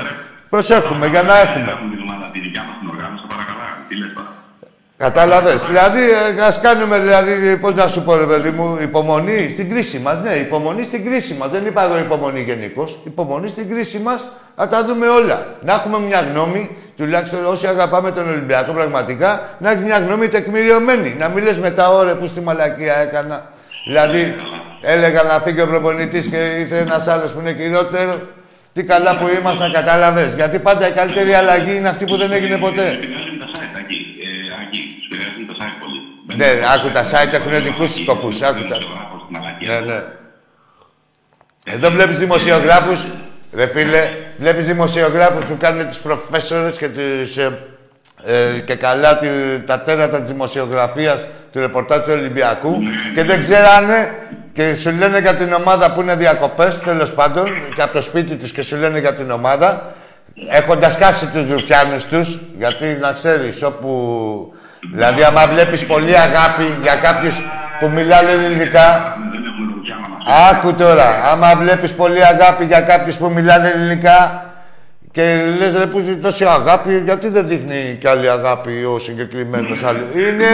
προσέχουμε 0.50 1.08
για 1.08 1.22
να 1.24 1.40
έχουμε. 1.40 1.72
Έχουμε 1.72 1.90
την 1.96 2.02
ομάδα 2.02 2.30
τη 2.34 2.40
δικιά 2.40 2.62
μας 2.64 2.76
την 2.80 2.90
οργάνωση, 2.90 3.24
παρακαλά. 3.30 3.86
Τι 3.90 3.98
λες 3.98 4.14
τώρα; 4.16 4.28
Κατάλαβες. 4.98 5.66
Δηλαδή, 5.68 6.00
ε, 6.38 6.42
ας 6.42 6.60
κάνουμε, 6.62 7.00
δηλαδή, 7.00 7.58
πώς 7.58 7.74
να 7.76 7.88
σου 7.88 8.04
πω, 8.04 8.16
ρε 8.16 8.26
παιδί 8.26 8.50
μου, 8.50 8.78
υπομονή 8.82 9.50
στην 9.54 9.70
κρίση 9.70 10.00
μας. 10.00 10.18
Ναι, 10.24 10.34
υπομονή 10.34 10.84
στην 10.84 11.06
κρίση 11.06 11.36
μας. 11.40 11.50
Δεν 11.50 11.66
είπα 11.66 11.84
εγώ 11.84 11.98
υπομονή 11.98 12.42
γενικώς. 12.42 13.00
Υπομονή 13.06 13.48
στην 13.48 13.70
κρίση 13.70 14.00
μας, 14.00 14.28
να 14.58 14.68
τα 14.68 14.86
δούμε 14.86 15.08
όλα. 15.08 15.46
Να 15.62 15.74
έχουμε 15.74 16.00
μια 16.00 16.22
γνώμη, 16.22 16.78
τουλάχιστον 17.00 17.46
όσοι 17.46 17.68
αγαπάμε 17.68 18.12
τον 18.12 18.30
Ολυμπιακό 18.30 18.74
πραγματικά, 18.74 19.50
να 19.60 19.72
έχεις 19.72 19.84
μια 19.84 20.00
γνώμη 20.00 20.28
τεκμηριωμένη. 20.28 21.16
Να 21.20 21.30
μην 21.30 21.44
λες 21.44 21.58
μετά, 21.58 21.90
ωρε, 21.90 22.16
που 22.16 22.26
στη 22.28 22.42
μαλακία 22.42 22.96
έκανα. 22.96 23.52
Δηλαδή, 23.86 24.36
έλεγα 24.82 25.24
να 25.24 25.40
φύγει 25.40 25.62
ο 25.62 25.68
προπονητής 25.68 26.28
και 26.28 26.38
ήρθε 26.38 26.78
ένας 26.78 27.08
άλλος 27.08 27.32
που 27.32 27.40
είναι 27.40 27.54
χειρότερο. 27.54 28.22
Τι 28.74 28.84
καλά 28.84 29.18
που 29.18 29.28
ήμασταν, 29.40 29.72
κατάλαβες. 29.72 30.34
Γιατί 30.34 30.60
πάντα 30.60 30.88
η 30.88 30.92
καλύτερη 30.92 31.34
αλλαγή 31.34 31.76
είναι 31.76 31.90
αυτή 31.90 32.06
που 32.06 32.18
δεν 32.18 32.32
έγινε 32.32 32.58
ποτέ. 32.58 32.88
Επηρεάζουν 32.88 33.40
τα 33.40 33.46
site, 33.54 33.80
Άκη. 33.80 33.98
Ε, 34.24 34.64
Άκη, 34.64 34.82
τους 34.98 35.06
επηρεάζουν 35.08 35.48
τα 35.48 35.54
site 35.60 35.76
πολύ. 35.82 36.38
Ναι, 36.38 36.50
άκου 36.74 36.90
τα 36.92 37.04
site 37.04 37.34
έχουν 37.34 37.64
δικούς 37.64 37.92
τους 37.92 38.04
σκοπούς. 38.04 38.42
Άκου 38.42 38.68
τα... 38.68 38.78
Ναι, 39.68 39.94
ναι. 39.94 40.04
Εδώ 41.74 41.90
βλέπεις 41.90 42.18
δημοσιογράφους, 42.18 43.06
ρε 43.54 43.68
φίλε, 43.68 44.10
βλέπεις 44.38 44.66
δημοσιογράφους 44.66 45.46
που 45.46 45.58
κάνουν 45.58 45.90
τις 45.90 45.98
προφέσορες 45.98 46.78
και, 46.78 46.88
τις, 46.88 47.38
ε, 47.38 47.60
ε, 48.24 48.60
και 48.60 48.76
καλά 48.76 49.18
τη, 49.18 49.28
τα 49.66 49.82
τέρατα 49.82 50.20
της 50.20 50.30
δημοσιογραφίας 50.30 51.28
του 51.52 51.60
ρεπορτάζ 51.60 52.00
του 52.00 52.12
Ολυμπιακού 52.12 52.78
και 53.16 53.24
δεν 53.24 53.40
ξέρανε 53.40 54.12
και 54.54 54.76
σου 54.76 54.92
λένε 54.92 55.20
για 55.20 55.36
την 55.36 55.54
ομάδα 55.54 55.92
που 55.92 56.02
είναι 56.02 56.16
διακοπές, 56.16 56.80
τέλος 56.80 57.14
πάντων, 57.14 57.50
και 57.76 57.82
από 57.82 57.94
το 57.94 58.02
σπίτι 58.02 58.36
τους 58.36 58.52
και 58.52 58.62
σου 58.62 58.76
λένε 58.76 59.00
για 59.00 59.16
την 59.16 59.32
ομάδα, 59.32 59.94
έχοντας 60.50 60.98
κάσει 60.98 61.26
τους 61.26 61.52
ρουφιάνους 61.52 62.06
τους, 62.06 62.40
γιατί 62.58 62.98
να 63.02 63.12
ξέρεις, 63.12 63.64
όπου... 63.64 64.54
Δηλαδή, 64.94 65.24
άμα 65.24 65.48
βλέπεις 65.48 65.86
πολύ 65.86 66.18
αγάπη 66.18 66.64
για 66.82 66.96
κάποιους 66.96 67.42
που 67.80 67.90
μιλάνε 67.90 68.32
ελληνικά, 68.32 69.18
Δεν 69.90 69.98
έχουμε 69.98 70.16
ρουφιά 70.16 70.26
να 70.26 70.32
μας 70.32 70.52
Άκου 70.52 70.74
τώρα, 70.74 71.24
άμα 71.32 71.56
βλέπεις 71.56 71.94
πολύ 71.94 72.26
αγάπη 72.26 72.66
για 72.66 72.82
κάποιους 72.82 73.18
που 73.18 73.30
μιλάνε 73.30 73.70
ελληνικά 73.70 74.44
και 75.12 75.44
λες 75.58 75.76
ρε 75.76 75.86
που 75.86 76.00
ζει 76.00 76.16
τόση 76.18 76.46
αγάπη, 76.46 77.02
γιατί 77.06 77.28
δεν 77.28 77.48
δείχνει 77.48 77.98
κι 78.00 78.08
άλλη 78.08 78.30
αγάπη 78.30 78.84
ο 78.84 79.00
συγκεκριμένος 79.00 79.84
άλλος; 79.84 80.16
Είναι 80.16 80.46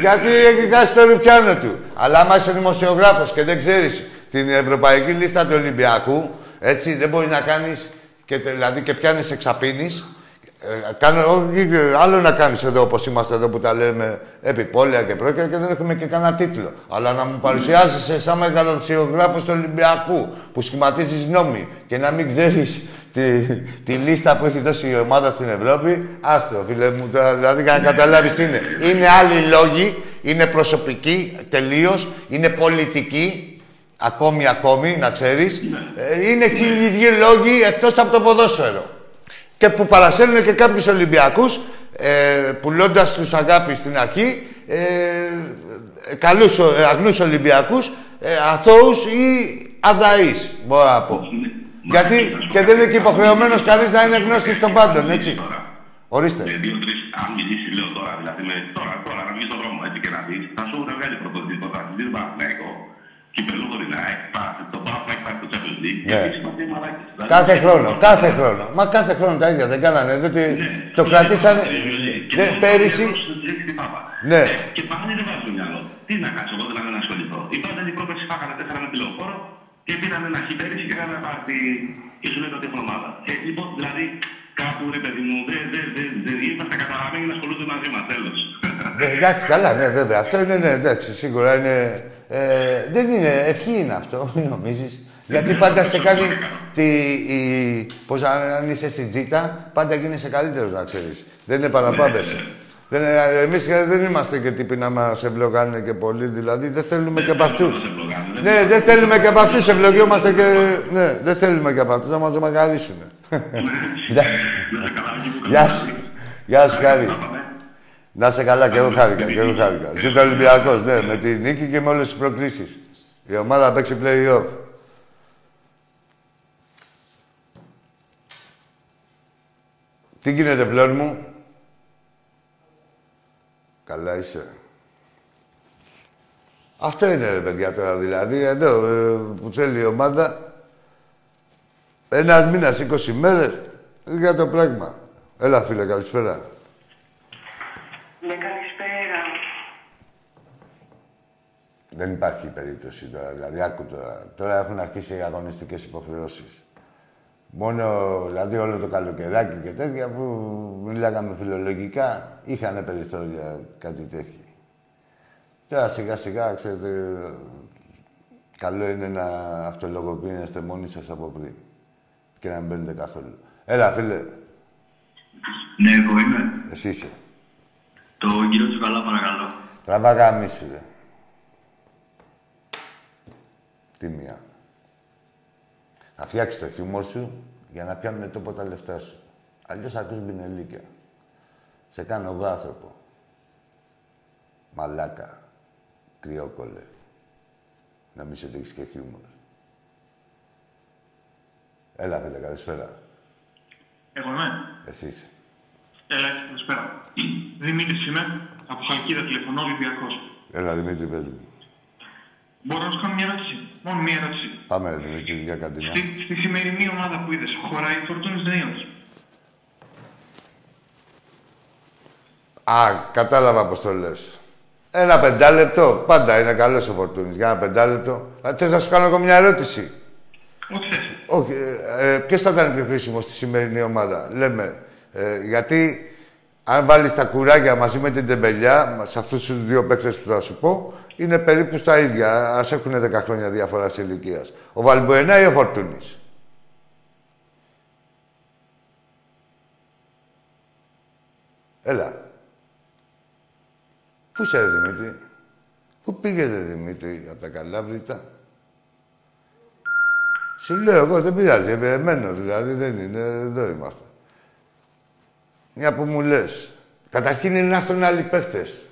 γιατί 0.00 0.28
έχει 0.28 0.74
χάσει 0.74 0.94
το 0.94 1.02
ρουφιάνο 1.04 1.54
του. 1.54 1.78
Αλλά 1.94 2.18
άμα 2.18 2.36
είσαι 2.36 2.52
δημοσιογράφος 2.52 3.32
και 3.32 3.44
δεν 3.44 3.58
ξέρεις 3.58 4.02
την 4.30 4.48
ευρωπαϊκή 4.48 5.10
λίστα 5.10 5.46
του 5.46 5.54
Ολυμπιακού, 5.60 6.30
έτσι 6.60 6.94
δεν 6.94 7.08
μπορεί 7.08 7.26
να 7.26 7.40
κάνεις 7.40 7.86
και, 8.24 8.38
τε- 8.38 8.52
δηλαδή 8.52 8.80
και 8.80 8.94
πιάνεις 8.94 9.30
εξαπίνεις. 9.30 10.04
Ε, 10.62 10.92
κάνω, 10.98 11.20
όχι, 11.20 11.68
άλλο 12.02 12.20
να 12.20 12.30
κάνεις 12.30 12.62
εδώ 12.62 12.80
όπως 12.82 13.06
είμαστε 13.06 13.34
εδώ 13.34 13.48
που 13.48 13.60
τα 13.60 13.72
λέμε 13.74 14.20
επιπόλαια 14.42 15.02
και 15.02 15.14
πρόκειται 15.14 15.48
και 15.50 15.56
δεν 15.56 15.70
έχουμε 15.70 15.94
και 15.94 16.04
κανένα 16.04 16.34
τίτλο. 16.34 16.72
Αλλά 16.88 17.12
να 17.12 17.24
μου 17.24 17.38
παρουσιάζεσαι 17.40 18.20
σαν 18.20 18.38
μεγαλοψιογράφος 18.38 19.44
του 19.44 19.52
Ολυμπιακού 19.56 20.28
που 20.52 20.62
σχηματίζεις 20.62 21.26
νόμοι 21.26 21.68
και 21.86 21.98
να 21.98 22.10
μην 22.10 22.28
ξέρεις 22.28 22.80
τη, 23.12 23.40
τη 23.84 23.92
λίστα 23.92 24.36
που 24.36 24.44
έχει 24.44 24.58
δώσει 24.58 24.88
η 24.88 24.96
ομάδα 24.96 25.30
στην 25.30 25.48
Ευρώπη, 25.48 26.08
άστο 26.20 26.64
φίλε 26.68 26.90
μου, 26.90 27.08
τώρα, 27.12 27.34
δηλαδή 27.34 27.62
για 27.62 27.72
να 27.72 27.78
καταλάβεις 27.78 28.34
τι 28.34 28.42
είναι. 28.42 28.60
Είναι 28.92 29.08
άλλοι 29.08 29.40
λόγοι, 29.40 30.02
είναι 30.22 30.46
προσωπικοί 30.46 31.38
τελείως, 31.50 32.08
είναι 32.28 32.48
πολιτικοί, 32.48 33.60
ακόμη 33.96 34.48
ακόμη, 34.48 34.96
να 35.00 35.10
ξέρεις. 35.10 35.62
Ε, 35.96 36.30
είναι 36.30 36.48
χίλιοι 36.48 36.88
δύο 36.88 37.10
λόγοι 37.10 37.62
εκτός 37.66 37.98
από 37.98 38.12
το 38.12 38.20
ποδόσφαιρο 38.20 38.96
και 39.58 39.68
που 39.68 39.86
παρασέλνουν 39.86 40.44
και 40.44 40.52
κάποιους 40.52 40.86
Ολυμπιακούς 40.86 41.60
ε, 41.96 42.52
πουλώντας 42.62 43.14
τους 43.14 43.34
αγάπη 43.34 43.74
στην 43.74 43.98
αρχή 43.98 44.46
ε, 44.68 46.14
καλούς, 46.18 46.58
ε, 46.58 46.84
αγνούς 46.90 47.20
Ολυμπιακούς 47.20 47.90
ε, 48.20 48.36
αθώους 48.52 48.98
ή 49.06 49.26
αδαείς, 49.80 50.40
μπορώ 50.66 50.84
να 50.84 51.02
πω. 51.08 51.16
Ναι, 51.20 51.48
Γιατί 51.94 52.16
και 52.52 52.60
δεν 52.66 52.74
είναι 52.76 52.90
και 52.92 53.00
υποχρεωμένος 53.04 53.60
κανείς 53.62 53.90
να 53.96 54.00
είναι 54.04 54.18
γνώστης 54.26 54.58
των 54.62 54.72
πάντων, 54.72 55.04
έτσι. 55.16 55.32
Τώρα, 55.34 55.58
Ορίστε. 56.16 56.42
με 56.50 56.56
δύο-τρει, 56.64 56.94
αν 57.20 57.28
μιλήσεις, 57.36 57.70
λέω 57.78 57.88
τώρα, 57.98 58.12
δηλαδή 58.20 58.42
με, 58.50 58.56
τώρα, 58.76 58.92
τώρα 59.06 59.20
να 59.26 59.32
βγεις 59.34 59.46
στον 59.50 59.58
δρόμο 59.62 59.78
έτσι 59.88 59.98
και 60.04 60.10
να 60.16 60.20
δεις, 60.28 60.42
θα 60.56 60.62
σου 60.68 60.74
έχουν 60.78 60.90
βγάλει 60.98 61.14
πρωτοδοτή 61.22 61.54
το 61.62 61.66
Πρωταθλητή 61.72 62.02
Παναθηναϊκό, 62.14 62.70
κυπελούχο 63.34 63.74
την 63.82 63.92
ΑΕΚ, 64.00 64.20
Champions 65.78 65.84
League. 65.84 66.02
Ναι. 66.10 66.18
Και 66.20 66.26
εμείς 66.26 66.36
είμαστε 66.42 66.62
μαλάκες. 66.72 67.04
Δηλαδή, 67.14 67.30
Κάθε 67.34 67.54
χρόνο, 67.62 67.88
κάθε 68.08 68.28
χρόνο. 68.38 68.64
Μα 68.78 68.84
κάθε 68.96 69.12
χρόνο 69.18 69.34
τα 69.42 69.46
ίδια 69.52 69.66
δεν 69.72 69.80
κάνανε. 69.86 70.12
Διότι 70.22 70.42
το 70.98 71.02
κρατήσανε. 71.10 71.62
Και 72.30 72.36
Ναι, 72.40 72.46
το- 72.52 72.56
πέρυσι. 72.62 73.06
την 73.68 73.74
Πάπα. 73.80 74.00
Ναι. 74.30 74.40
Ε, 74.48 74.48
Και 74.76 74.82
πάνε 74.90 75.12
δεν 75.18 75.24
βάζουν 75.28 75.50
μυαλό. 75.58 75.80
Τι 76.06 76.14
να 76.24 76.28
κάτσω 76.36 76.54
εγώ 76.58 76.64
δηλαδή 76.70 76.88
να 76.96 77.00
ασχοληθώ. 77.04 77.38
Οι 77.54 77.58
πάντα 77.64 77.80
την 77.88 77.94
πρόπερση 77.98 78.24
φάγανε 78.30 78.54
τέσσερα 78.58 78.78
με 78.84 78.88
τηλεοφόρο 78.92 79.36
και 79.86 79.94
πήραν 80.00 80.22
ένα 80.30 80.40
χι 80.46 80.52
πέρυσι 80.60 80.84
και 80.88 80.94
έκαναν 80.96 81.12
ένα 81.14 81.20
πάρτι 81.26 81.56
και 82.20 82.28
σου 82.32 82.38
λέει 82.42 82.52
ότι 82.58 82.66
έχουν 82.68 82.80
ομάδα. 82.86 83.08
Ε, 83.30 83.32
λοιπόν, 83.48 83.66
δηλαδή 83.78 84.04
κάπου 84.60 84.82
ρε 84.96 85.00
παιδί 85.04 85.22
μου, 85.28 85.36
δεν 85.50 85.62
δε, 85.72 85.80
δε, 85.96 86.04
δε, 86.24 86.32
είμαστε 86.52 86.74
καταραμένοι 86.82 87.24
να 87.30 87.34
ασχολούνται 87.36 87.66
μαζί 87.72 87.88
μας, 87.94 88.02
τέλος. 88.12 88.38
Ναι, 88.98 89.06
εντάξει, 89.18 89.42
καλά, 89.52 89.70
ναι, 89.78 89.86
βέβαια. 89.98 90.18
Αυτό 90.24 90.36
είναι, 90.42 90.56
ναι, 90.64 90.70
εντάξει, 90.80 91.08
σίγουρα 91.22 91.50
είναι. 91.58 91.74
Ε, 92.28 92.40
δεν 92.92 93.06
είναι, 93.14 93.32
ευχή 93.52 93.72
είναι 93.82 93.94
αυτό, 94.02 94.18
μην 94.34 94.44
νομίζεις. 94.48 94.92
Γιατί 95.28 95.54
πάντα 95.54 95.84
σε 95.84 95.98
κάνει. 95.98 96.20
Τη, 96.74 96.82
η, 97.34 97.86
πώς 98.06 98.22
αν, 98.22 98.40
αν 98.58 98.70
είσαι 98.70 98.90
στην 98.90 99.10
τζίτα, 99.10 99.70
πάντα 99.72 99.94
γίνεσαι 99.94 100.28
καλύτερος 100.28 100.72
να 100.72 100.84
ξέρεις. 100.84 101.24
Δεν 101.44 101.58
είναι 101.58 101.68
παραπάβεσαι. 101.68 102.44
Δεν, 102.88 103.00
είναι- 103.00 103.40
εμείς 103.42 103.66
δεν 103.66 104.04
είμαστε 104.04 104.38
και 104.38 104.50
τύποι 104.50 104.76
να 104.76 104.90
μας 104.90 105.24
ευλογάνε 105.24 105.80
και 105.80 105.94
πολύ, 105.94 106.26
δηλαδή 106.26 106.68
δεν 106.68 106.82
θέλουμε 106.82 107.20
και 107.20 107.30
από 107.30 107.42
αυτούς. 107.44 107.82
Ναι, 108.42 108.64
δεν 108.68 108.80
θέλουμε 108.82 109.18
και 109.18 109.26
από 109.26 109.38
αυτούς, 109.40 109.68
ευλογιόμαστε 109.68 110.32
και... 110.32 110.76
Ναι, 110.92 111.18
δεν 111.24 111.36
θέλουμε 111.36 111.72
και 111.72 111.80
από 111.80 111.92
αυτούς, 111.92 112.10
να 112.10 112.18
μας 112.18 112.38
μεγαλίσουν. 112.38 112.94
Εντάξει. 114.10 114.42
Γεια 115.48 115.68
σου. 115.68 115.88
Γεια 116.46 116.68
σου, 116.68 116.76
Χάρη. 116.82 117.16
Να 118.12 118.26
είσαι 118.28 118.42
καλά, 118.44 118.68
και 118.68 118.78
εγώ 118.78 118.90
χάρηκα. 118.96 119.24
Και 119.24 119.40
εγώ 119.40 119.54
χάρηκα. 119.58 119.88
Ζήτω 120.00 120.20
Ολυμπιακός, 120.20 120.82
ναι, 120.84 121.02
με 121.02 121.16
τη 121.16 121.28
νίκη 121.34 121.68
και 121.70 121.80
με 121.80 121.88
όλες 121.88 122.08
τις 122.08 122.16
προκλήσεις. 122.16 122.78
Η 123.26 123.36
ομάδα 123.36 123.72
παίξει 123.72 123.96
play-off. 124.04 124.42
Τι 130.22 130.32
γίνεται, 130.32 130.64
φλόρ 130.64 130.92
μου; 130.92 131.24
Καλά 133.88 134.16
είσαι. 134.16 134.46
Αυτό 136.78 137.10
είναι, 137.10 137.28
ρε 137.28 137.40
παιδιά, 137.40 137.74
τώρα 137.74 137.96
δηλαδή. 137.96 138.42
Εδώ 138.42 138.86
ε, 138.86 139.18
που 139.40 139.50
θέλει 139.52 139.80
η 139.80 139.84
ομάδα. 139.84 140.52
Ένας 142.08 142.50
μήνας, 142.50 142.80
20 142.80 143.12
μέρες 143.12 143.60
για 144.04 144.34
το 144.34 144.46
πράγμα. 144.46 144.94
Έλα, 145.38 145.62
φίλε, 145.62 145.86
καλησπέρα. 145.86 146.40
Ναι, 148.20 148.34
καλησπέρα. 148.34 149.22
Δεν 151.90 152.12
υπάρχει 152.12 152.46
περίπτωση 152.46 153.06
τώρα. 153.06 153.32
Δηλαδή, 153.32 153.62
άκου 153.62 153.84
τώρα. 153.84 154.32
Τώρα 154.36 154.58
έχουν 154.58 154.78
αρχίσει 154.80 155.16
οι 155.16 155.22
αγωνιστικές 155.22 155.84
υποχρεώσεις. 155.84 156.62
Μόνο, 157.50 158.24
δηλαδή, 158.26 158.56
όλο 158.56 158.78
το 158.78 158.86
καλοκαιράκι 158.88 159.62
και 159.62 159.72
τέτοια 159.72 160.10
που 160.10 160.22
μιλάγαμε 160.84 161.34
φιλολογικά, 161.38 162.40
είχαν 162.44 162.84
περιθώρια 162.84 163.60
κάτι 163.78 164.06
τέτοιο. 164.06 164.40
Τώρα 165.68 165.88
σιγά 165.88 166.16
σιγά, 166.16 166.54
ξέρετε, 166.54 167.20
καλό 168.58 168.88
είναι 168.88 169.08
να 169.08 169.24
αυτολογοποιήσετε 169.66 170.60
μόνοι 170.60 170.88
σας 170.88 171.10
από 171.10 171.26
πριν 171.26 171.54
και 172.38 172.48
να 172.50 172.58
μην 172.58 172.68
μπαίνετε 172.68 172.92
καθόλου. 172.92 173.38
Έλα, 173.64 173.92
φίλε, 173.92 174.14
Ναι, 175.76 175.90
εγώ 175.92 176.18
είμαι. 176.18 176.64
εσύ 176.70 176.88
είσαι. 176.88 177.08
Το 178.18 178.28
κύριο 178.50 178.68
Τσουκαλά, 178.68 179.02
παρακαλώ. 179.04 179.52
Τραβά 179.84 180.12
γαμίς, 180.12 180.52
φίλε. 180.52 180.80
Τι 183.98 184.08
μία. 186.18 186.24
Θα 186.24 186.26
φτιάξεις 186.26 186.60
το 186.60 186.68
χιούμορ 186.68 187.04
σου 187.04 187.44
για 187.72 187.84
να 187.84 187.96
πιάνουν 187.96 188.30
τόπο 188.30 188.52
τα 188.52 188.64
λεφτά 188.64 188.98
σου. 188.98 189.18
Αλλιώς 189.66 189.92
θα 189.92 190.00
ακούς 190.00 190.18
μπινελίκια. 190.18 190.80
Σε 191.88 192.02
κάνω 192.02 192.30
εγώ 192.30 192.44
άνθρωπο. 192.44 192.94
Μαλάκα. 194.74 195.42
Κρυόκολε. 196.20 196.82
Να 198.14 198.24
μην 198.24 198.34
σε 198.34 198.46
έχεις 198.46 198.72
και 198.72 198.84
χιούμορ. 198.84 199.20
Έλα, 201.96 202.20
φίλε, 202.20 202.38
καλησπέρα. 202.38 202.98
Εγώ 204.12 204.30
είμαι. 204.30 204.50
Εσύ 204.86 205.06
είσαι. 205.06 205.26
Έλα, 206.06 206.28
καλησπέρα. 206.46 207.00
Δημήτρης 207.58 208.06
είμαι. 208.06 208.48
Από 208.66 208.80
Χαλκίδα 208.88 209.20
τηλεφωνώ, 209.20 209.62
Ολυμπιακός. 209.62 210.14
Έλα, 210.52 210.74
Δημήτρη, 210.74 211.06
πες 211.06 211.22
μου. 211.22 211.47
Μπορώ 212.62 212.84
να 212.84 212.90
σου 212.90 213.00
κάνω 213.00 213.14
μια 213.14 213.24
ερώτηση. 213.24 213.54
Μόνο 213.82 214.00
μια 214.00 214.16
ερώτηση. 214.20 214.46
Πάμε, 214.66 214.90
ρε, 214.90 214.96
Δημήτρη, 214.96 215.34
για 215.34 215.56
κάτι 215.56 215.84
να. 215.84 215.90
Στη, 215.90 216.00
στη 216.24 216.34
σημερινή 216.34 216.88
ομάδα 216.88 217.22
που 217.24 217.32
είδες, 217.32 217.50
χωράει 217.70 217.94
η 218.02 218.06
Φορτούνης 218.06 218.42
Νέος; 218.42 218.86
Α, 222.64 222.94
κατάλαβα 223.12 223.66
πώς 223.66 223.80
το 223.80 223.92
λες. 223.92 224.40
Ένα 224.90 225.20
πεντάλεπτο. 225.20 226.04
Πάντα 226.06 226.40
είναι 226.40 226.52
καλός 226.52 226.88
ο 226.88 226.92
Φορτούνης. 226.92 227.36
Για 227.36 227.50
ένα 227.50 227.58
πεντάλεπτο. 227.58 228.26
Α, 228.46 228.54
θες 228.56 228.70
να 228.70 228.78
σου 228.78 228.90
κάνω 228.90 229.06
εγώ 229.06 229.18
μια 229.18 229.36
ερώτηση; 229.36 229.90
Ό,τι 230.70 230.86
θες. 230.90 231.06
Όχι. 231.26 231.52
Ε, 231.98 232.14
ε, 232.14 232.18
ποιος 232.18 232.40
θα 232.40 232.50
ήταν 232.50 232.74
πιο 232.74 232.84
χρήσιμος 232.84 233.24
στη 233.24 233.32
σημερινή 233.32 233.82
ομάδα. 233.82 234.30
Λέμε. 234.32 234.82
Ε, 235.12 235.38
γιατί 235.44 236.10
αν 236.64 236.86
βάλεις 236.86 237.14
τα 237.14 237.24
κουράγια 237.24 237.74
μαζί 237.74 237.98
με 237.98 238.10
την 238.10 238.26
τεμπελιά, 238.26 239.02
σε 239.04 239.18
αυτούς 239.18 239.44
τους 239.44 239.64
δύο 239.64 239.86
παίκτες 239.86 240.18
που 240.18 240.28
θα 240.30 240.40
σου 240.40 240.58
πω, 240.60 240.94
είναι 241.18 241.38
περίπου 241.38 241.78
στα 241.78 241.98
ίδια. 241.98 242.54
Ας 242.54 242.72
έχουν 242.72 242.92
10 242.94 243.12
χρόνια 243.12 243.50
διαφορά 243.50 243.88
σε 243.88 244.02
ηλικίας. 244.02 244.52
Ο 244.72 244.82
Βαλμποενά 244.82 245.40
ή 245.40 245.46
ο 245.46 245.50
Φορτούνης; 245.50 246.18
Έλα. 251.82 252.26
Πού 254.32 254.42
είσαι, 254.42 254.60
ρε 254.60 254.66
Δημήτρη; 254.68 255.18
Πού 256.04 256.20
πήγαινε, 256.20 256.58
Δημήτρη, 256.58 257.26
από 257.30 257.40
τα 257.40 257.48
Καλάβρητα; 257.48 258.20
Σου 260.58 260.76
λέω 260.76 261.04
εγώ, 261.04 261.20
δεν 261.20 261.34
πειράζει, 261.34 261.70
εμένω 261.70 262.32
δηλαδή, 262.32 262.72
δεν 262.72 262.98
είναι, 262.98 263.20
εδώ 263.20 263.68
είμαστε. 263.68 264.02
Μια 265.74 265.94
που 265.94 266.04
μου 266.04 266.20
λες. 266.20 266.74
Καταρχήν 267.10 267.56
είναι 267.56 267.68
να 267.68 267.76
έρθουν 267.76 268.02
άλλοι 268.02 268.22
παίχτες. 268.22 268.86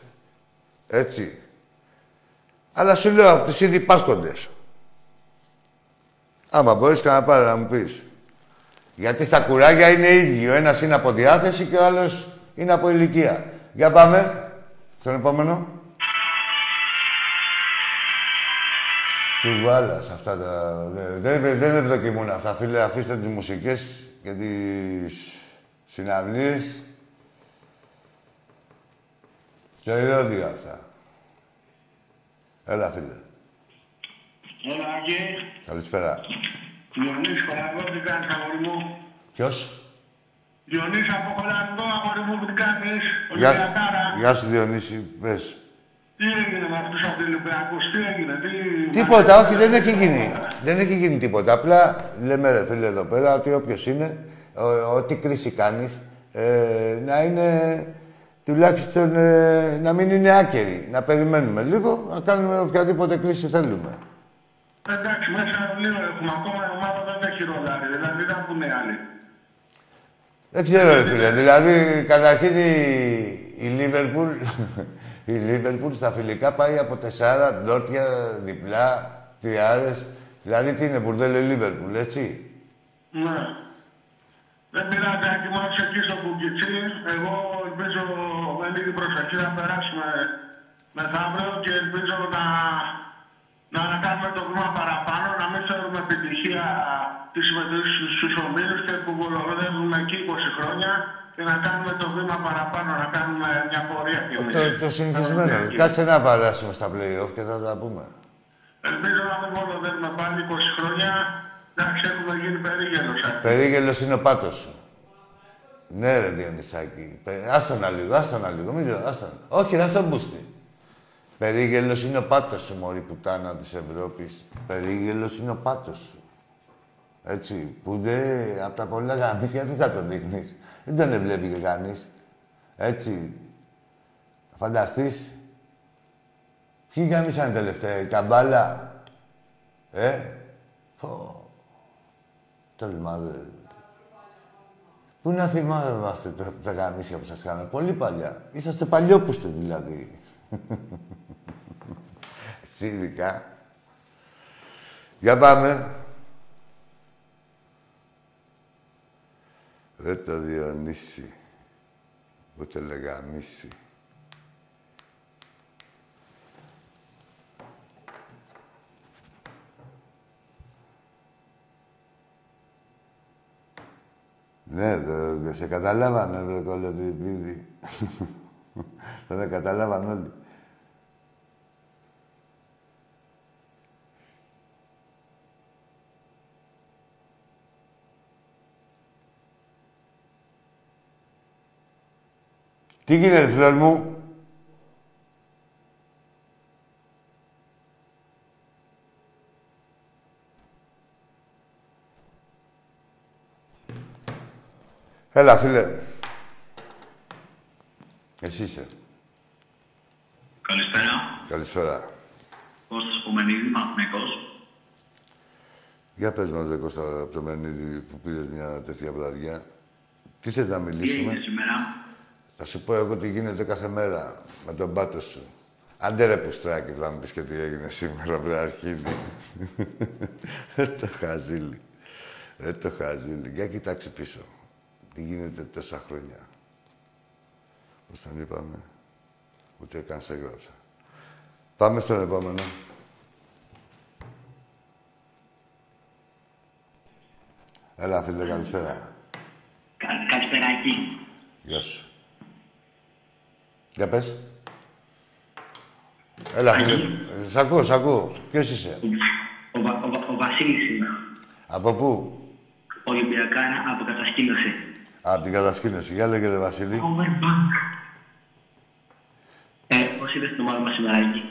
Έτσι. 0.89 1.39
Αλλά 2.79 2.95
σου 2.95 3.11
λέω 3.11 3.31
από 3.31 3.45
τους 3.45 3.61
ήδη 3.61 3.77
υπάρχοντες. 3.77 4.49
Άμα 6.51 6.75
μπορείς 6.75 7.05
να 7.05 7.23
πάρει 7.23 7.45
να 7.45 7.57
μου 7.57 7.67
πεις. 7.67 8.03
Γιατί 8.95 9.25
στα 9.25 9.41
κουράγια 9.41 9.91
είναι 9.91 10.09
ίδιοι. 10.09 10.49
Ο 10.49 10.53
ένας 10.53 10.83
είναι 10.83 10.95
από 10.95 11.13
διάθεση 11.13 11.65
και 11.65 11.77
ο 11.77 11.85
άλλος 11.85 12.29
είναι 12.55 12.73
από 12.73 12.91
ηλικία. 12.91 13.45
Για 13.73 13.91
πάμε. 13.91 14.51
Στον 15.01 15.15
επόμενο. 15.15 15.67
Του 19.43 19.65
βάλας 19.65 20.11
αυτά 20.11 20.37
τα... 20.37 20.75
Δεν, 21.21 21.41
δεν, 21.41 21.59
δεν 21.59 21.77
ευδοκιμούν 21.77 22.31
αυτά, 22.31 22.55
φίλε. 22.55 22.83
Αφήστε 22.83 23.17
τις 23.17 23.27
μουσικές 23.27 24.05
και 24.23 24.33
τις 24.33 25.35
συναυλίες. 25.87 26.65
Στο 29.81 29.99
ηρώδιο 29.99 30.47
αυτά. 30.47 30.86
Έλα, 32.67 32.91
φίλε. 32.95 33.17
Έλα, 34.75 34.87
Άγγε. 34.97 35.21
Καλησπέρα. 35.67 36.21
Διονύσης 36.95 37.43
Χολανδό, 37.49 37.83
τι 37.93 38.01
κάνεις, 38.09 38.29
αγόρι 38.35 38.59
μου. 38.67 38.77
Ποιος; 39.35 39.57
Διονύσης 40.65 41.09
από 41.19 41.29
Χολανδό, 41.41 41.85
αγόρι 41.97 42.23
μου, 42.29 42.47
τι 42.47 42.53
κάνεις. 42.63 43.03
Γεια, 43.37 43.49
Ολυμπιακάρα. 43.51 44.03
γεια 44.19 44.35
σου, 44.35 44.47
Διονύση. 44.47 44.97
Πες. 45.23 45.57
Τι 46.19 46.25
έγινε 46.25 46.69
με 46.69 46.77
αυτούς 46.83 47.03
από 47.09 47.23
Ολυμπιακούς, 47.23 47.83
τι 47.93 47.99
έγινε, 48.11 48.35
τι... 48.43 48.51
Τίποτα, 48.99 49.33
όχι, 49.41 49.55
δεν 49.55 49.75
έχει 49.75 49.93
γίνει. 49.93 50.33
Δεν 50.65 50.79
έχει 50.79 50.97
γίνει 50.97 51.19
τίποτα. 51.19 51.53
Απλά 51.53 51.81
λέμε, 52.23 52.51
ρε 52.51 52.67
φίλε, 52.67 52.87
εδώ 52.87 53.05
πέρα, 53.05 53.35
ότι 53.35 53.53
όποιος 53.53 53.87
είναι, 53.87 54.19
ο- 54.55 54.95
ό,τι 54.97 55.15
κρίση 55.17 55.51
κάνεις, 55.51 56.01
ε, 56.33 56.99
να 57.05 57.23
είναι 57.25 57.47
τουλάχιστον 58.47 59.17
ε, 59.17 59.79
να 59.83 59.93
μην 59.93 60.11
είναι 60.11 60.39
άκερη. 60.39 60.89
Να 60.91 61.03
περιμένουμε 61.03 61.63
λίγο, 61.63 62.07
να 62.11 62.21
κάνουμε 62.21 62.59
οποιαδήποτε 62.59 63.17
κρίση 63.17 63.47
θέλουμε. 63.47 63.91
Εντάξει, 64.89 65.31
μέσα 65.31 65.77
λίγο 65.79 65.97
έχουμε 66.11 66.33
ακόμα 66.39 66.63
η 66.67 66.77
ομάδα 66.77 67.01
δεν 67.05 67.31
έχει 67.31 67.45
ρολάρι, 67.45 67.87
δηλαδή 67.97 68.25
δεν 68.25 68.45
πούνε 68.47 68.67
άλλοι. 68.81 68.99
Δεν 70.51 70.65
ξέρω, 70.65 70.95
ρε 70.95 71.03
φίλε. 71.03 71.31
Δηλαδή, 71.31 72.05
καταρχήν 72.09 72.57
η, 72.57 72.73
η 73.57 73.69
Λίβερπουλ, 73.69 74.29
η 75.25 75.33
Λίβερπουλ 75.33 75.93
στα 75.93 76.11
φιλικά 76.11 76.53
πάει 76.53 76.79
από 76.79 76.97
τεσσάρα, 76.97 77.53
ντόρτια, 77.55 78.05
διπλά, 78.43 79.11
τριάρες. 79.41 80.07
Δηλαδή, 80.43 80.73
τι 80.73 80.85
είναι, 80.85 80.99
μπουρδέλο 80.99 81.39
η 81.39 81.43
Λίβερπουλ, 81.43 81.95
έτσι; 81.95 82.51
Ναι. 83.11 83.66
Δεν 84.77 84.87
πειράζει, 84.91 85.27
Άκη, 85.35 85.49
μου 85.53 85.61
άφησε 85.65 85.83
εκεί 85.89 86.01
στο 86.07 86.17
κουκιτσί. 86.23 86.77
Εγώ 87.15 87.35
ελπίζω 87.69 88.03
με 88.61 88.67
λίγη 88.75 88.93
προσοχή 88.99 89.37
να 89.47 89.51
περάσουμε 89.57 90.09
μεθαύριο 90.97 91.51
και 91.65 91.73
ελπίζω 91.83 92.17
να, 92.35 92.45
να, 93.75 93.81
να 93.93 93.99
κάνουμε 94.05 94.31
το 94.37 94.43
βήμα 94.49 94.69
παραπάνω, 94.79 95.29
να 95.41 95.47
μην 95.53 95.63
φέρουμε 95.69 95.99
επιτυχία 96.07 96.65
τη 97.33 97.41
συμμετοχή 97.47 97.91
στους 98.17 98.33
ομίλους 98.45 98.81
και 98.87 98.95
που 99.05 99.13
βολοδεύουμε 99.21 99.97
εκεί 100.05 100.17
20 100.29 100.57
χρόνια 100.57 100.93
και 101.35 101.43
να 101.51 101.55
κάνουμε 101.67 101.93
το 102.03 102.07
βήμα 102.17 102.37
παραπάνω, 102.47 102.91
να 103.03 103.09
κάνουμε 103.17 103.49
μια 103.71 103.83
πορεία 103.89 104.21
κι 104.29 104.37
εμείς. 104.41 104.55
Το, 104.57 104.65
το 104.85 104.89
συνηθισμένο. 104.97 105.57
Κάτσε 105.81 106.03
να 106.11 106.17
περάσουμε 106.27 106.73
στα 106.79 106.89
play-off 106.95 107.31
και 107.37 107.43
θα 107.51 107.57
τα 107.67 107.73
πούμε. 107.81 108.05
Ελπίζω 108.91 109.23
να 109.31 109.37
μην 109.41 109.51
βολοδεύουμε 109.57 110.11
πάλι 110.21 110.39
20 110.49 110.77
χρόνια. 110.77 111.11
Εντάξει, 111.79 112.11
έχουμε 112.11 112.35
γίνει 112.37 112.59
περίγελος. 112.59 113.23
Άκη. 113.25 113.43
Περίγελος 113.43 114.01
είναι 114.01 114.15
ο 114.15 114.21
πάτος 114.23 114.55
σου. 114.55 114.71
Ναι, 115.89 116.19
ρε 116.19 116.29
Διονυσάκη. 116.29 117.21
Πε- 117.25 117.49
Άστονα 117.49 117.91
λίγο, 117.91 118.15
άστονα 118.15 118.51
λίγο. 118.51 118.73
Μην 118.73 118.89
το, 118.89 118.97
άστονα. 119.07 119.33
Όχι, 119.49 119.77
να 119.77 119.87
στον 119.87 120.05
μπούστη. 120.05 120.55
Περίγελος 121.39 122.03
είναι 122.05 122.19
ο 122.19 122.23
πάτος 122.27 122.63
σου, 122.63 122.75
μωρή 122.75 123.01
πουτάνα 123.01 123.57
της 123.57 123.75
Ευρώπης. 123.75 124.45
Περίγελος 124.67 125.39
είναι 125.39 125.51
ο 125.51 125.57
πάτος 125.57 125.99
σου. 125.99 126.21
Έτσι, 127.25 127.55
που 127.85 127.99
δεν 128.03 128.63
από 128.63 128.77
τα 128.77 128.87
πολλά 128.87 129.15
γαμίσια 129.15 129.65
τι 129.65 129.75
θα 129.75 129.91
τον 129.93 130.09
δείχνεις; 130.09 130.55
Δεν 130.85 131.11
τον 131.11 131.21
βλέπει 131.23 131.49
και 131.49 131.61
κανείς. 131.61 132.09
Έτσι. 132.77 133.37
Θα 134.51 134.57
φανταστείς; 134.57 135.31
Ποιοι 136.95 137.09
γαμίσαν 137.11 137.53
τελευταία, 137.53 138.01
η 138.01 138.07
καμπάλα; 138.07 138.93
Ε, 139.93 140.21
πω. 141.01 141.36
Τόλμα, 142.77 143.19
δε. 143.19 143.39
Πού 145.23 145.33
να 145.33 145.47
θυμάμαστε 145.47 146.31
τα, 146.31 146.53
τα 146.63 146.73
γαμίσια 146.73 147.19
που 147.19 147.25
σας 147.25 147.43
κάναμε. 147.43 147.69
Πολύ 147.69 147.93
παλιά. 147.93 148.49
Είσαστε 148.53 148.85
παλιόπουστοι 148.85 149.47
δηλαδή. 149.47 150.21
Εσύ 152.63 152.87
ειδικά. 152.87 153.45
Για 155.21 155.39
πάμε. 155.39 155.95
Δεν 159.97 160.25
το 160.25 160.39
Διονύση. 160.39 161.33
Ούτε 162.61 162.81
λεγαμίση. 162.81 163.69
Ναι, 174.69 174.97
δεν 174.97 175.43
δε 175.43 175.53
σε 175.53 175.67
καταλάβανε, 175.67 176.43
βρε 176.43 176.61
κολοτριπίδι. 176.61 177.67
Δεν 179.29 179.51
καταλάβαν 179.51 180.11
όλοι. 180.11 180.33
Τι 193.05 193.17
γίνεται, 193.17 193.49
φίλος 193.49 193.73
μου; 193.73 194.16
Έλα, 205.37 205.57
φίλε. 205.57 205.91
Εσύ 208.41 208.63
είσαι. 208.63 208.87
Καλησπέρα. 210.63 211.11
Καλησπέρα. 211.49 212.05
Κώστας 212.89 213.23
Πομενίδη, 213.25 213.71
Παναθηναϊκός; 213.71 214.31
Για 216.15 216.33
πες 216.33 216.49
μας, 216.51 216.67
δε 216.67 216.77
Κώστα, 216.77 217.01
από 217.01 217.33
το 217.33 217.43
Μενίδη 217.43 218.01
που 218.01 218.21
πήρες 218.21 218.47
μια 218.47 218.83
τέτοια 218.83 219.13
βραδιά. 219.13 219.63
Τι 220.41 220.51
θες 220.51 220.69
να 220.69 220.77
Τι 220.77 220.83
μιλήσουμε; 220.83 221.31
έγινε 221.31 221.45
σήμερα; 221.45 222.05
Θα 222.57 222.65
σου 222.65 222.83
πω 222.83 222.95
εγώ 222.95 223.17
τι 223.17 223.31
γίνεται 223.31 223.65
κάθε 223.65 223.89
μέρα 223.89 224.43
με 224.67 224.73
τον 224.73 224.95
πάτο 224.95 225.21
σου. 225.21 225.43
Άντε 225.99 226.27
ρε 226.27 226.37
πουστράκι, 226.37 226.93
θα 226.93 227.11
μου 227.11 227.19
πεις 227.19 227.33
και 227.33 227.43
τι 227.43 227.55
έγινε 227.55 227.89
σήμερα, 227.89 228.39
βρε 228.39 228.59
αρχίδι. 228.59 229.17
Ρε 230.77 230.87
το 230.87 231.07
χαζίλι. 231.07 231.81
Ρε 232.59 232.73
το 232.73 232.91
χαζίλι. 232.91 233.51
Για 233.55 233.67
κοιτάξε 233.69 234.09
πίσω. 234.09 234.41
Τι 235.17 235.23
γίνεται 235.23 235.63
τόσα 235.65 236.03
χρόνια; 236.07 236.39
Πώς 238.11 238.21
τον 238.21 238.41
είπαμε; 238.41 238.79
Ούτε 239.83 239.99
καν 240.01 240.21
σε 240.21 240.33
έγραψα. 240.35 240.71
Πάμε 241.77 242.01
στον 242.01 242.21
επόμενο. 242.23 242.63
Έλα, 247.97 248.23
φίλε, 248.23 248.47
καλησπέρα. 248.47 249.13
Κα, 249.97 250.07
καλησπέρα 250.29 250.67
εκεί. 250.79 251.19
Γεια 251.63 251.81
σου. 251.81 252.05
Για 253.95 254.09
πες. 254.09 254.37
Έλα, 256.55 256.73
φίλε. 256.73 256.93
Ε, 256.95 257.49
Σ' 257.49 257.57
ακούω, 257.57 257.83
σ' 257.83 257.91
ακούω. 257.91 258.37
Ποιος 258.51 258.71
είσαι; 258.71 258.99
Ο, 259.73 259.81
Βα- 259.81 260.03
ο, 260.05 260.09
Βα- 260.11 260.27
ο 260.29 260.37
Βασίλης 260.37 260.91
είμαι. 260.91 261.07
Από 261.67 261.95
πού; 261.95 262.41
Ολυμπιακά 263.05 263.61
από 263.95 264.05
κατασκήνωση. 264.05 264.75
Από 265.29 265.43
την 265.43 265.53
κατασκήνωση. 265.53 266.15
Για 266.15 266.27
λέγε, 266.27 266.49
ρε 266.49 266.57
Βασίλη. 266.57 267.01
Overbank. 267.03 267.71
Ε, 269.87 269.97
πώς 270.19 270.35
είδες 270.35 270.51
την 270.51 270.61
ομάδα 270.61 270.79
μας 270.79 270.95
σήμερα 270.95 271.19
εκεί. 271.19 271.45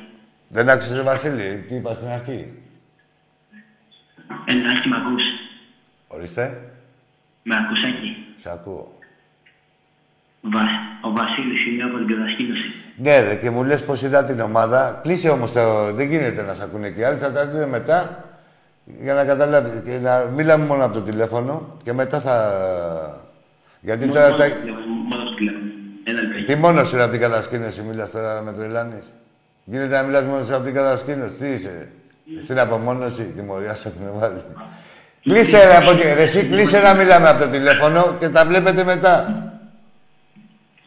Δεν 0.48 0.70
άκουσες, 0.70 0.96
ρε 0.96 1.04
Βασίλη. 1.04 1.66
Τι 1.68 1.76
είπα 1.76 1.94
στην 1.94 2.08
αρχή; 2.08 2.54
Εντάξει, 4.46 4.90
με 4.90 4.96
ακούς. 4.98 5.24
Ορίστε. 6.08 6.72
Με 7.44 7.56
ακούς 7.56 7.84
εκεί. 7.84 8.26
Σ' 8.36 8.46
ακούω. 8.46 8.98
Βα, 10.42 10.62
ο 11.02 11.12
Βασίλης 11.12 11.66
είναι 11.66 11.84
από 11.84 11.98
την 11.98 12.08
κατασκήνωση. 12.08 12.74
Ναι, 12.98 13.20
ρε, 13.20 13.36
και 13.36 13.50
μου 13.50 13.64
λες 13.64 13.86
πώς 13.86 14.02
είδα 14.02 14.24
την 14.24 14.40
ομάδα. 14.40 15.00
Κλείσε 15.04 15.30
όμως 15.30 15.52
το... 15.52 15.94
Δεν 15.94 16.08
γίνεται 16.08 16.42
να 16.42 16.54
σ' 16.54 16.62
ακούνε 16.62 16.90
και 16.90 17.00
οι 17.00 17.04
άλλοι. 17.04 17.20
Θα 17.20 17.32
τα 17.32 17.48
δείτε 17.48 17.66
μετά 17.66 18.26
για 18.86 19.14
να 19.14 19.26
καταλάβεις. 19.26 19.82
Και 19.84 19.98
να 19.98 20.20
μιλάμε 20.20 20.66
μόνο 20.66 20.86
από 20.86 20.94
το 20.94 21.02
τηλέφωνο 21.02 21.78
και 21.84 21.94
μετά 21.94 22.22
θα... 22.22 23.24
Γιατί 23.86 24.08
τώρα 24.08 24.30
Μόνο 24.30 24.38
τα... 24.38 24.46
στο 24.46 24.56
τηλέφωνο, 24.60 24.94
μόνο 25.10 25.26
στο 25.26 25.36
τηλέφωνο. 25.36 25.64
Ένα 26.04 26.22
λεπτό. 26.22 26.44
Τι 26.54 26.56
μόνο 26.60 26.84
σου 26.84 27.02
από 27.02 27.12
την 27.12 27.22
κατασκήνωση 27.22 27.82
μιλάς 27.82 28.12
τώρα 28.12 28.42
με 28.42 28.54
τρελάνεις; 28.54 29.14
Γίνεται 29.64 29.96
να 29.96 30.04
μιλάς 30.04 30.24
μόνο 30.24 30.44
σου 30.46 30.56
από 30.56 30.64
την 30.64 30.74
κατασκήνωση. 30.74 31.36
Τι 31.40 31.48
είσαι; 31.48 31.92
Στην 32.44 32.60
απομόνωση, 32.60 33.24
τιμωρία 33.24 33.74
σε 33.74 33.88
έχουν 33.88 34.20
βάλει. 34.20 34.42
Κλείσε 35.24 35.58
ρε 35.68 35.76
από 35.76 35.92
εκεί. 35.92 36.02
Ρε, 36.02 36.22
Εσύ 36.22 36.46
κλείσε 36.46 36.80
να 36.80 36.94
μιλάμε 36.94 37.30
από 37.30 37.44
το 37.44 37.50
τηλέφωνο 37.50 38.16
και 38.20 38.30
τα 38.30 38.46
βλέπετε 38.46 38.84
μετά. 38.84 39.14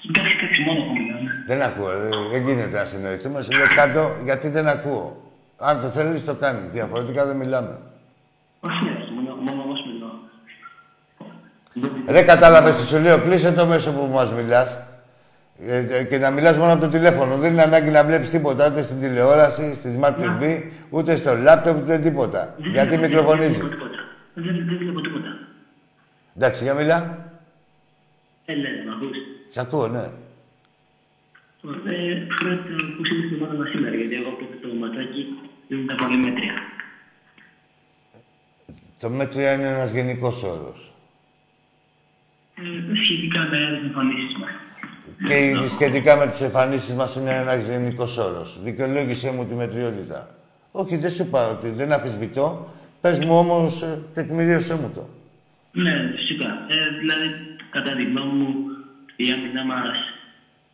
Εντάξει, 0.08 0.36
εντάξει, 0.38 0.60
μόνο 0.66 0.80
που 0.80 0.92
μιλάμε. 0.92 1.30
Δεν 1.46 1.62
ακούω. 1.62 1.88
ρε. 1.90 2.08
Δεν 2.32 2.42
γίνεται 2.42 2.78
να 2.78 2.84
συνοηθούμε. 2.84 3.42
Σου 3.42 3.50
λέω 3.50 3.66
κάτω 3.74 4.16
γιατί 4.24 4.48
δεν 4.48 4.68
ακούω. 4.68 5.32
Αν 5.56 5.80
το 5.80 5.88
θέλεις 5.88 6.24
το 6.24 6.34
κάνεις. 6.34 6.70
Διαφορετικά 6.72 7.26
δεν 7.26 7.36
μιλάμε. 7.36 7.78
Όχι, 8.60 8.84
όχι, 9.00 9.12
μόνο, 9.14 9.34
μόνο 9.34 9.62
όμως 9.62 9.80
μιλώ. 9.86 10.10
Ρε 12.08 12.22
κατάλαβες 12.22 12.76
τι 12.76 12.86
σου 12.86 12.98
λέω. 12.98 13.18
Κλείσε 13.20 13.52
το 13.52 13.66
μέσο 13.66 13.92
που 13.92 14.06
μας 14.12 14.32
μιλάς. 14.32 14.78
Ε, 15.60 15.96
ε, 15.98 16.04
και 16.04 16.18
να 16.18 16.30
μιλάς 16.30 16.56
μόνο 16.56 16.72
από 16.72 16.80
το 16.80 16.88
τηλέφωνο. 16.88 17.36
Δεν 17.36 17.52
είναι 17.52 17.62
ανάγκη 17.62 17.90
να 17.90 18.04
βλέπεις 18.04 18.30
τίποτα 18.30 18.70
ούτε 18.70 18.82
στην 18.82 19.00
τηλεόραση, 19.00 19.74
στη 19.74 19.98
Smart 20.00 20.14
TV, 20.20 20.62
ούτε 20.90 21.16
στο 21.16 21.36
λάπτοπ, 21.36 21.82
ούτε 21.82 21.98
τίποτα. 21.98 22.54
Γιατί 22.58 22.88
Δεν 22.96 23.00
μικροφωνίζεις. 23.00 23.58
βλέπω 23.58 23.68
τίποτα. 23.74 23.96
Δεν, 24.34 24.44
δεν 24.66 24.78
βλέπω 24.78 25.00
τίποτα. 25.00 25.38
Εντάξει, 26.36 26.64
για 26.64 26.74
μιλά. 26.74 27.18
Ε, 28.44 28.54
ναι, 28.54 28.60
με 28.60 28.92
ακούς. 28.96 29.16
Σ' 29.48 29.58
ακούω, 29.58 29.88
ναι. 29.88 29.98
Ε, 29.98 30.10
Φρέτ, 32.38 32.60
πώς 32.96 33.08
είδες 33.10 33.28
την 33.28 33.36
ομάδα 33.42 33.54
μας 33.54 33.68
σήμερα, 33.68 33.94
γιατί 33.96 34.14
εγώ 34.14 34.28
από 34.28 34.44
το 34.68 34.74
ματσάκι 34.74 35.26
δεν 35.68 35.78
ήταν 35.78 35.96
πολύ 35.96 36.16
μέτρια. 36.16 36.52
Το 38.98 39.10
μέτρια 39.10 39.52
είναι 39.52 39.68
ένας 39.68 39.90
γενικός 39.92 40.42
όρος. 40.42 40.92
Ε, 42.62 43.02
σχετικά 43.04 43.40
με 43.40 43.56
τις 43.56 43.84
εμφανίσεις 43.84 44.36
μας. 44.40 44.50
Και 45.28 45.68
σχετικά 45.68 46.16
με 46.16 46.26
τις 46.26 46.40
εμφανίσεις 46.40 46.94
μας 46.94 47.16
είναι 47.16 47.30
ένας 47.30 47.68
γενικός 47.68 48.16
όρος. 48.16 48.60
Δικαιολόγησέ 48.62 49.32
μου 49.32 49.46
τη 49.46 49.54
μετριότητα. 49.54 50.34
Όχι, 50.70 50.96
δεν 50.96 51.10
σου 51.10 51.22
είπα 51.22 51.48
ότι 51.48 51.70
δεν 51.70 51.92
αφισβητώ. 51.92 52.74
Πες 53.00 53.18
μου 53.18 53.38
όμως, 53.38 53.82
ε, 53.82 53.98
τεκμηρίωσέ 54.14 54.74
μου 54.74 54.92
το. 54.94 55.08
Ναι, 55.72 56.12
φυσικά. 56.16 56.46
Ε, 56.46 56.98
δηλαδή, 56.98 57.28
κατά 57.70 57.90
τη 57.90 58.04
γνώμη 58.04 58.32
μου, 58.32 58.54
η 59.16 59.32
άμυνα 59.32 59.64
μας 59.64 59.96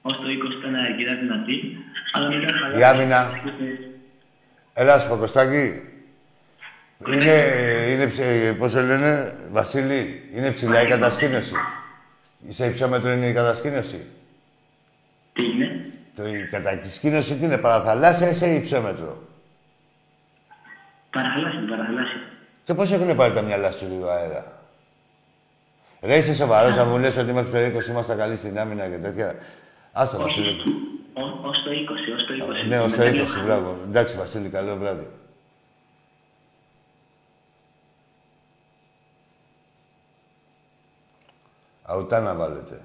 ως 0.02 0.16
το 0.16 0.28
20 0.28 0.58
ήταν 0.58 0.74
αρκετά 0.74 1.14
δυνατή. 1.14 1.78
Αλλά 2.12 2.28
μετά 2.28 2.52
χαλάρωσε. 2.52 2.78
Η 2.78 2.84
άμυνα. 2.84 3.30
Έλα 4.72 4.98
σου 4.98 5.08
πω, 5.08 5.16
Κωστάκη. 5.16 5.93
Είναι, 7.08 7.32
είναι 7.90 8.06
ψ- 8.06 8.58
πώς 8.58 8.72
το 8.72 8.80
λένε, 8.80 9.34
Βασίλη, 9.52 10.30
είναι 10.34 10.50
ψηλά 10.50 10.82
η 10.82 10.86
κατασκήνωση. 10.86 11.54
Σε 12.48 12.66
υψόμετρο 12.66 13.10
είναι 13.10 13.26
η 13.26 13.32
κατασκήνωση. 13.32 14.06
Τι 15.32 15.44
είναι; 15.44 15.92
Το, 16.16 16.26
η 16.28 16.48
κατασκήνωση 16.50 17.34
τι 17.34 17.44
είναι, 17.44 17.58
παραθαλάσσια 17.58 18.30
ή 18.30 18.34
σε 18.34 18.54
υψόμετρο. 18.54 19.22
Παραθαλάσσια, 21.10 21.60
παραθαλάσσια. 21.70 22.20
Και 22.64 22.74
πώς 22.74 22.92
έχουν 22.92 23.16
πάρει 23.16 23.32
τα 23.34 23.42
μυαλά 23.42 23.70
σου 23.72 23.86
λίγο 23.88 24.08
αέρα; 24.08 24.52
Ρε, 26.02 26.16
είσαι 26.16 26.34
σοβαρός 26.34 26.76
να 26.76 26.84
μου 26.84 26.98
λες 26.98 27.16
ότι 27.16 27.32
μέχρι 27.32 27.50
το 27.50 27.78
20 27.78 27.88
είμαστε 27.88 28.14
καλοί 28.14 28.36
στην 28.36 28.58
άμυνα 28.58 28.86
και 28.86 28.96
τέτοια. 28.96 29.34
Άστο, 29.92 30.18
Βασίλη. 30.18 30.48
Όχι, 30.48 30.68
ω- 31.14 31.48
ως 31.48 31.62
το 31.64 31.70
20, 31.70 32.14
ως 32.16 32.26
το 32.26 32.32
20. 32.64 32.66
Ναι, 32.68 32.78
ως 32.78 32.92
το 32.92 32.98
Μετά 32.98 33.10
20, 33.10 33.14
λίγο 33.14 33.26
μπράβο. 33.44 33.78
Εντάξει, 33.88 34.16
Βασίλη, 34.16 34.48
καλό 34.48 34.76
βράδυ. 34.76 35.06
Αουτά 41.86 42.20
να 42.20 42.34
βάλετε. 42.34 42.84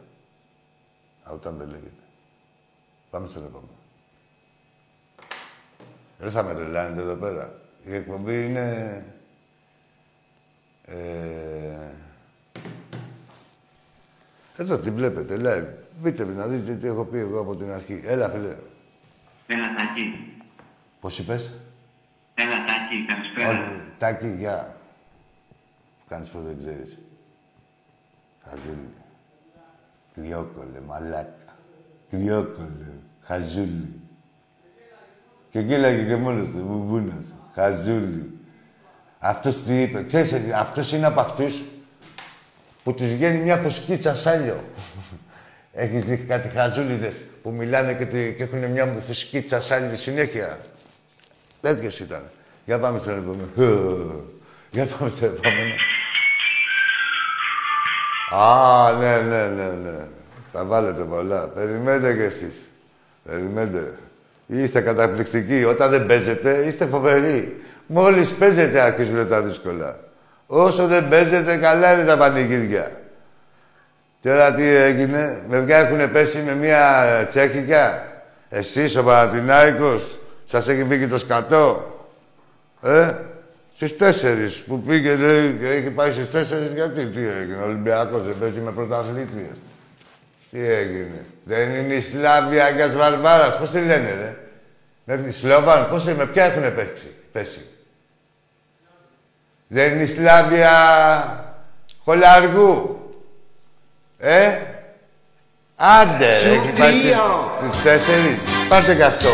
Αουτά 1.24 1.52
δεν 1.52 1.68
λέγεται. 1.68 2.04
Πάμε 3.10 3.28
στον 3.28 3.44
επόμενο. 3.44 3.78
Δεν 6.18 6.32
θα 6.32 6.44
με 6.44 6.54
τρελάνετε 6.54 7.02
εδώ 7.02 7.16
πέρα. 7.16 7.62
Η 7.84 7.96
εκπομπή 7.96 8.46
είναι... 8.46 9.06
Ε... 10.86 11.90
Εδώ 14.58 14.78
τη 14.78 14.92
βλέπετε, 14.92 15.36
live. 15.40 15.88
Μπείτε 16.02 16.26
να 16.26 16.48
δείτε 16.48 16.76
τι 16.76 16.88
έχω 16.88 17.06
πει 17.06 17.18
εγώ 17.18 17.40
από 17.40 17.56
την 17.56 17.72
αρχή. 17.72 18.02
Έλα, 18.06 18.30
φίλε. 18.30 18.56
Έλα, 19.48 19.76
Τάκη. 19.76 20.34
Πώς 21.00 21.20
είπες; 21.20 21.52
Έλα, 22.34 22.66
Τάκη, 22.66 23.06
καλησπέρα. 23.08 23.50
Όχι, 23.50 23.82
Τάκη, 23.98 24.28
γεια. 24.28 24.76
Κάνεις 26.08 26.30
πως 26.30 26.44
δεν 26.44 26.58
ξέρεις. 26.58 26.98
Χαζούλη. 28.50 28.90
Κρυόκολε, 30.14 30.80
μαλάκα. 30.88 31.56
Κρυόκολε, 32.10 32.90
χαζούλη. 33.22 33.94
Και 35.50 35.62
κοίλαγε 35.62 36.04
και 36.06 36.16
μόνος 36.16 36.50
του, 36.50 36.64
μπουμπούνας. 36.68 37.34
Χαζούλη. 37.54 38.32
Αυτός 39.20 39.64
τι 39.64 39.82
είπε. 39.82 40.04
Ξέρεις, 40.04 40.32
ε, 40.32 40.54
αυτός 40.56 40.92
είναι 40.92 41.06
από 41.08 41.20
αυτούς 41.20 41.62
που 42.84 42.94
τους 42.94 43.08
βγαίνει 43.08 43.38
μια 43.40 43.58
φουσκίτσα 43.58 44.16
σάλιο. 44.16 44.64
Έχεις 45.74 46.04
δει 46.06 46.18
κάτι 46.18 46.48
χαζούλιδες 46.48 47.14
που 47.42 47.52
μιλάνε 47.52 47.94
και, 47.94 48.06
τι- 48.06 48.34
και 48.36 48.44
έχουν 48.44 48.66
μια 48.66 48.86
φουσκίτσα 48.86 49.62
σάλιο 49.62 49.96
συνέχεια; 49.96 50.60
Τέτοιος 51.62 52.00
ήταν. 52.00 52.24
Για 52.66 52.80
πάμε 52.80 53.00
στον 53.00 53.18
επόμενο. 53.18 53.50
Για 54.72 54.86
πάμε 54.86 55.10
στο 55.10 55.26
επόμενο. 55.26 55.74
Α, 58.32 58.94
ναι, 59.00 59.18
ναι, 59.18 59.48
ναι, 59.48 59.72
ναι. 59.84 59.98
Τα 60.52 60.64
βάλετε 60.64 61.02
πολλά. 61.02 61.40
Περιμένετε 61.40 62.14
κι 62.14 62.22
εσείς. 62.22 62.56
Περιμένετε. 63.30 63.98
Είστε 64.48 64.82
καταπληκτικοί. 64.82 65.64
Όταν 65.64 65.90
δεν 65.90 66.06
παίζετε, 66.06 66.58
είστε 66.58 66.86
φοβεροί. 66.86 67.62
Μόλις 67.86 68.34
παίζετε, 68.34 68.80
αρχίζουν 68.80 69.28
τα 69.28 69.42
δύσκολα. 69.42 70.00
Όσο 70.48 70.88
δεν 70.88 71.10
παίζετε, 71.10 71.58
καλά 71.58 71.94
είναι 71.94 72.04
τα 72.04 72.18
πανηγύρια. 72.18 72.92
Τώρα 74.22 74.54
τι 74.54 74.68
έγινε, 74.68 75.44
με 75.50 75.60
ποια 75.60 75.78
έχουν 75.78 76.12
πέσει 76.12 76.38
με 76.40 76.56
μια 76.56 77.06
τσέχικα. 77.30 78.08
Εσείς 78.50 78.96
ο 78.96 79.04
Παναθηνάικος, 79.04 80.20
σας 80.46 80.68
έχει 80.68 80.86
φύγει 80.90 81.08
το 81.08 81.18
σκατό. 81.18 81.98
Ε, 82.82 83.10
στις 83.80 83.98
τέσσερις 83.98 84.56
που 84.58 84.82
πήγε, 84.82 85.16
λέει, 85.16 85.58
και 85.60 85.68
έχει 85.70 85.90
πάει 85.90 86.12
στις 86.12 86.32
τέσσερις, 86.32 86.72
γιατί, 86.74 87.06
τι 87.06 87.20
έγινε, 87.28 87.62
ο 87.62 87.66
Ολυμπιακός 87.66 88.24
δεν 88.24 88.36
παίζει 88.40 88.60
με 88.60 88.72
πρωταθλήτριες. 88.72 89.58
Τι 90.52 90.68
έγινε. 90.68 91.26
Δεν 91.44 91.70
είναι 91.76 91.94
η 91.94 92.02
Σλάβια 92.02 92.66
Αγιάς 92.66 92.96
Βαρβάρας. 92.96 93.58
Πώς 93.58 93.70
τη 93.70 93.78
λένε, 93.78 94.12
ρε; 94.12 94.38
Με 95.04 95.18
τη 95.18 95.32
Σλόβαν, 95.32 95.90
πώς 95.90 96.06
με 96.06 96.26
ποια 96.26 96.44
έχουν 96.46 96.76
παίξει, 96.76 97.12
πέσει; 97.32 97.66
Δεν 99.68 99.92
είναι 99.94 100.04
η 100.04 100.08
Σλάβια 100.08 100.72
Χολαργού. 102.04 103.00
Ε; 104.18 104.50
Άντε, 105.76 106.42
ρε, 106.42 106.50
έχει 106.50 106.74
πάει 106.78 106.94
στις- 106.94 107.16
στις 107.70 107.82
τέσσερις. 107.84 108.38
Πάρτε 108.70 108.96
και 108.96 109.04
αυτό. 109.04 109.30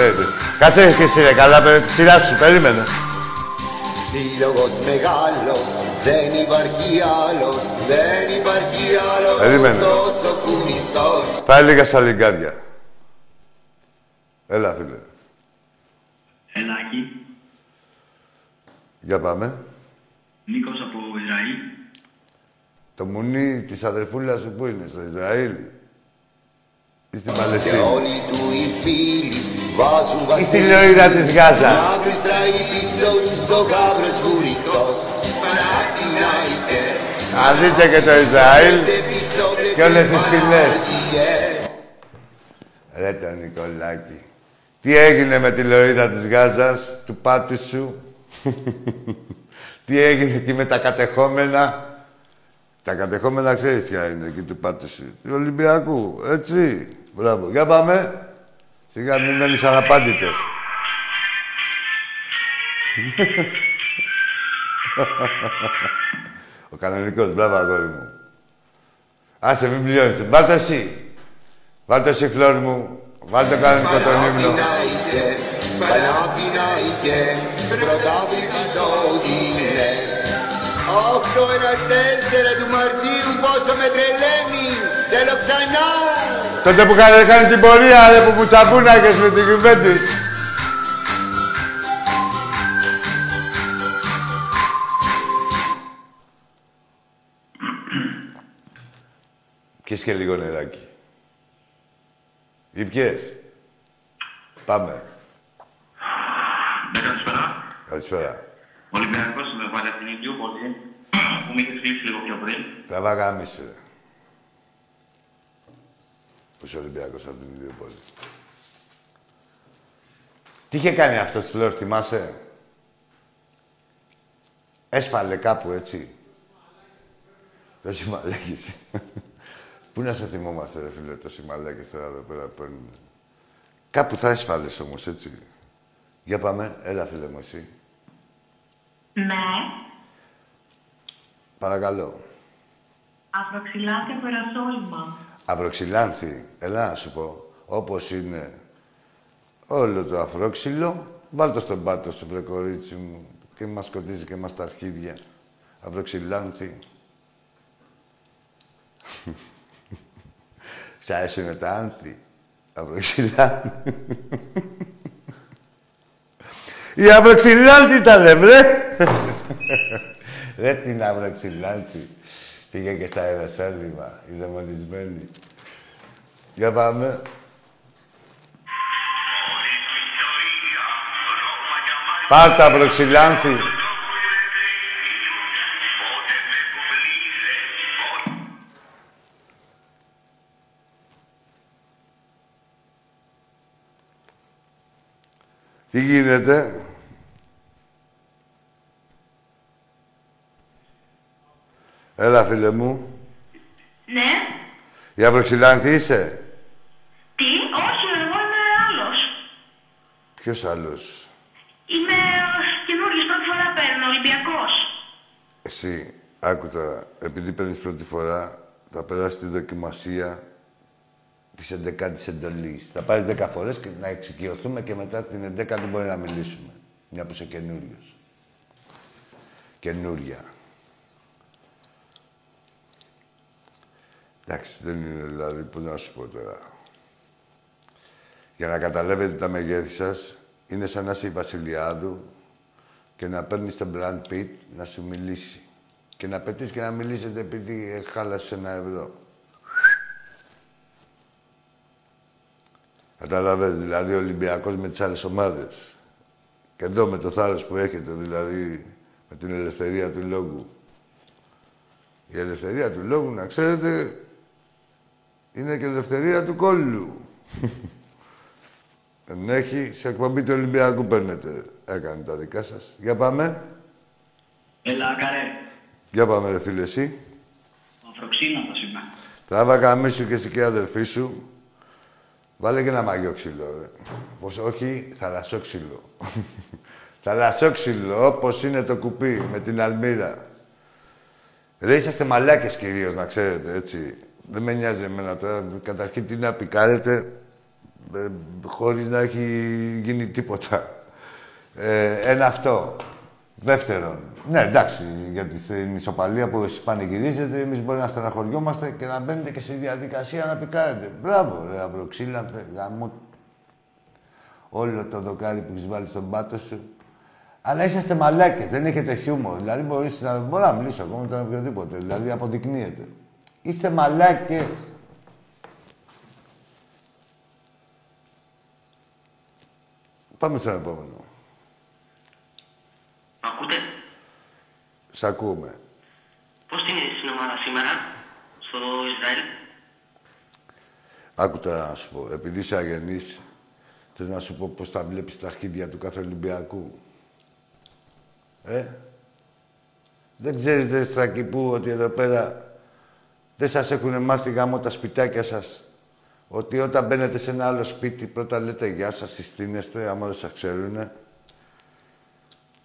Ξέρετε. 0.00 0.24
Κάτσε 0.58 0.94
και 0.96 1.02
εσύ 1.02 1.20
ρε, 1.22 1.32
καλά, 1.34 1.62
παι- 1.62 1.82
τη 1.84 1.90
σειρά 1.90 2.18
σου, 2.18 2.38
περίμενε. 2.38 2.84
Σύλλογος 4.10 4.70
μεγάλος, 4.84 5.60
δεν 6.02 6.26
υπάρχει 6.42 7.00
άλλος, 7.00 7.56
δεν 7.88 8.38
υπάρχει 8.40 8.84
άλλος 9.16 9.38
Περίμενε. 9.40 9.78
τόσο 9.78 10.32
κουνιστός. 10.44 11.42
Πάει 11.46 11.62
λίγα 11.62 11.84
σαλιγκάρια. 11.84 12.54
Έλα, 14.46 14.74
φίλε. 14.74 14.96
Έλα, 16.52 16.72
Άκη. 16.86 17.26
Για 19.00 19.20
πάμε. 19.20 19.56
Νίκος 20.44 20.80
από 20.80 20.98
Ισραήλ. 21.24 21.54
Το 22.94 23.04
μουνί 23.04 23.62
της 23.62 23.84
αδερφούλας 23.84 24.40
σου 24.40 24.52
πού 24.56 24.66
είναι, 24.66 24.86
στο 24.86 25.00
Ισραήλ; 25.02 25.54
Ή 27.12 27.18
στην 27.18 27.32
Και 27.32 27.40
Παλαιστίνη. 27.40 27.76
όλοι 27.94 28.16
του 28.30 28.38
οι 28.56 28.82
φίλοι 28.82 29.32
βάζουν 29.76 30.20
Ή 30.42 30.44
στη 30.44 30.56
βαθύ 30.56 30.60
Λεωρίδα 30.68 31.08
της 31.08 31.34
Γάζας. 31.34 31.60
Να 31.60 32.02
γλιστράει 32.02 32.50
πίσω 32.70 33.08
τους 33.22 33.56
ο 33.56 33.60
γάβρος 33.72 34.16
βουρικός 34.24 34.96
Παραθυνάιτε 35.42 36.80
Να 37.34 37.52
δείτε 37.60 37.88
και 37.88 38.02
το 38.06 38.12
Ισραήλ 38.24 38.78
και 39.74 39.82
όλες 39.82 40.06
τις 40.10 40.22
φυλές. 40.30 40.72
Ρε 42.96 43.12
το 43.12 43.26
Νικολάκη. 43.42 44.20
Τι 44.82 44.96
έγινε 44.96 45.38
με 45.38 45.50
τη 45.50 45.62
Λεωρίδα 45.62 46.10
της 46.10 46.28
Γάζας, 46.28 46.80
του 47.06 47.16
πάτου 47.16 47.58
σου; 47.68 47.94
Τι 49.86 50.00
έγινε 50.00 50.36
εκεί 50.36 50.54
με 50.54 50.64
τα 50.64 50.78
κατεχόμενα; 50.78 51.86
Τα 52.82 52.94
κατεχόμενα 52.94 53.54
ξέρεις 53.54 53.88
ποια 53.88 54.06
είναι 54.06 54.26
εκεί 54.26 54.42
του 54.42 54.56
πάτου 54.56 54.88
σου. 54.88 55.04
Του 55.24 55.30
Ολυμπιακού, 55.34 56.20
έτσι. 56.32 56.88
Μπράβο. 57.12 57.50
Για 57.50 57.66
πάμε. 57.66 58.24
Σιγά 58.88 59.18
μην 59.18 59.36
μένεις 59.36 59.64
αναπάντητος. 59.64 60.34
Ο 66.68 66.76
κανονικός, 66.76 67.34
μπράβο 67.34 67.54
αγόρι 67.56 67.86
μου. 67.86 68.08
Άσε, 69.38 69.68
μην 69.68 69.84
πληρώνεις. 69.84 70.28
Βάλτε 70.28 70.52
εσύ. 70.52 71.12
Βάλτε 71.86 72.10
εσύ, 72.10 72.28
φλόρ 72.28 72.54
μου. 72.54 73.02
Βάλτε 73.24 73.54
το 73.56 73.62
κανονικό 73.62 73.98
τον 73.98 74.24
ύμνο. 74.28 74.48
Παναθηνάιτε, 74.48 75.24
Παναθηνάιτε, 75.80 77.18
πρωτάθλημα 77.68 78.62
το 78.74 78.86
είναι. 79.34 79.90
Οχτώ 81.14 81.44
ένα 81.56 81.72
τέσσερα 81.90 82.52
του 82.58 82.68
Μαρτίου 82.74 83.30
πόσο 83.42 83.72
με 83.80 83.88
τρελαίνει, 83.94 84.59
θέλω 85.12 85.34
ξανά. 85.42 85.86
Τότε 86.64 86.84
που 86.84 86.92
είχατε 86.92 87.24
κάνει 87.24 87.48
την 87.48 87.60
πορεία, 87.60 88.08
ρε, 88.10 88.24
που 88.24 88.30
μου 88.30 88.46
τσαμπούνακες 88.46 89.16
με 89.16 89.30
την 89.30 89.44
Juventus. 89.48 90.02
Πιες 99.84 100.02
και 100.02 100.14
λίγο 100.14 100.36
νεράκι. 100.36 100.78
Ή 102.72 102.84
πιες. 102.84 103.20
Πάμε. 104.64 105.02
Ναι, 106.92 107.00
καλησπέρα. 107.00 107.64
Καλησπέρα. 107.88 108.44
Ολυμπιακός 108.90 109.46
με 109.58 109.70
Παναθηναϊκό 109.72 110.32
πολύ. 110.42 110.76
Που 111.46 111.54
με 111.54 111.60
είχες 111.60 111.80
κλείσει 111.80 112.04
λίγο 112.04 112.18
πιο 112.18 112.36
πριν. 112.42 112.64
Τραβά 112.88 113.14
γάμισε. 113.14 113.74
Ρε. 116.60 116.66
Πώς 116.66 116.74
ο 116.74 116.78
Ολυμπιακός 116.78 117.26
από 117.26 117.34
την 117.34 117.48
δύο 117.60 117.74
πόλη. 117.78 117.94
Τι 120.68 120.76
είχε 120.76 120.92
κάνει 120.92 121.16
αυτός 121.16 121.50
φλόρ, 121.50 121.74
θυμάσαι; 121.76 122.34
Έσφαλε 124.88 125.36
κάπου 125.36 125.70
έτσι. 125.70 126.14
Το 127.82 127.92
σημαλέκης. 127.92 128.68
Πού 129.94 130.02
να 130.02 130.12
σε 130.12 130.26
θυμόμαστε, 130.26 130.80
ρε 130.80 130.90
φίλε, 130.90 131.16
το 131.16 131.28
σημαλέκης 131.28 131.90
τώρα 131.90 132.06
εδώ 132.06 132.20
πέρα 132.20 132.46
που 132.46 132.62
είναι. 132.62 132.98
Κάπου 133.90 134.16
θα 134.16 134.28
έσφαλες 134.28 134.80
όμως, 134.80 135.06
έτσι. 135.06 135.38
Για 136.24 136.38
πάμε. 136.38 136.76
Έλα, 136.82 137.06
φίλε 137.06 137.26
μου, 137.26 137.38
εσύ. 137.38 137.68
Ναι. 139.12 139.34
Παρακαλώ. 141.58 142.20
Αφροξυλάθη 143.30 144.12
από 144.12 144.26
Ερασόλυμα. 145.50 145.52
Αφροξυλάνθη. 145.52 146.44
Έλα 146.58 146.88
να 146.88 146.94
σου 146.94 147.12
πω. 147.12 147.44
Όπως 147.66 148.10
είναι 148.10 148.50
όλο 149.66 150.04
το 150.04 150.20
αφρόξυλο, 150.20 151.06
βάλ 151.30 151.52
το 151.52 151.60
στον 151.60 151.84
πάτο 151.84 152.12
σου, 152.12 152.26
βρε 152.30 152.40
κορίτσι 152.40 152.94
μου. 152.94 153.26
Και 153.56 153.66
μας 153.66 153.86
σκοτίζει 153.86 154.24
και 154.24 154.36
μας 154.36 154.54
τα 154.54 154.62
αρχίδια. 154.62 155.18
Αφροξυλάνθη. 155.80 156.78
Σ' 161.04 161.10
αρέσουνε 161.10 161.54
τα 161.54 161.70
άνθη. 161.70 162.16
Αφροξυλάνθη. 162.72 163.70
Η 166.94 167.10
Αβροξυλάντη 167.10 167.94
ήταν, 167.96 168.38
βρε! 168.38 168.96
Ρε 170.58 170.74
την 170.74 171.02
Αβροξυλάντη. 171.02 172.08
Πήγε 172.70 172.94
και 172.94 173.06
στα 173.06 173.30
Ιεροσόλυμα, 173.30 174.22
η 174.28 174.34
δαιμονισμένη. 174.34 175.30
Για 176.54 176.72
πάμε. 176.72 177.22
Πάρτα, 182.28 182.64
Αβροξυλάντη. 182.64 183.56
Τι 195.90 196.00
γίνεται; 196.00 196.79
Έλα, 202.20 202.44
φίλε 202.44 202.70
μου. 202.70 203.18
Ναι. 204.06 204.30
Η 205.14 205.24
Αβροξυλάνθη 205.24 205.94
είσαι; 205.94 206.42
Τι, 207.36 207.44
όχι, 207.84 208.06
εγώ 208.14 208.38
είμαι 208.44 208.62
άλλος. 208.88 209.18
Ποιος 210.34 210.64
άλλος; 210.64 211.28
Είμαι 211.86 212.18
καινούργιος, 212.86 213.24
πρώτη 213.26 213.44
φορά 213.50 213.72
παίρνω, 213.74 214.06
Ολυμπιακός. 214.06 214.72
Εσύ, 215.62 216.14
άκου 216.40 216.68
τώρα. 216.68 217.04
Επειδή 217.22 217.52
παίρνεις 217.52 217.78
πρώτη 217.78 218.04
φορά, 218.04 218.58
θα 218.90 219.02
περάσει 219.02 219.38
τη 219.38 219.46
δοκιμασία 219.46 220.42
της 221.56 221.70
11ης 221.70 222.28
εντολής. 222.28 222.90
Θα 222.92 223.02
πάρεις 223.02 223.24
10 223.24 223.48
φορές 223.48 223.78
και 223.78 223.88
να 224.00 224.08
εξοικειωθούμε 224.08 224.82
και 224.82 224.94
μετά 224.94 225.24
την 225.24 225.44
11 225.44 225.78
δεν 225.78 225.88
μπορεί 225.88 226.06
να 226.06 226.16
μιλήσουμε. 226.16 226.72
Μια 227.08 227.24
που 227.24 227.32
είσαι 227.32 227.44
καινούριος. 227.44 228.16
Καινούρια. 229.78 230.44
Εντάξει, 234.52 234.72
δεν 234.82 234.96
είναι 234.96 235.24
δηλαδή, 235.24 235.62
πού 235.62 235.80
να 235.80 235.96
σου 235.96 236.12
πω 236.14 236.26
τώρα. 236.26 236.58
Για 238.56 238.68
να 238.68 238.78
καταλάβετε 238.78 239.34
τα 239.34 239.48
μεγέθη 239.48 239.88
σας, 239.88 240.42
είναι 240.68 240.86
σαν 240.86 241.04
να 241.04 241.10
είσαι 241.10 241.26
η 241.26 241.30
Βασιλιάδου 241.30 242.24
και 243.16 243.26
να 243.26 243.42
παίρνεις 243.42 243.76
τον 243.76 243.92
Brand 243.96 244.20
Pitt 244.30 244.48
να 244.76 244.84
σου 244.84 245.02
μιλήσει. 245.02 245.60
Και 246.16 246.26
να 246.26 246.40
πετύχεις 246.40 246.72
και 246.72 246.80
να 246.80 246.90
μιλήσετε 246.90 247.40
επειδή 247.40 248.02
χάλασε 248.06 248.54
ένα 248.54 248.70
ευρώ. 248.70 249.14
Καταλαβαίνετε, 253.18 253.80
δηλαδή 253.80 254.14
ο 254.14 254.18
Ολυμπιακός 254.18 254.76
με 254.76 254.88
τις 254.88 255.00
άλλες 255.00 255.24
ομάδες. 255.24 255.96
Και 256.76 256.84
εδώ 256.84 257.06
με 257.06 257.18
το 257.18 257.30
θάρρος 257.30 257.64
που 257.64 257.76
έχετε, 257.76 258.12
δηλαδή 258.12 258.86
με 259.30 259.36
την 259.36 259.50
ελευθερία 259.50 260.10
του 260.10 260.26
λόγου. 260.26 260.66
Η 262.28 262.38
ελευθερία 262.38 262.92
του 262.92 263.00
λόγου, 263.02 263.30
να 263.30 263.46
ξέρετε, 263.46 264.14
είναι 265.52 265.76
και 265.76 265.84
ελευθερία 265.84 266.44
του 266.44 266.56
κόλλου. 266.56 267.20
Δεν 269.26 269.48
έχει, 269.48 269.92
σε 269.92 270.08
εκπομπή 270.08 270.42
του 270.42 270.52
Ολυμπιακού 270.52 271.06
παίρνετε. 271.06 271.64
Έκανε 271.84 272.22
τα 272.22 272.34
δικά 272.34 272.62
σας. 272.62 272.96
Για 272.98 273.16
πάμε. 273.16 273.62
Έλα, 274.82 275.16
καρέ. 275.18 275.42
Για 276.12 276.26
πάμε, 276.26 276.50
ρε 276.50 276.60
φίλε, 276.60 276.82
εσύ. 276.82 277.18
Αφροξύνατος 278.10 278.82
είμαι. 278.82 279.00
Τράβα 279.48 279.78
καμίσου 279.78 280.26
και 280.26 280.34
εσύ 280.34 280.50
και 280.50 280.58
η 280.58 280.62
αδερφή 280.62 281.02
σου. 281.02 281.48
Βάλε 282.56 282.82
και 282.82 282.88
ένα 282.88 283.02
μαγιό 283.02 283.32
ξύλο, 283.32 283.76
ρε. 283.80 283.86
Πως, 284.40 284.58
όχι, 284.58 285.12
θαλασσό 285.16 285.58
ξύλο. 285.58 286.02
θαλασσό 287.22 287.70
ξύλο, 287.70 288.26
όπως 288.26 288.62
είναι 288.62 288.82
το 288.82 288.96
κουπί 288.96 289.42
με 289.52 289.60
την 289.60 289.80
αλμύρα. 289.80 290.46
Ρε, 291.80 291.96
είσαστε 291.96 292.24
μαλάκες 292.24 292.76
κυρίως, 292.76 293.14
να 293.14 293.24
ξέρετε, 293.24 293.74
έτσι. 293.74 294.18
Δεν 294.52 294.62
με 294.62 294.72
νοιάζει 294.72 295.02
εμένα 295.02 295.36
τώρα. 295.36 295.64
Καταρχήν, 295.82 296.26
τι 296.26 296.36
να 296.36 296.52
πικάρετε, 296.52 297.32
ε, 298.14 298.26
χωρίς 298.66 299.08
να 299.08 299.18
έχει 299.18 300.00
γίνει 300.04 300.26
τίποτα. 300.26 300.88
Ε, 301.76 302.14
ένα 302.14 302.46
αυτό. 302.46 302.96
Δεύτερον, 303.54 304.18
ναι, 304.48 304.60
εντάξει, 304.60 305.02
για 305.32 305.46
την 305.46 305.94
ισοπαλία 305.94 306.48
που 306.48 306.62
εσείς 306.62 306.80
πανηγυρίζετε, 306.80 307.60
εμείς 307.60 307.82
μπορεί 307.82 307.98
να 307.98 308.08
στεναχωριόμαστε 308.08 308.90
και 308.90 309.06
να 309.06 309.20
μπαίνετε 309.20 309.50
και 309.50 309.60
στη 309.60 309.72
διαδικασία 309.72 310.44
να 310.44 310.56
πικάρετε. 310.56 311.10
Μπράβο, 311.22 311.66
ρε, 311.70 311.80
αυροξύλα, 311.80 312.50
γαμώ 312.74 313.12
όλο 314.68 315.04
το 315.04 315.20
δοκάρι 315.20 315.60
που 315.60 315.72
έχεις 315.72 315.88
βάλει 315.88 316.06
στον 316.06 316.30
πάτο 316.30 316.58
σου. 316.58 316.80
Αλλά 317.62 317.84
είσαστε 317.84 318.14
μαλάκες, 318.14 318.70
δεν 318.70 318.86
έχετε 318.86 319.14
χιούμορ. 319.14 319.58
Δηλαδή, 319.58 319.82
μπορείς 319.82 320.20
να, 320.20 320.38
μπορώ 320.38 320.64
να 320.64 320.72
μιλήσω 320.72 321.02
ακόμα 321.02 321.20
με 321.20 321.28
τον 321.28 321.40
οποιοδήποτε. 321.40 321.96
Δηλαδή, 321.96 322.30
αποδεικνύεται. 322.30 323.08
Είστε 323.62 323.90
μαλάκες. 323.90 324.66
Πάμε 330.38 330.58
στον 330.58 330.74
επόμενο. 330.74 331.24
Ακούτε; 333.40 333.74
Σ' 335.12 335.22
ακούμε. 335.22 335.78
Πώς 336.68 336.84
την 336.84 336.96
είδες 336.96 337.16
στην 337.16 337.28
ομάδα 337.28 337.56
σήμερα, 337.64 337.90
στο 338.58 338.78
Ισραήλ; 339.16 339.38
Άκου 341.34 341.58
τώρα 341.58 341.88
να 341.88 341.94
σου 341.94 342.10
πω. 342.10 342.28
Επειδή 342.32 342.58
είσαι 342.58 342.76
αγενής, 342.76 343.40
θες 344.14 344.28
να 344.28 344.38
σου 344.40 344.56
πω 344.56 344.68
πώς 344.68 344.90
τα 344.90 345.02
βλέπεις 345.02 345.40
τα 345.40 345.46
αρχίδια 345.46 345.88
του 345.88 345.98
κάθε 345.98 346.20
Ολυμπιακού; 346.20 346.98
Ε; 348.64 348.86
Δεν 350.36 350.54
ξέρεις, 350.54 350.90
ρε 350.90 351.04
Στρακυπού, 351.04 351.70
ότι 351.70 351.90
εδώ 351.90 352.08
πέρα 352.08 352.69
δεν 353.60 353.68
σας 353.68 353.90
έχουν 353.90 354.22
μάθει 354.22 354.50
γάμο 354.50 354.78
τα 354.78 354.90
σπιτάκια 354.90 355.42
σας; 355.42 355.82
Ότι 356.48 356.80
όταν 356.80 357.06
μπαίνετε 357.06 357.38
σε 357.38 357.50
ένα 357.50 357.66
άλλο 357.66 357.84
σπίτι, 357.84 358.26
πρώτα 358.26 358.60
λέτε 358.60 358.86
γεια 358.86 359.10
σας, 359.10 359.30
συστήνεστε, 359.30 360.08
άμα 360.08 360.26
δεν 360.26 360.34
σας 360.34 360.52
ξέρουνε. 360.52 361.12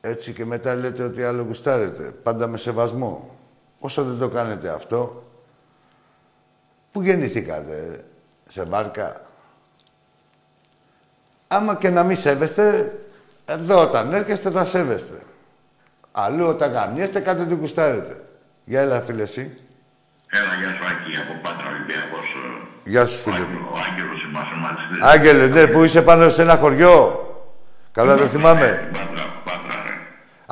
Έτσι 0.01 0.34
και 0.34 0.45
μετά 0.45 0.76
λέτε 0.76 1.03
ότι 1.03 1.23
άλλο 1.23 1.43
γουστάρετε. 1.43 2.03
Πάντα 2.03 2.47
με 2.47 2.57
σεβασμό. 2.57 3.36
Όσο 3.80 4.03
δεν 4.03 4.17
το 4.17 4.30
κάνετε 4.30 4.69
αυτό, 4.69 5.23
πού 6.91 7.01
γεννηθήκατε, 7.01 7.88
ρε; 7.91 8.03
σε 8.49 8.63
βάρκα; 8.63 9.21
Άμα 11.47 11.76
και 11.76 11.89
να 11.89 12.03
μην 12.03 12.17
σέβεστε, 12.17 12.93
εδώ 13.45 13.82
όταν 13.82 14.13
έρχεστε 14.13 14.49
θα 14.51 14.65
σέβεστε. 14.65 15.21
Αλλού 16.11 16.45
όταν 16.45 16.71
γαμιέστε, 16.71 17.19
κάτι 17.19 17.41
ότι 17.41 17.53
γουστάρετε. 17.53 18.23
Για 18.65 18.82
έλα, 18.82 19.01
φίλε, 19.01 19.23
εσύ. 19.23 19.55
Έλα, 20.38 20.54
γεια 20.60 20.70
σου, 20.78 20.84
Άκη, 20.92 21.12
από 21.24 21.34
Πάτρα 21.44 21.68
Ολυμπιακός. 21.74 22.28
Γεια 22.84 23.06
σου, 23.06 23.18
φίλε 23.24 23.36
Ο 23.36 23.40
μου. 23.40 23.46
Άγγελος- 23.46 23.72
Ο 23.76 23.78
Άγγελος 23.88 24.20
είμαστε 24.28 24.56
μαζί. 24.66 25.14
Άγγελε, 25.14 25.46
ναι, 25.56 25.68
που 25.72 25.84
είσαι 25.84 26.02
πάνω 26.02 26.30
σε 26.30 26.42
ένα 26.42 26.56
χωριό. 26.56 26.98
Καλά 27.92 28.18
το 28.18 28.24
θυμάμαι. 28.24 28.68
Πάτρα, 28.94 29.24
Πάτρα, 29.48 29.76
ρε. 29.88 29.94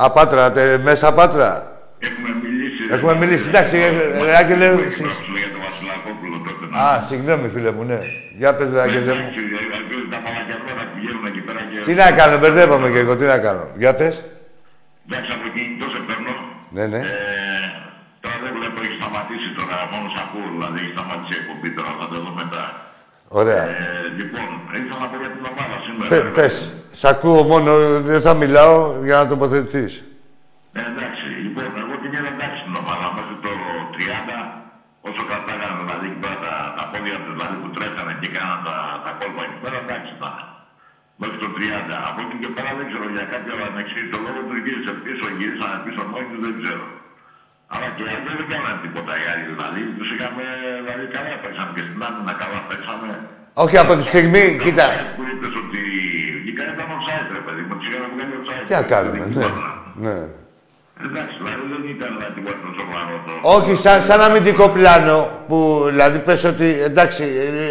Α, 0.03 0.11
Πάτρα, 0.11 0.51
τε, 0.51 0.77
μέσα 0.77 1.13
Πάτρα. 1.13 1.51
Έχουμε 1.99 2.29
μιλήσει... 2.43 2.81
Έχουμε 2.95 3.13
μιλήσει. 3.15 3.47
Εντάξει, 3.47 3.77
ε, 3.77 3.89
ε, 4.29 4.35
Άγγελε. 4.41 4.67
Που 4.71 4.77
συ- 4.89 4.99
εκπρόσωπο 4.99 5.37
για 5.43 5.49
τον 5.53 5.61
Βασιλακόπουλο 5.67 6.35
τότε. 6.45 6.65
να- 6.71 6.79
Α, 6.89 7.01
συγγνώμη, 7.09 7.47
φίλε 7.53 7.71
μου, 7.71 7.83
ναι. 7.83 7.99
Για 8.37 8.53
πες, 8.55 8.69
ρε, 8.73 8.81
Άγγελε 8.81 9.13
μου. 9.13 9.25
Εντάξει, 9.27 9.39
ε, 9.39 9.95
ε, 9.95 10.09
Τα 10.13 10.17
μαλακιαδόρα 10.25 10.83
πηγαίνουν 10.95 11.25
εκεί 11.31 11.39
πέρα 11.47 11.59
και... 11.69 11.77
Τι 11.87 11.93
να 12.01 12.11
κάνω, 12.19 12.37
μπερδεύομαι 12.41 12.87
και 12.93 12.99
εγώ, 13.03 13.13
τι 13.17 13.25
να 13.33 13.37
κάνω. 13.45 13.63
Για 13.81 13.93
πες. 13.99 14.15
Εντάξει, 15.07 15.29
από 15.35 15.45
κινητό 15.55 15.85
σε 15.93 15.99
παίρνω. 16.07 16.33
Ναι, 16.77 16.85
ναι. 16.93 17.01
Ε, 18.23 18.25
Τώρα 18.25 18.37
δεν 18.43 18.51
βλέπω, 18.57 18.77
έχει 18.85 18.97
σταματήσει 19.01 19.49
τώρα, 19.59 19.75
μόνος 19.91 20.11
σ' 20.15 20.21
ακούω, 20.25 20.47
δηλαδή 20.55 20.77
έχει 20.83 20.93
σταματήσει 20.97 21.33
η 21.37 21.39
εκπομπή 21.41 21.69
τώρα, 21.77 21.91
θα 21.99 22.05
το 22.11 22.17
δω 22.23 22.31
μετά. 22.41 22.63
Ωραία. 23.39 23.63
Ε, 23.73 23.77
λοιπόν, 24.19 24.47
ήθελα 24.77 24.97
να 25.03 25.07
πω 25.11 25.15
για 25.23 25.31
την 25.35 25.43
ομάδα 25.51 25.75
σήμερα. 25.85 26.09
Πε, 26.13 26.19
πες. 26.37 26.55
Σ' 26.99 27.07
ακούω 27.13 27.41
μόνο, 27.51 27.71
δεν 28.09 28.21
θα 28.25 28.33
μιλάω 28.41 28.77
για 29.07 29.15
να 29.19 29.25
τοποθετηθείς. 29.31 29.93
Ε, 30.77 30.81
εντάξει, 30.91 31.25
λοιπόν, 31.45 31.69
εγώ 31.83 31.93
την 32.01 32.11
είδα 32.15 32.29
εντάξει 32.35 32.59
την 32.67 32.75
ομάδα 32.83 33.05
μέχρι 33.17 33.37
το 33.45 33.51
30, 33.95 34.37
όσο 35.07 35.21
κρατάγανε 35.29 35.75
δηλαδή 35.81 36.05
εκεί 36.09 36.19
πέρα 36.23 36.37
τα, 36.45 36.53
τα 36.77 36.83
πόδια 36.91 37.17
τους, 37.23 37.33
δηλαδή 37.37 37.55
που 37.61 37.69
τρέχανε 37.75 38.13
και 38.21 38.29
κάναν 38.35 38.59
τα, 38.67 38.75
τα 39.05 39.11
κόλπα 39.19 39.41
εκεί 39.47 39.57
πέρα, 39.63 39.77
εντάξει 39.85 40.11
ήταν. 40.17 40.35
Μέχρι 41.21 41.37
το 41.43 41.47
30. 41.57 42.09
Από 42.09 42.19
εκεί 42.23 42.35
και 42.41 42.49
πέρα 42.55 42.71
δεν 42.77 42.85
ξέρω 42.89 43.05
για 43.15 43.25
κάποιο 43.33 43.53
ανεξήγητο 43.69 44.17
λόγο 44.25 44.41
του 44.47 44.55
γύρισε 44.65 44.91
πίσω, 45.05 45.25
γυρίσανε 45.37 45.77
πίσω 45.85 46.01
μόνοι 46.11 46.27
του, 46.31 46.39
δεν 46.45 46.53
ξέρω. 46.61 46.85
Αλλά 47.73 47.87
και 47.95 48.03
αυτοί 48.17 48.31
δεν 48.39 48.47
κάνανε 48.53 48.77
τίποτα 48.83 49.11
οι 49.19 49.25
άλλοι. 49.31 49.43
Δηλαδή, 49.53 49.81
τους 49.99 50.09
είχαμε, 50.13 50.43
δηλαδή, 50.85 51.05
καλά 51.15 51.33
παίξαμε 51.43 51.71
και 51.75 51.83
στην 51.87 51.99
άμυνα, 52.07 52.33
καλά 52.41 52.59
παίξαμε. 52.69 53.09
Όχι 53.63 53.77
από 53.83 53.93
τη 53.99 54.03
στιγμή, 54.11 54.43
κοίτα. 54.63 54.85
Που 55.17 55.23
είπες 55.31 55.53
ότι 55.61 55.79
βγήκαν 56.41 56.67
ήταν 56.75 56.87
offside, 56.95 57.29
ρε 57.37 57.43
παιδί 57.45 57.61
μου, 57.67 57.73
τους 57.79 57.87
είχαμε 57.89 58.07
βγάλει 58.15 58.33
offside. 58.41 58.65
Τι 58.67 58.73
να 58.79 58.83
κάνουμε, 58.93 59.17
Δεν 59.17 59.27
ναι. 59.27 59.33
κυβερνά. 59.33 59.69
ναι. 60.05 60.17
Εντάξει, 61.07 61.35
δηλαδή 61.41 61.65
δεν 61.73 61.81
ήταν 61.95 62.09
δηλαδή, 62.17 62.33
τίποτα 62.37 62.57
σοβαρό 62.79 63.15
το... 63.25 63.31
Όχι, 63.55 63.73
σαν, 63.83 64.01
σαν 64.07 64.19
αμυντικό 64.21 64.65
πλάνο 64.69 65.17
που 65.47 65.83
δηλαδή 65.89 66.19
πες 66.19 66.43
ότι 66.43 66.67
εντάξει, 66.89 67.23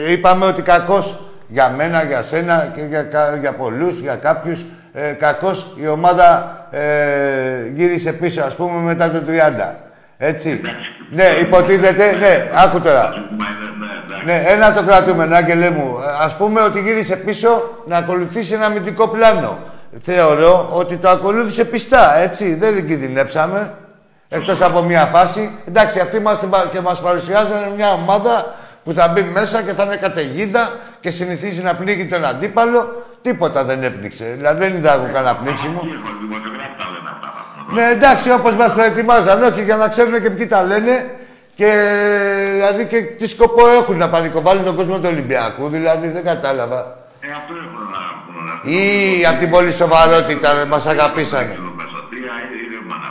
ε, 0.06 0.12
είπαμε 0.12 0.44
ότι 0.46 0.62
κακός 0.62 1.20
για 1.48 1.68
μένα, 1.76 2.02
για 2.04 2.22
σένα 2.22 2.72
και 2.74 2.80
για, 2.82 3.02
κα- 3.02 3.36
για 3.36 3.52
πολλούς, 3.52 3.98
για 4.00 4.16
κάποιους, 4.16 4.64
ε, 4.92 5.12
κακός 5.12 5.74
η 5.76 5.86
ομάδα 5.88 6.28
ε, 6.70 7.66
γύρισε 7.68 8.12
πίσω, 8.12 8.42
ας 8.42 8.56
πούμε, 8.56 8.78
μετά 8.80 9.10
το 9.10 9.22
30. 9.26 9.74
Έτσι. 10.24 10.60
Ναι, 11.10 11.24
υποτίθεται, 11.40 12.16
ναι, 12.16 12.50
άκου 12.54 12.80
τώρα. 12.80 13.02
Μα 13.38 13.46
είναι, 13.50 13.86
ναι, 13.86 13.86
εντάξει. 14.04 14.24
Ναι, 14.24 14.52
ένα 14.52 14.72
το 14.72 14.82
κρατούμε, 14.82 15.28
Άγγελέ 15.36 15.70
μου. 15.70 15.98
Ε, 16.02 16.24
Ας 16.24 16.36
πούμε 16.36 16.60
ότι 16.60 16.80
γύρισε 16.80 17.16
πίσω 17.16 17.62
να 17.86 17.96
ακολουθήσει 17.96 18.54
ένα 18.54 18.66
αμυντικό 18.66 19.08
πλάνο. 19.08 19.58
Θεωρώ 20.02 20.68
ότι 20.72 20.96
το 20.96 21.08
ακολούθησε 21.08 21.64
πιστά, 21.64 22.16
έτσι. 22.16 22.54
Δεν 22.54 22.86
κινδυνεύσαμε. 22.86 23.74
Εκτός 24.28 24.60
από 24.62 24.82
μια 24.82 25.06
φάση. 25.06 25.58
Εντάξει, 25.68 26.00
αυτοί 26.00 26.20
μας, 26.20 26.46
και 26.72 26.80
μας 26.80 27.02
παρουσιάζανε 27.02 27.72
μια 27.76 27.92
ομάδα 27.92 28.54
που 28.84 28.92
θα 28.92 29.08
μπει 29.08 29.22
μέσα 29.22 29.62
και 29.62 29.72
θα 29.72 29.82
είναι 29.82 29.96
καταιγίδα 29.96 30.70
και 31.00 31.10
συνηθίζει 31.10 31.62
να 31.62 31.74
πνίγει 31.74 32.06
τον 32.06 32.24
αντίπαλο. 32.24 33.06
Τίποτα 33.22 33.64
δεν 33.64 33.82
έπνιξε. 33.82 34.34
Δηλαδή 34.36 34.58
δεν 34.58 34.76
είδα 34.76 34.94
εγώ 34.94 35.10
κανένα 35.12 35.34
πνίξιμο. 35.34 35.80
Τι 37.74 37.80
έχω, 37.80 37.80
δημοσιογράφοι 37.80 37.80
τα 37.80 37.80
λένε 37.80 37.80
αυτά. 37.80 37.80
να 37.80 37.80
πούμε. 37.80 37.82
Ναι, 37.82 37.90
εντάξει, 37.90 38.30
όπως 38.30 38.54
μας 38.54 38.72
προετοιμάζαν, 38.74 39.42
όχι 39.42 39.62
για 39.62 39.76
να 39.76 39.88
ξέρουν 39.88 40.22
και 40.22 40.30
ποιοι 40.30 40.46
τα 40.46 40.62
λένε 40.62 41.10
και 41.54 41.70
δηλαδή 42.54 42.86
και 42.86 43.02
τι 43.02 43.28
σκοπό 43.28 43.68
έχουν 43.68 43.96
να 43.96 44.08
πανικοβάλουν 44.08 44.64
τον 44.64 44.76
κόσμο 44.76 44.96
του 44.98 45.08
Ολυμπιακού. 45.12 45.68
Δηλαδή 45.68 46.08
δεν 46.08 46.24
κατάλαβα. 46.24 46.80
Ε, 47.20 47.26
αυτό 47.38 47.52
έχουν 47.54 47.82
να 47.92 48.00
πούνε. 48.26 48.52
να 48.64 48.70
Ή 48.70 49.26
από 49.26 49.38
την 49.38 49.50
πολύ 49.50 49.72
σοβαρότητα 49.72 50.66
μας 50.68 50.86
αγαπήσανε. 50.86 51.54
πούνε 51.54 51.70
μέσα. 51.76 51.98
Τρία 52.10 52.32
είναι, 52.42 52.56
είναι 52.66 52.80
μάνα. 52.88 53.10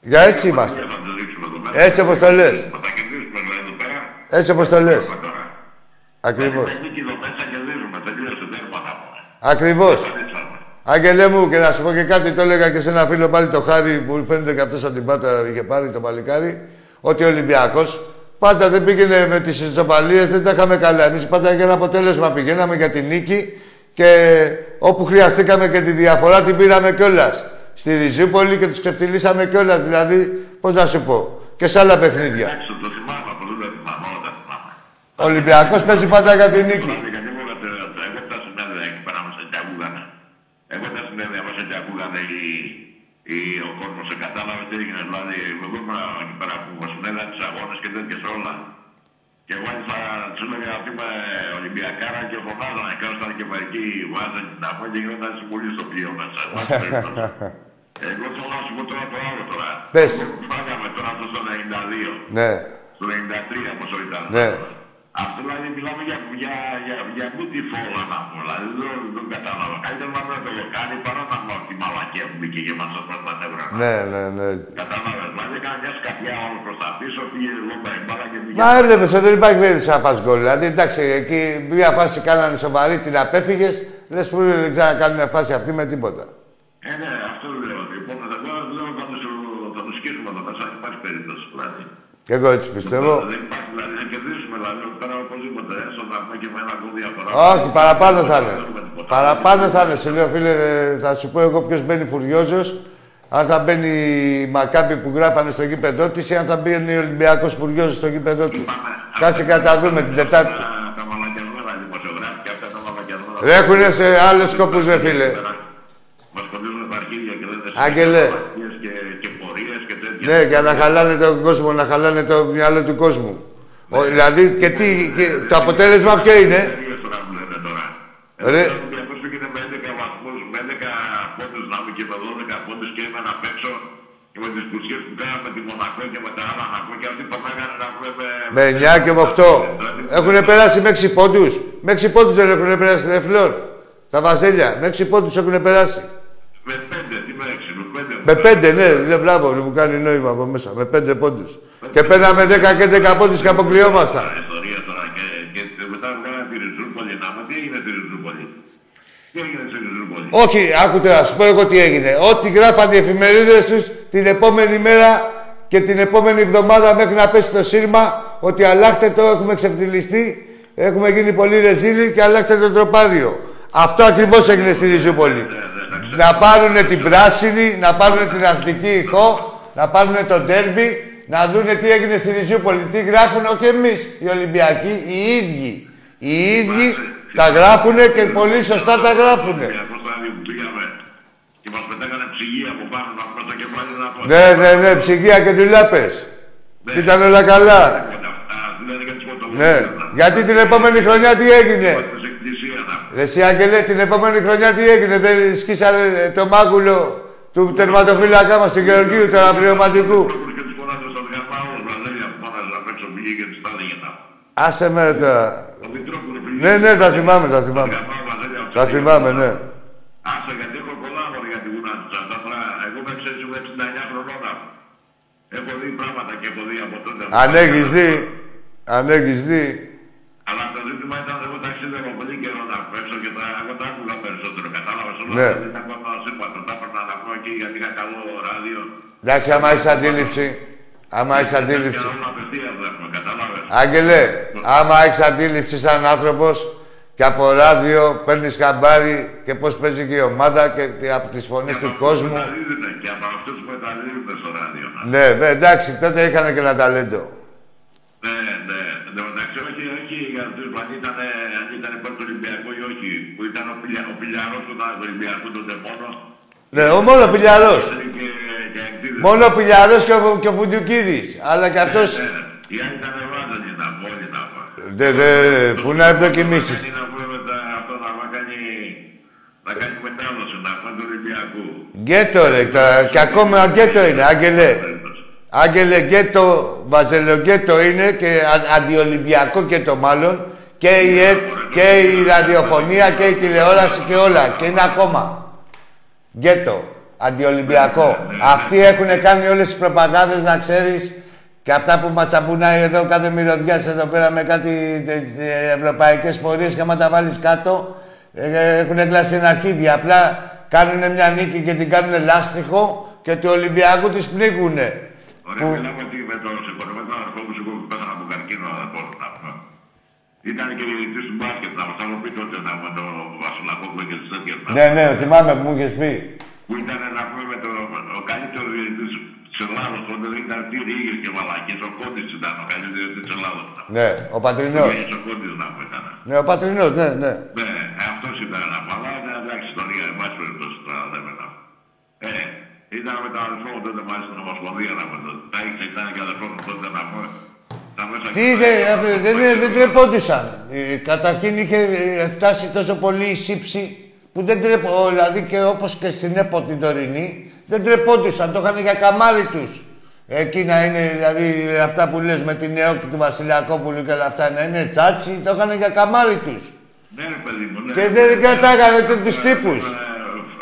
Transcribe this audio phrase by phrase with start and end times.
[0.00, 0.80] Για έτσι είμαστε.
[0.80, 1.84] Θα το δείξουμε εδώ μέσα.
[1.84, 2.56] Έτσι όπως το λες.
[2.74, 4.00] Θα τα κερδίσουμε δηλαδή εδώ πέρα.
[4.38, 5.04] Έτσι όπως το λες.
[5.06, 5.42] Τώρα.
[6.30, 6.68] Ακριβώς.
[6.72, 7.96] Θα νίκη εδώ μέσα κερδίζουμε.
[8.06, 9.18] Τελείωσε τέρμα να πούμε.
[9.52, 9.96] Ακριβώς.
[10.84, 11.08] Καλύψαμε.
[11.08, 13.48] Άγγελέ μου, και να σου πω και κάτι, το έλεγα και σε ένα φίλο πάλι
[13.48, 16.68] το χάρη που φαίνεται και αυτός την πάτα είχε πάρει το παλικάρι,
[17.00, 18.04] ότι ο Ολυμπιακός
[18.38, 21.04] πάντα δεν πήγαινε με τις ισοπαλίες, δεν τα είχαμε καλά.
[21.04, 23.60] Εμείς πάντα για ένα αποτέλεσμα πηγαίναμε για την νίκη
[23.94, 27.44] και όπου χρειαστήκαμε και τη διαφορά την πήραμε κιόλας.
[27.74, 29.82] Στη Ριζούπολη και τους ξεφτυλίσαμε κιόλας.
[29.82, 32.46] Δηλαδή, πώς να σου πω, και σε άλλα παιχνίδια.
[32.46, 34.72] Εντάξει, το θυμάμαι, από δεν το θυμάμαι, όλα τα θυμάμαι.
[35.16, 37.13] Ο Ολυμπιακός παίζει πάντα για την νίκη.
[41.16, 42.64] Εγώ τα συνέδρια μας έτσι ακούγανε οι-
[43.30, 45.00] οι- ο κόσμος σε κατάλαβε τι έγινε.
[45.08, 48.52] Δηλαδή, εγώ ήμουν εκεί πέρα που μας συνέδρια τις αγώνες και τέτοιες όλα.
[49.46, 49.98] Και εγώ θα
[50.34, 51.08] τους έλεγα αυτή με
[51.58, 53.84] Ολυμπιακάρα και φωνάζανε και όταν και εκεί
[54.14, 56.40] βάζανε την αγώνα και γινόταν πολύ στο πλοίο μέσα.
[56.44, 57.22] εν πάση περιπτώσει.
[58.10, 59.68] Εγώ θέλω να σου πω τώρα το άλλο τώρα.
[59.94, 60.12] Πες.
[60.22, 62.12] Εγώ που Φάγαμε τώρα αυτό στο 92.
[62.38, 62.50] Ναι.
[62.96, 64.22] Στο 93 πόσο ήταν.
[64.36, 64.46] Ναι.
[65.22, 66.54] Αυτό δηλαδή μιλάμε για, για,
[66.86, 68.42] για, για μπούτι φόλα να πούμε.
[68.46, 69.76] Δηλαδή δεν, δεν κατάλαβα.
[69.86, 73.34] Καλύτερα να το κάνει παρά να πω τη μαλακία που μπήκε και μας έσπασε τα
[73.40, 73.64] νεύρα.
[73.82, 74.48] Ναι, ναι, ναι.
[74.82, 75.28] Κατάλαβες.
[75.34, 78.56] Δηλαδή έκανε μια σκαπιά όλο προς τα πίσω, πήγε λίγο τα μπάλα και πήγε.
[78.60, 80.38] Μα έβλεπες ότι δεν υπάρχει περίπτωση να φας γκολ.
[80.44, 81.40] Δηλαδή, εντάξει, εκεί
[81.78, 83.74] μια φάση κάνανε σοβαρή, την απέφυγες.
[84.14, 86.24] Λες που δεν ξανακάνουν μια φάση αυτή με τίποτα.
[86.88, 87.80] Ε, ναι, αυτό λέω.
[87.94, 89.22] Λοιπόν, θα λέω, λέω θα τους,
[89.76, 91.82] θα τους σκίσουμε εδώ μέσα, δεν υπάρχει περίπτωση δηλαδή.
[92.26, 93.14] Και εγώ έτσι πιστεύω.
[93.32, 96.90] Δεν υπάρχει δηλαδή, να κερδίσουμε δηλαδή, πέρα οπωσδήποτε, έστω να έχουμε και με ένα γκολ
[97.00, 97.30] διαφορά.
[97.52, 98.54] Όχι, παραπάνω θα είναι.
[98.54, 99.08] Δεν έχουμε τίποτα.
[99.16, 99.96] Παραπάνω θα είναι.
[100.02, 100.52] Σου λέω, φίλε,
[101.04, 102.66] θα σου πω εγώ ποιος μπαίνει φουριόζος.
[103.38, 103.92] Αν θα μπαίνει
[104.44, 108.08] η Μακάμπη που γράφανε στο γήπεδό της ή αν θα μπαίνει ο Ολυμπιακός φουριόζος στο
[108.14, 108.64] γήπεδό του.
[109.20, 110.52] Κάτσε και να τα δούμε την Τετάρτη.
[110.58, 110.66] Τα
[110.96, 112.80] τα μαλακιασμένα δημοσιογράφοι και αυτά τα
[120.26, 123.32] Ναι, για να χαλάνε τον κόσμο, να χαλάνε το μυαλό του κόσμου.
[123.96, 127.84] Ο, δηλαδή, και τι, και το αποτέλεσμα ποιο είναι; Περίεργες τώρα που λένε τώρα.
[128.52, 128.62] Ρε.
[128.64, 130.74] Εδώ ο Ολυμπιακός πήγαινε με 11 βαθμούς, με 11
[131.36, 133.70] πόντους να μην και με 12 πόντους και έμενα απ' έξω
[134.32, 137.06] και με τις κουσιές που κάναμε τη Μονακό και με τα άλλα να πω και
[137.10, 138.08] αυτοί περνάγανε να πούμε
[138.56, 138.62] Με
[138.96, 140.18] 9 και με 8.
[140.18, 141.52] Έχουν περάσει με 6 πόντους.
[141.86, 143.50] Με 6 πόντους δεν έχουν περάσει, ρε φλόρ.
[144.12, 144.68] Τα βαζέλια.
[144.80, 146.00] Με 6 πόντους έχουν περάσει.
[146.68, 147.23] Με 5, τι
[148.24, 148.54] με 6, με 5.
[148.54, 150.70] Με 5, ναι, δεν μπράβο, μου κάνει νόημα από μέσα.
[150.74, 151.58] Με 5 πόντους.
[151.90, 152.48] Και παίρναμε 10
[152.78, 154.24] και 11 πόντους και αποκλειόμασταν.
[154.44, 157.12] Ιστορία τώρα και, και μετά βγάλανε τη Ριζούπολη.
[157.22, 158.44] Να με τι έγινε στη Ριζούπολη;
[159.32, 162.10] Τι έγινε στη Ριζούπολη; Όχι, άκουτε να σου πω εγώ τι έγινε.
[162.30, 165.10] Ό,τι γράφανε οι εφημερίδες τους την επόμενη μέρα
[165.68, 168.02] και την επόμενη εβδομάδα μέχρι να πέσει το σύρμα
[168.40, 170.24] ότι αλλάχτε το, έχουμε ξεφτυλιστεί,
[170.74, 173.30] έχουμε γίνει πολύ ρεζίλοι και αλλάχτε το τροπάριο.
[173.70, 175.46] Αυτό ακριβώς έγινε στη Ριζούπολη.
[176.16, 180.88] Να πάρουν την πράσινη, να πάρουν την αθλητική ηχό, να πάρουν το ντέρμπι,
[181.26, 182.82] να δούνε τι έγινε στη Ριζούπολη.
[182.92, 185.88] Τι γράφουν, όχι εμεί, οι Ολυμπιακοί, οι ίδιοι.
[186.18, 186.94] Οι ίδιοι
[187.34, 189.58] τα γράφουν και πολύ σωστά τα γράφουν.
[189.58, 190.82] Ολυμπιακό στάδιο που πήγαμε
[191.62, 194.20] και μας πετάγανε ψυγεία από πάνω να πούμε στο κεφάλι να πω.
[194.30, 196.12] Ναι, ναι, ναι, ψυγεία και τουλάπες.
[196.92, 197.82] Και ήταν όλα καλά.
[198.86, 199.60] Δηλαδή για τις φωτογραφίες.
[199.60, 199.74] Ναι.
[200.18, 201.90] Γιατί την επόμενη χρονιά τι έγινε.
[201.92, 205.18] Στην εκκλησία να Ρε εσύ Άγγελε, την επόμενη χρονιά τι έγινε.
[205.18, 206.96] Δεν σκίσανε το μάγουλο
[207.52, 210.20] του τερματοφύλακα μας, του Γεωργίου, του αναπληρωματικού.
[210.56, 213.96] και τους φωνάζουν στον Γερμανό, Βραζέλια που φώναζαν απ' έξω πήγε και τους τα έλεγε
[214.02, 214.10] να.
[214.66, 215.44] Άσε με ρε τώρα.
[215.84, 216.58] Ο Μητρόπουλο πήγε.
[216.64, 217.92] Ναι, ναι, τα θυμάμαι, τα θυμάμαι.
[217.94, 219.50] Γερμανό, Βραζέλια, Τα θυμάμαι, ναι.
[220.32, 222.08] Άσε γιατί έχω πολλά μωρέ για τη γούνα του.
[222.20, 224.42] Αυτά τώρα, εγώ με ξέρεις είμαι 69 χρονών.
[225.58, 227.22] Έχω δει πράγματα και έχω δει από τότε.
[227.40, 228.10] Αν έχεις δει,
[228.96, 229.62] αν έχεις δει,
[230.48, 234.14] Αλλά το ζήτημα ήταν εγώ ταξίδευα πολύ καιρό να παίξω και τα, εγώ τα άκουγα
[234.24, 234.66] περισσότερο.
[234.76, 235.46] Κατάλαβες όλα Ναι.
[235.48, 236.58] αυτά δεν τα ακόμα σύμπατο.
[236.68, 238.18] Τα έπαιρνα να ακούω εκεί γιατί είχα καλό
[238.48, 238.78] ράδιο.
[239.24, 240.46] εντάξει, άμα έχεις αντίληψη,
[241.18, 242.02] άμα έχεις αντίληψη.
[242.06, 243.62] Και όλα απευθείας βλέπω, κατάλαβες.
[243.82, 244.20] Άγγελε,
[244.78, 246.56] άμα έχεις αντίληψη σαν άνθρωπος
[247.18, 249.16] και από ράδιο παίρνεις χαμπάρι
[249.46, 252.32] και πώς παίζει και η ομάδα και και από τις φωνές του κόσμου.
[252.38, 254.86] Μεταδίδεται και από αυτούς που μεταδίδονται στο ράδιο.
[255.12, 257.22] Ναι, ναι, εντάξει, τότε είχαν και ένα ταλέντο.
[258.24, 258.80] Ναι, ναι.
[259.06, 261.16] Εν τω μεταξύ, όχι, όχι για αυτούς που αν ήταν,
[261.60, 263.10] αν ήταν υπέρ του Ολυμπιακού ή όχι.
[263.34, 266.06] Που ήταν ο, Πιλια, ο Πιλιαρός που ήταν του Ολυμπιακού τότε μόνο.
[266.76, 267.82] Ναι, ο μόνο πιλιαρός.
[268.16, 268.26] Και,
[268.74, 269.20] και εκτίδες.
[269.26, 271.26] Μόνο ο πιλιαρός και ο, και ο Φουντιουκίδης.
[271.50, 272.08] Αλλά και αυτός...
[272.18, 272.24] Ναι,
[272.72, 274.60] οι άλλοι ήταν ευάζονοι να πω, όλοι να πω.
[274.98, 275.28] Δε, δε,
[275.82, 276.80] πού να ευδοκιμήσεις.
[276.86, 278.60] Είναι να πούμε τα, αυτό να κάνει,
[279.66, 281.64] να κάνει μετάδοση, να πούμε του Ολυμπιακού.
[282.04, 284.68] Γκέτο ρε, τώρα, και ακόμα γκέτο είναι, Άγγελε.
[285.56, 290.46] Άγγελε γκέτο, βαζελογκέτο είναι και α- αντιολυμπιακό γκέτο μάλλον.
[290.78, 291.38] Και η ΕΤ
[291.72, 294.48] και η ραδιοφωνία και η τηλεόραση και όλα.
[294.58, 295.48] Και είναι ακόμα.
[296.38, 296.84] Γκέτο,
[297.16, 298.16] αντιολυμπιακό.
[298.42, 301.10] Αυτοί έχουν κάνει όλες τις προπαγάνδες, να ξέρεις.
[301.62, 306.38] Και αυτά που μας τσαμπουνάει εδώ κάθε μυρωδιάς εδώ πέρα με κάτι τε- τε- ευρωπαϊκές
[306.38, 307.96] πορείες και άμα τα βάλεις κάτω
[308.34, 309.88] ε, έχουν κλάσει ένα αρχίδι.
[309.88, 315.00] Απλά κάνουν μια νίκη και την κάνουν λάστιχο και του Ολυμπιακού τις πνίγουνε.
[315.48, 318.66] Ωραία, μιλάμε ότι με τον συμφωνώ με τον αδερφό μου σίγουρα που πέθανε από καρκίνο
[318.76, 319.52] αδερφό του να πούμε.
[320.52, 323.08] Ήταν και διαιτητής του μπάσκετ, να μας θα μου πει τότε να πούμε τον
[323.44, 326.10] Βασιλακόπουλο και τις τέτοιες να Ναι, ναι, θυμάμαι που μου είχες πει.
[326.68, 327.70] που ήταν να πούμε με το,
[328.20, 329.12] ο καλύτερος διαιτητής
[329.50, 333.24] της Ελλάδος τότε δεν ήταν τι ρίγες και μαλακίες, ο Κόντης ήταν ο καλύτερος διαιτητής
[333.26, 333.66] της Ελλάδος.
[333.96, 334.90] Ναι, ο Πατρινός.
[335.16, 336.02] Ο Κόντης να πούμε ήταν.
[336.28, 337.32] Ναι, ο Πατρινός, ναι, ναι.
[337.58, 337.70] Ναι,
[338.10, 341.46] αυτός ήταν ένα παλά, ήταν εντάξει ιστορία, εν πάση περιπτώσει τώρα λέμε να
[342.28, 342.32] Ε,
[343.00, 345.42] ήταν με τον αδελφό μου τότε μάλιστα στην Ομοσπονδία να πούμε τότε.
[345.54, 347.26] Τα ήξερα, ήταν και αδελφό μου τότε να πούμε.
[347.98, 350.44] Τα μέσα Τι είχε, αυτό, δεν, δεν τρεπόντουσαν.
[350.76, 351.78] Ε, καταρχήν είχε
[352.22, 353.82] ε, φτάσει τόσο πολύ η σύψη
[354.32, 357.28] που δεν τρεπό, δηλαδή και όπως και στην ΕΠΟ την τωρινή,
[357.72, 359.70] δεν τρεπόντουσαν, το είχαν για καμάρι τους.
[360.42, 361.46] Εκεί να είναι, δηλαδή,
[361.88, 365.50] αυτά που λες με την ΕΟΚ του Βασιλιακόπουλου και όλα αυτά, να είναι τσάτσι, το
[365.54, 366.62] είχαν για καμάρι τους.
[367.16, 367.92] Ναι, ρε παιδί μου, ναι.
[367.96, 369.82] Και δεν κατάγανε τέτοιους τύπους.
[369.92, 370.12] Ε,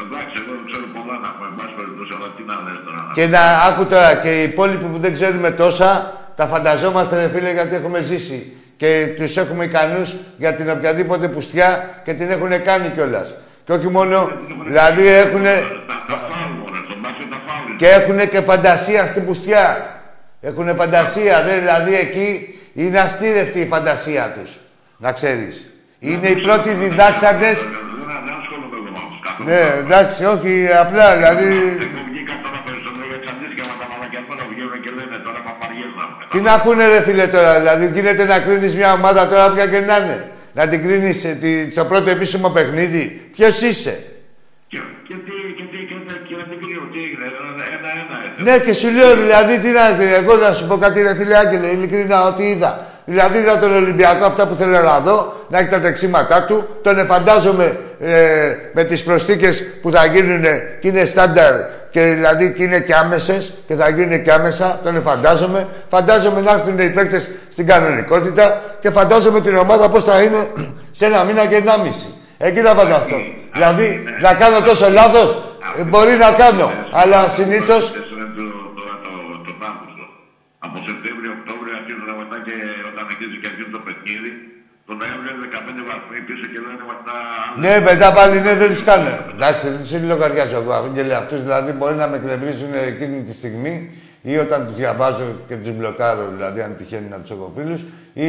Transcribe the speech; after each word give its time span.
Εντάξει, 0.05 0.35
εγώ 0.43 0.53
δεν 0.59 0.64
ξέρω 0.70 0.87
πολλά 0.97 1.16
να 1.24 1.30
πω, 1.37 1.43
εν 1.51 1.55
πάση 1.59 1.74
περιπτώσει, 1.80 2.12
αλλά 2.16 2.28
τι 2.37 2.43
να 2.51 2.57
λες 2.64 2.78
τώρα. 2.87 3.01
να- 3.01 3.01
Και 3.12 3.26
να, 3.26 3.40
άκου 3.40 3.86
τώρα, 3.86 4.14
και 4.14 4.40
οι 4.40 4.42
υπόλοιποι 4.42 4.84
που 4.84 4.98
δεν 4.98 5.12
ξέρουμε 5.12 5.50
τόσα, 5.50 6.20
τα 6.36 6.46
φανταζόμαστε, 6.46 7.20
ρε 7.20 7.28
φίλε, 7.28 7.52
γιατί 7.52 7.74
έχουμε 7.74 8.02
ζήσει. 8.02 8.56
Και 8.76 9.06
τους 9.16 9.36
έχουμε 9.36 9.64
ικανούς 9.64 10.16
για 10.36 10.54
την 10.54 10.70
οποιαδήποτε 10.70 11.28
πουστιά 11.28 12.00
και 12.04 12.14
την 12.14 12.30
έχουν 12.30 12.62
κάνει 12.62 12.88
κιόλα. 12.88 13.26
Και 13.64 13.72
όχι 13.72 13.88
μόνο, 13.88 14.30
δηλαδή 14.66 15.06
έχουν 15.06 15.42
Τα 15.42 15.50
τα 16.06 16.28
φάουλ, 16.28 16.52
μωρέ, 16.58 16.78
στον 16.84 16.98
μπάσκετ 17.02 17.30
τα 17.30 17.40
φάουλ. 17.46 17.76
και 17.76 17.88
έχουν 17.88 18.28
και 18.28 18.40
φαντασία 18.40 19.06
στην 19.06 19.26
πουστιά. 19.26 19.86
Έχουν 20.40 20.74
φαντασία, 20.74 21.42
δε, 21.42 21.58
δηλαδή 21.58 21.94
εκεί 21.94 22.58
είναι 22.74 22.98
αστήρευτη 22.98 23.60
η 23.60 23.66
φαντασία 23.66 24.34
τους. 24.40 24.58
Να 24.96 25.12
ξέρεις. 25.12 25.70
Είναι 25.98 26.28
οι 26.28 26.36
πρώτοι 26.36 26.70
διδάξαντες. 26.70 27.58
Δεν 27.58 27.74
δεν 28.24 28.34
ασχολούμαι 28.40 28.76
εγώ 28.76 28.90
με 28.90 28.98
αυτούς 29.02 29.20
καθόλου. 29.22 29.48
Ναι, 29.48 29.60
εντάξει, 29.84 30.24
όχι, 30.24 30.68
απλά, 30.80 31.16
δηλαδή... 31.16 31.78
Τι 36.33 36.41
να 36.41 36.61
πούνε 36.61 36.87
ρε 36.89 37.01
φίλε 37.01 37.26
τώρα, 37.26 37.59
δηλαδή 37.59 37.91
γίνεται 37.95 38.24
να 38.24 38.39
κρίνεις 38.41 38.74
μια 38.74 38.93
ομάδα 38.93 39.28
τώρα 39.28 39.47
όποια 39.47 39.66
και 39.66 39.78
να 39.80 39.97
είναι. 39.97 40.24
Να 40.53 40.68
την 40.68 40.83
κρίνεις 40.87 41.24
ε, 41.24 41.28
τη- 41.41 41.72
στο 41.72 41.85
πρώτο 41.85 42.11
επίσημο 42.11 42.49
παιχνίδι. 42.49 43.22
Ποιος 43.37 43.61
είσαι; 43.61 43.99
Και, 44.68 44.78
και 45.09 45.14
τι, 45.14 45.33
και 45.57 45.62
τι, 45.70 45.78
και 45.89 45.95
τι, 46.07 46.14
και 46.28 46.35
τι 46.51 46.57
κρύο, 46.64 46.83
τι 46.93 46.99
έγινε, 47.07 47.26
ένα-ένα 47.76 48.16
έτσι. 48.26 48.43
Ναι 48.43 48.59
και 48.64 48.72
σου 48.72 48.91
λέω 48.97 49.14
δηλαδή 49.16 49.59
τι 49.59 49.68
να 49.68 49.93
κρίνει. 49.97 50.12
Εγώ 50.12 50.37
να 50.37 50.53
σου 50.53 50.66
πω 50.66 50.76
κάτι 50.76 51.03
ρε 51.03 51.14
φίλε 51.14 51.37
Άγγελε, 51.37 51.66
ειλικρινά 51.66 52.26
ό,τι 52.26 52.45
είδα. 52.51 52.87
Δηλαδή 53.05 53.39
είδα 53.39 53.59
τον 53.59 53.74
Ολυμπιακό 53.76 54.24
αυτά 54.24 54.47
που 54.49 54.55
θέλω 54.55 54.80
να 54.83 55.01
δω, 55.01 55.47
να 55.49 55.59
έχει 55.59 55.68
τα 55.68 55.80
τρεξίματά 55.80 56.45
του. 56.45 56.68
Τον 56.83 57.07
φαντάζομαι 57.07 57.76
ε, 58.01 58.53
με 58.72 58.85
τις 58.85 59.03
προσθήκες 59.03 59.64
που 59.83 59.91
θα 59.91 60.05
γίνουν 60.07 60.43
και 60.80 60.89
είναι 60.89 61.05
στάνταρ 61.05 61.53
και 61.93 62.01
δηλαδή 62.01 62.55
και 62.57 62.62
είναι 62.62 62.80
και 62.80 62.95
άμεσες 62.95 63.53
και 63.66 63.74
θα 63.74 63.88
γίνουν 63.88 64.22
και 64.22 64.32
άμεσα. 64.32 64.80
Τον 64.84 65.03
φαντάζομαι. 65.03 65.68
Φαντάζομαι 65.88 66.40
να 66.40 66.51
έρθουν 66.51 66.78
οι 66.78 66.90
παίκτες 66.90 67.30
στην 67.51 67.66
κανονικότητα 67.66 68.62
και 68.80 68.90
φαντάζομαι 68.90 69.40
την 69.40 69.57
ομάδα 69.57 69.88
πώς 69.88 70.05
θα 70.05 70.22
είναι 70.22 70.51
σε 70.99 71.05
ένα 71.07 71.24
μήνα 71.24 71.47
και 71.47 71.57
ενάμιση. 71.57 72.09
Εκεί 72.38 72.61
θα 72.61 72.74
φανταστώ. 72.74 73.16
Δηλαδή 73.53 74.05
να 74.20 74.34
κάνω 74.34 74.61
τόσο 74.61 74.88
λάθος, 74.90 75.28
ε, 75.78 75.82
μπορεί 75.82 76.14
να 76.24 76.30
κάνω. 76.43 76.72
Αλλά 76.93 77.28
συνήθως 77.28 77.84
Έσαι 77.84 78.24
το, 78.36 78.45
τώρα 78.78 78.95
το, 79.05 79.12
το, 79.47 79.53
Αύγουστο. 79.68 80.05
Από 80.64 80.76
Σεπτέμβριο, 80.88 81.30
Οκτώβριο 81.38 81.72
αρχίζουν 81.80 82.07
να 82.11 82.14
μετά 82.20 82.38
και 82.47 82.55
όταν 82.90 83.03
αρχίζει 83.11 83.36
και 83.43 83.49
αρχίζει 83.51 83.70
το 83.76 83.80
παιχνίδι. 83.86 84.32
Τον 84.93 85.01
Νοέμβριο 85.01 85.32
είναι 85.34 85.49
15 85.53 85.82
βαθμοί 85.90 86.18
πίσω 86.28 86.45
και 86.53 86.59
λένε 86.64 86.84
μετά. 86.93 87.16
Ναι, 87.62 87.74
μετά 87.90 88.12
πάλι 88.12 88.40
ναι, 88.40 88.55
δεν 88.55 88.70
τους 88.70 88.84
κάνω. 88.84 89.12
Εντάξει, 89.34 89.68
δεν 89.68 89.78
τους 89.78 89.93
λογαριάζω 90.12 90.57
εγώ. 90.57 90.72
Αγγέλε, 90.72 91.14
αυτούς 91.14 91.43
δηλαδή 91.43 91.72
μπορεί 91.72 91.95
να 91.95 92.07
με 92.09 92.16
εκνευρίζουν 92.16 92.72
εκείνη 92.93 93.22
τη 93.22 93.32
στιγμή 93.34 93.74
ή 94.22 94.36
όταν 94.38 94.66
τους 94.66 94.76
διαβάζω 94.76 95.24
και 95.49 95.57
τους 95.57 95.72
μπλοκάρω, 95.76 96.24
δηλαδή 96.34 96.61
αν 96.61 96.76
τυχαίνει 96.76 97.09
να 97.09 97.18
τους 97.18 97.30
έχω 97.30 97.53
φίλους, 97.57 97.80
ή 98.12 98.28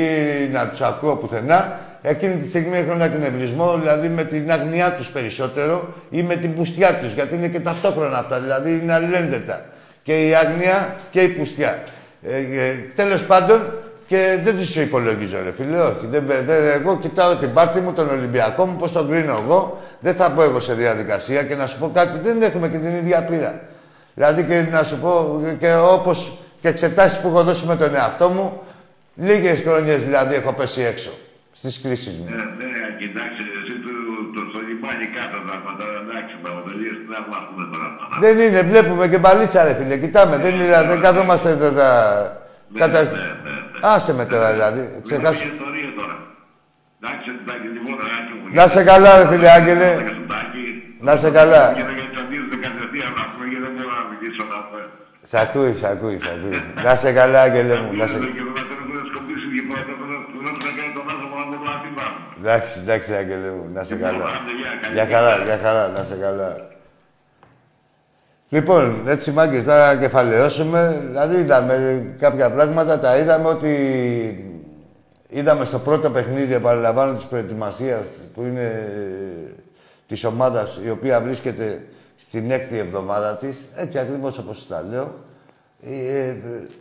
να 0.51 0.69
τους 0.69 0.81
ακούω 0.81 1.15
πουθενά. 1.15 1.79
Εκείνη 2.01 2.35
τη 2.41 2.47
στιγμή 2.47 2.77
έχω 2.77 2.91
ένα 2.91 3.05
εκνευρισμό, 3.05 3.77
δηλαδή 3.77 4.07
με 4.07 4.23
την 4.23 4.51
αγνιά 4.51 4.93
τους 4.93 5.09
περισσότερο 5.09 5.93
ή 6.09 6.23
με 6.23 6.35
την 6.35 6.53
πουστιά 6.55 6.99
τους, 6.99 7.13
γιατί 7.13 7.35
είναι 7.35 7.47
και 7.47 7.59
ταυτόχρονα 7.59 8.17
αυτά, 8.17 8.39
δηλαδή 8.39 8.79
είναι 8.81 8.93
αλληλένδετα. 8.93 9.65
Και 10.03 10.27
η 10.27 10.35
αγνία 10.35 10.95
και 11.11 11.21
η 11.21 11.27
πουστιά. 11.27 11.83
Ε, 12.23 12.37
ε, 12.37 12.73
Τέλος 12.95 13.25
πάντων, 13.25 13.59
και 14.07 14.39
δεν 14.43 14.55
τους 14.55 14.75
υπολογίζω, 14.75 15.37
ρε 15.43 15.51
φίλε, 15.51 15.79
όχι. 15.79 16.07
Δεν, 16.09 16.23
δεν, 16.25 16.81
εγώ 16.81 16.97
κοιτάω 16.97 17.35
την 17.35 17.53
πάρτη 17.53 17.81
μου, 17.81 17.93
τον 17.93 18.09
Ολυμπιακό 18.09 18.65
μου, 18.65 18.75
πώς 18.75 18.91
τον 18.91 19.09
κρίνω 19.09 19.43
εγώ. 19.43 19.81
Δεν 19.99 20.13
θα 20.15 20.31
πω 20.31 20.43
εγώ 20.43 20.59
σε 20.59 20.73
διαδικασία 20.73 21.43
και 21.43 21.55
να 21.55 21.67
σου 21.67 21.79
πω 21.79 21.91
κάτι, 21.93 22.19
δεν 22.19 22.41
έχουμε 22.41 22.69
και 22.69 22.77
την 22.77 22.95
ίδια 22.95 23.23
πείρα. 23.23 23.61
Δηλαδή 24.13 24.43
και 24.43 24.67
να 24.71 24.83
σου 24.83 24.99
πω 24.99 25.41
και 25.59 25.73
όπως 25.73 26.37
και 26.61 26.67
εξετάσεις 26.67 27.19
που 27.19 27.27
έχω 27.27 27.43
δώσει 27.43 27.65
με 27.65 27.75
τον 27.75 27.95
εαυτό 27.95 28.29
μου, 28.29 28.61
λίγες 29.15 29.61
χρονιέ 29.61 29.95
δηλαδή 29.95 30.35
έχω 30.35 30.53
πέσει 30.53 30.81
έξω 30.81 31.11
στις 31.51 31.81
κρίσεις 31.81 32.13
μου. 32.17 32.25
Ναι, 32.29 32.35
ναι, 32.35 32.71
κοιτάξτε, 32.99 33.43
εσύ 33.59 33.75
του, 33.83 33.93
το, 34.33 34.41
στο 34.49 34.59
λιμάνι 34.67 35.07
κάτω 35.15 35.37
να 35.49 35.55
πάντα 35.65 35.85
εντάξει, 36.01 36.33
να 36.43 36.49
οδηγείς, 36.59 36.95
τι 37.01 37.07
να 37.15 37.19
μάθουμε 37.31 37.63
τώρα 37.71 37.87
αυτά. 37.91 38.19
Δεν 38.23 38.35
είναι, 38.39 38.61
βλέπουμε 38.71 39.07
και 39.07 39.17
μπαλίτσα, 39.17 39.63
ρε 39.63 39.73
φίλε. 39.73 39.97
Κοιτάμε, 39.97 40.35
δεν, 40.37 40.53
είναι, 40.55 40.83
δεν 40.91 40.99
καθόμαστε 41.01 41.49
εδώ 41.49 41.69
τα. 41.79 41.89
Κατα... 42.81 43.03
ναι, 43.03 43.09
ναι, 43.09 43.17
ναι. 43.45 43.52
Άσε 43.91 44.13
με 44.13 44.25
τώρα 44.25 44.51
δηλαδή. 44.51 44.79
Μιλάμε 44.79 45.01
Ξεχάσου. 45.07 45.43
για 45.43 45.53
ιστορία 45.53 45.89
τώρα. 45.99 46.15
Εντάξει, 46.99 47.29
εντάξει, 47.41 47.67
λοιπόν, 47.75 47.95
Άκη 48.17 48.33
μου. 48.39 48.45
Να 48.57 48.67
σε 48.67 48.83
καλά, 48.83 49.17
ρε 49.17 49.25
φίλε 49.27 49.49
Άγγελε. 49.57 49.91
Να 50.99 51.15
σε 51.15 51.29
καλά. 51.37 51.63
Και 51.77 51.83
δεν 51.89 51.97
εξαντλίζεται 52.05 52.57
κατευθείαν 52.65 53.11
να 53.19 53.23
πούμε 53.31 53.45
και 53.51 53.59
δεν 53.63 53.71
μπορώ 53.75 53.91
να 53.99 54.03
μιλήσω 54.11 54.43
να 54.53 54.59
πούμε. 54.67 54.83
Σ' 55.29 55.33
ακούεις, 55.45 55.77
σ' 55.79 55.83
ακούεις, 55.93 56.21
σ' 56.23 56.29
ακούεις. 56.35 56.61
Να 56.83 56.95
σε 56.95 57.11
καλά, 57.19 57.41
Άγγελε 57.41 57.75
μου. 57.81 57.89
Να 57.99 58.05
σε... 58.11 58.17
Εντάξει, 62.39 62.79
εντάξει, 62.83 63.13
Άγγελε 63.13 63.49
μου. 63.55 63.69
Να 63.73 63.83
σε 63.83 63.95
καλά. 63.95 64.25
Για 64.93 65.05
χαρά, 65.11 65.37
για 65.47 65.59
χαρά, 65.63 65.87
να 65.87 66.03
σε 66.03 66.15
καλά. 66.15 66.49
Λοιπόν, 68.53 69.07
έτσι 69.07 69.31
μάγκες, 69.31 69.63
θα 69.63 69.95
κεφαλαιώσουμε. 69.95 71.03
Δηλαδή, 71.07 71.35
είδαμε 71.35 72.05
κάποια 72.19 72.51
πράγματα, 72.51 72.99
τα 72.99 73.17
είδαμε 73.17 73.47
ότι 73.47 73.75
είδαμε 75.29 75.65
στο 75.65 75.79
πρώτο 75.79 76.09
παιχνίδι, 76.09 76.53
επαναλαμβάνω, 76.53 77.13
της 77.13 77.25
προετοιμασίας, 77.25 78.05
που 78.33 78.41
είναι 78.41 78.61
ε, 78.61 79.51
της 80.07 80.23
ομάδας 80.23 80.79
η 80.83 80.89
οποία 80.89 81.21
βρίσκεται 81.21 81.85
στην 82.15 82.51
έκτη 82.51 82.77
εβδομάδα 82.77 83.37
της, 83.37 83.61
έτσι 83.75 83.99
ακριβώς 83.99 84.37
όπως 84.37 84.67
τα 84.67 84.85
λέω. 84.89 85.13
Ε, 85.83 86.27
ε, 86.27 86.35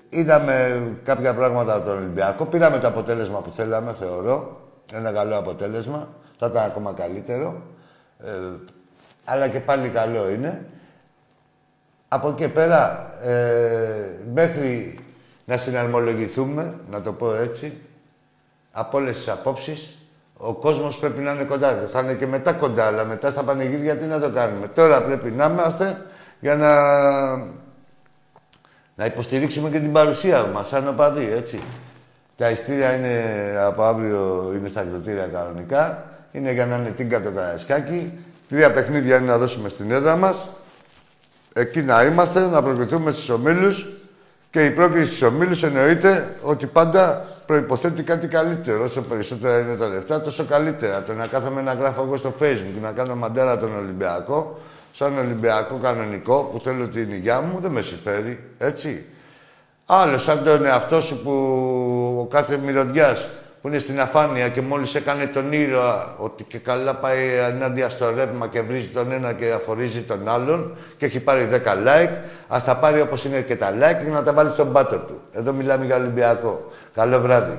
είδαμε 0.08 0.82
κάποια 1.04 1.34
πράγματα 1.34 1.74
από 1.74 1.86
τον 1.88 1.96
Ολυμπιακό. 1.96 2.44
Πήραμε 2.44 2.78
το 2.78 2.86
αποτέλεσμα 2.86 3.38
που 3.38 3.50
θέλαμε, 3.56 3.94
θεωρώ. 3.98 4.60
Ένα 4.92 5.12
καλό 5.12 5.38
αποτέλεσμα. 5.38 6.08
Θα 6.38 6.46
ήταν 6.46 6.64
ακόμα 6.64 6.92
καλύτερο. 6.92 7.62
Ε, 8.24 8.30
αλλά 9.24 9.48
και 9.48 9.60
πάλι 9.60 9.88
καλό 9.88 10.30
είναι. 10.30 10.66
Από 12.14 12.28
εκεί 12.28 12.36
και 12.36 12.48
πέρα, 12.48 13.10
ε, 13.24 14.06
μέχρι 14.34 14.98
να 15.44 15.56
συναρμολογηθούμε, 15.56 16.74
να 16.90 17.02
το 17.02 17.12
πω 17.12 17.34
έτσι, 17.34 17.72
από 18.72 18.98
όλες 18.98 19.16
τις 19.16 19.28
απόψεις, 19.28 19.98
ο 20.36 20.54
κόσμος 20.54 20.98
πρέπει 20.98 21.20
να 21.20 21.32
είναι 21.32 21.44
κοντά. 21.44 21.88
Θα 21.92 22.00
είναι 22.00 22.14
και 22.14 22.26
μετά 22.26 22.52
κοντά, 22.52 22.86
αλλά 22.86 23.04
μετά 23.04 23.30
στα 23.30 23.42
πανηγύρια 23.42 23.96
τι 23.96 24.06
να 24.06 24.20
το 24.20 24.30
κάνουμε. 24.30 24.68
Τώρα 24.68 25.02
πρέπει 25.02 25.30
να 25.30 25.44
είμαστε 25.44 25.96
για 26.40 26.56
να, 26.56 26.72
να 28.94 29.04
υποστηρίξουμε 29.04 29.70
και 29.70 29.80
την 29.80 29.92
παρουσία 29.92 30.44
μας 30.44 30.66
σαν 30.66 30.88
οπαδοί, 30.88 31.32
έτσι. 31.32 31.60
Τα 32.36 32.50
ειστήρια 32.50 32.94
είναι 32.94 33.22
από 33.66 33.82
αύριο 33.82 34.52
είναι 34.56 34.68
στα 34.68 34.80
εκδοτήρια 34.80 35.26
κανονικά. 35.26 36.04
Είναι 36.32 36.52
για 36.52 36.66
να 36.66 36.76
είναι 36.76 36.90
την 36.90 37.10
το 37.10 37.30
Καραϊσκάκι. 37.30 38.18
Τρία 38.48 38.72
παιχνίδια 38.72 39.16
είναι 39.16 39.26
να 39.26 39.38
δώσουμε 39.38 39.68
στην 39.68 39.90
έδρα 39.90 40.16
μας. 40.16 40.36
Εκεί 41.52 41.82
να 41.82 42.04
είμαστε, 42.04 42.40
να 42.40 42.62
προκριθούμε 42.62 43.10
στους 43.10 43.28
ομίλους. 43.28 43.88
Και 44.50 44.64
η 44.64 44.70
πρόκληση 44.70 45.06
στους 45.06 45.22
ομίλους 45.22 45.62
εννοείται 45.62 46.36
ότι 46.42 46.66
πάντα 46.66 47.26
προϋποθέτει 47.46 48.02
κάτι 48.02 48.26
καλύτερο. 48.26 48.84
Όσο 48.84 49.02
περισσότερα 49.02 49.58
είναι 49.58 49.76
τα 49.76 49.88
λεφτά, 49.88 50.20
τόσο 50.20 50.44
καλύτερα. 50.44 51.02
Το 51.02 51.12
να 51.12 51.26
κάθομαι 51.26 51.62
να 51.62 51.72
γράφω 51.72 52.02
εγώ 52.02 52.16
στο 52.16 52.34
facebook, 52.40 52.80
να 52.80 52.92
κάνω 52.92 53.14
μαντέρα 53.14 53.58
τον 53.58 53.76
Ολυμπιακό, 53.76 54.60
σαν 54.92 55.18
Ολυμπιακό 55.18 55.76
κανονικό, 55.82 56.50
που 56.52 56.60
θέλω 56.64 56.88
την 56.88 57.10
υγειά 57.10 57.40
μου, 57.40 57.58
δεν 57.60 57.70
με 57.70 57.82
συμφέρει. 57.82 58.44
Έτσι. 58.58 59.04
Άλλο 59.86 60.18
σαν 60.18 60.44
τον 60.44 60.64
εαυτό 60.64 61.00
σου 61.00 61.22
που 61.22 61.30
ο 62.20 62.26
κάθε 62.26 62.56
μυρωδιάς 62.56 63.28
που 63.62 63.68
είναι 63.68 63.78
στην 63.78 64.00
αφάνεια 64.00 64.48
και 64.48 64.60
μόλις 64.60 64.94
έκανε 64.94 65.26
τον 65.26 65.52
ήρωα 65.52 66.14
ότι 66.18 66.44
και 66.44 66.58
καλά 66.58 66.94
πάει 66.94 67.18
ενάντια 67.48 67.88
στο 67.88 68.10
ρεύμα 68.14 68.48
και 68.48 68.60
βρίζει 68.60 68.88
τον 68.88 69.12
ένα 69.12 69.32
και 69.32 69.52
αφορίζει 69.52 70.00
τον 70.00 70.28
άλλον 70.28 70.76
και 70.96 71.06
έχει 71.06 71.20
πάρει 71.20 71.48
10 71.52 71.56
like, 71.56 72.10
ας 72.48 72.64
τα 72.64 72.76
πάρει 72.76 73.00
όπως 73.00 73.24
είναι 73.24 73.40
και 73.40 73.56
τα 73.56 73.70
like 73.70 74.04
και 74.04 74.10
να 74.10 74.22
τα 74.22 74.32
βάλει 74.32 74.50
στον 74.50 74.72
πάτο 74.72 74.98
του. 74.98 75.20
Εδώ 75.32 75.52
μιλάμε 75.52 75.84
για 75.84 75.96
Ολυμπιακό. 75.96 76.70
Καλό 76.94 77.20
βράδυ. 77.20 77.56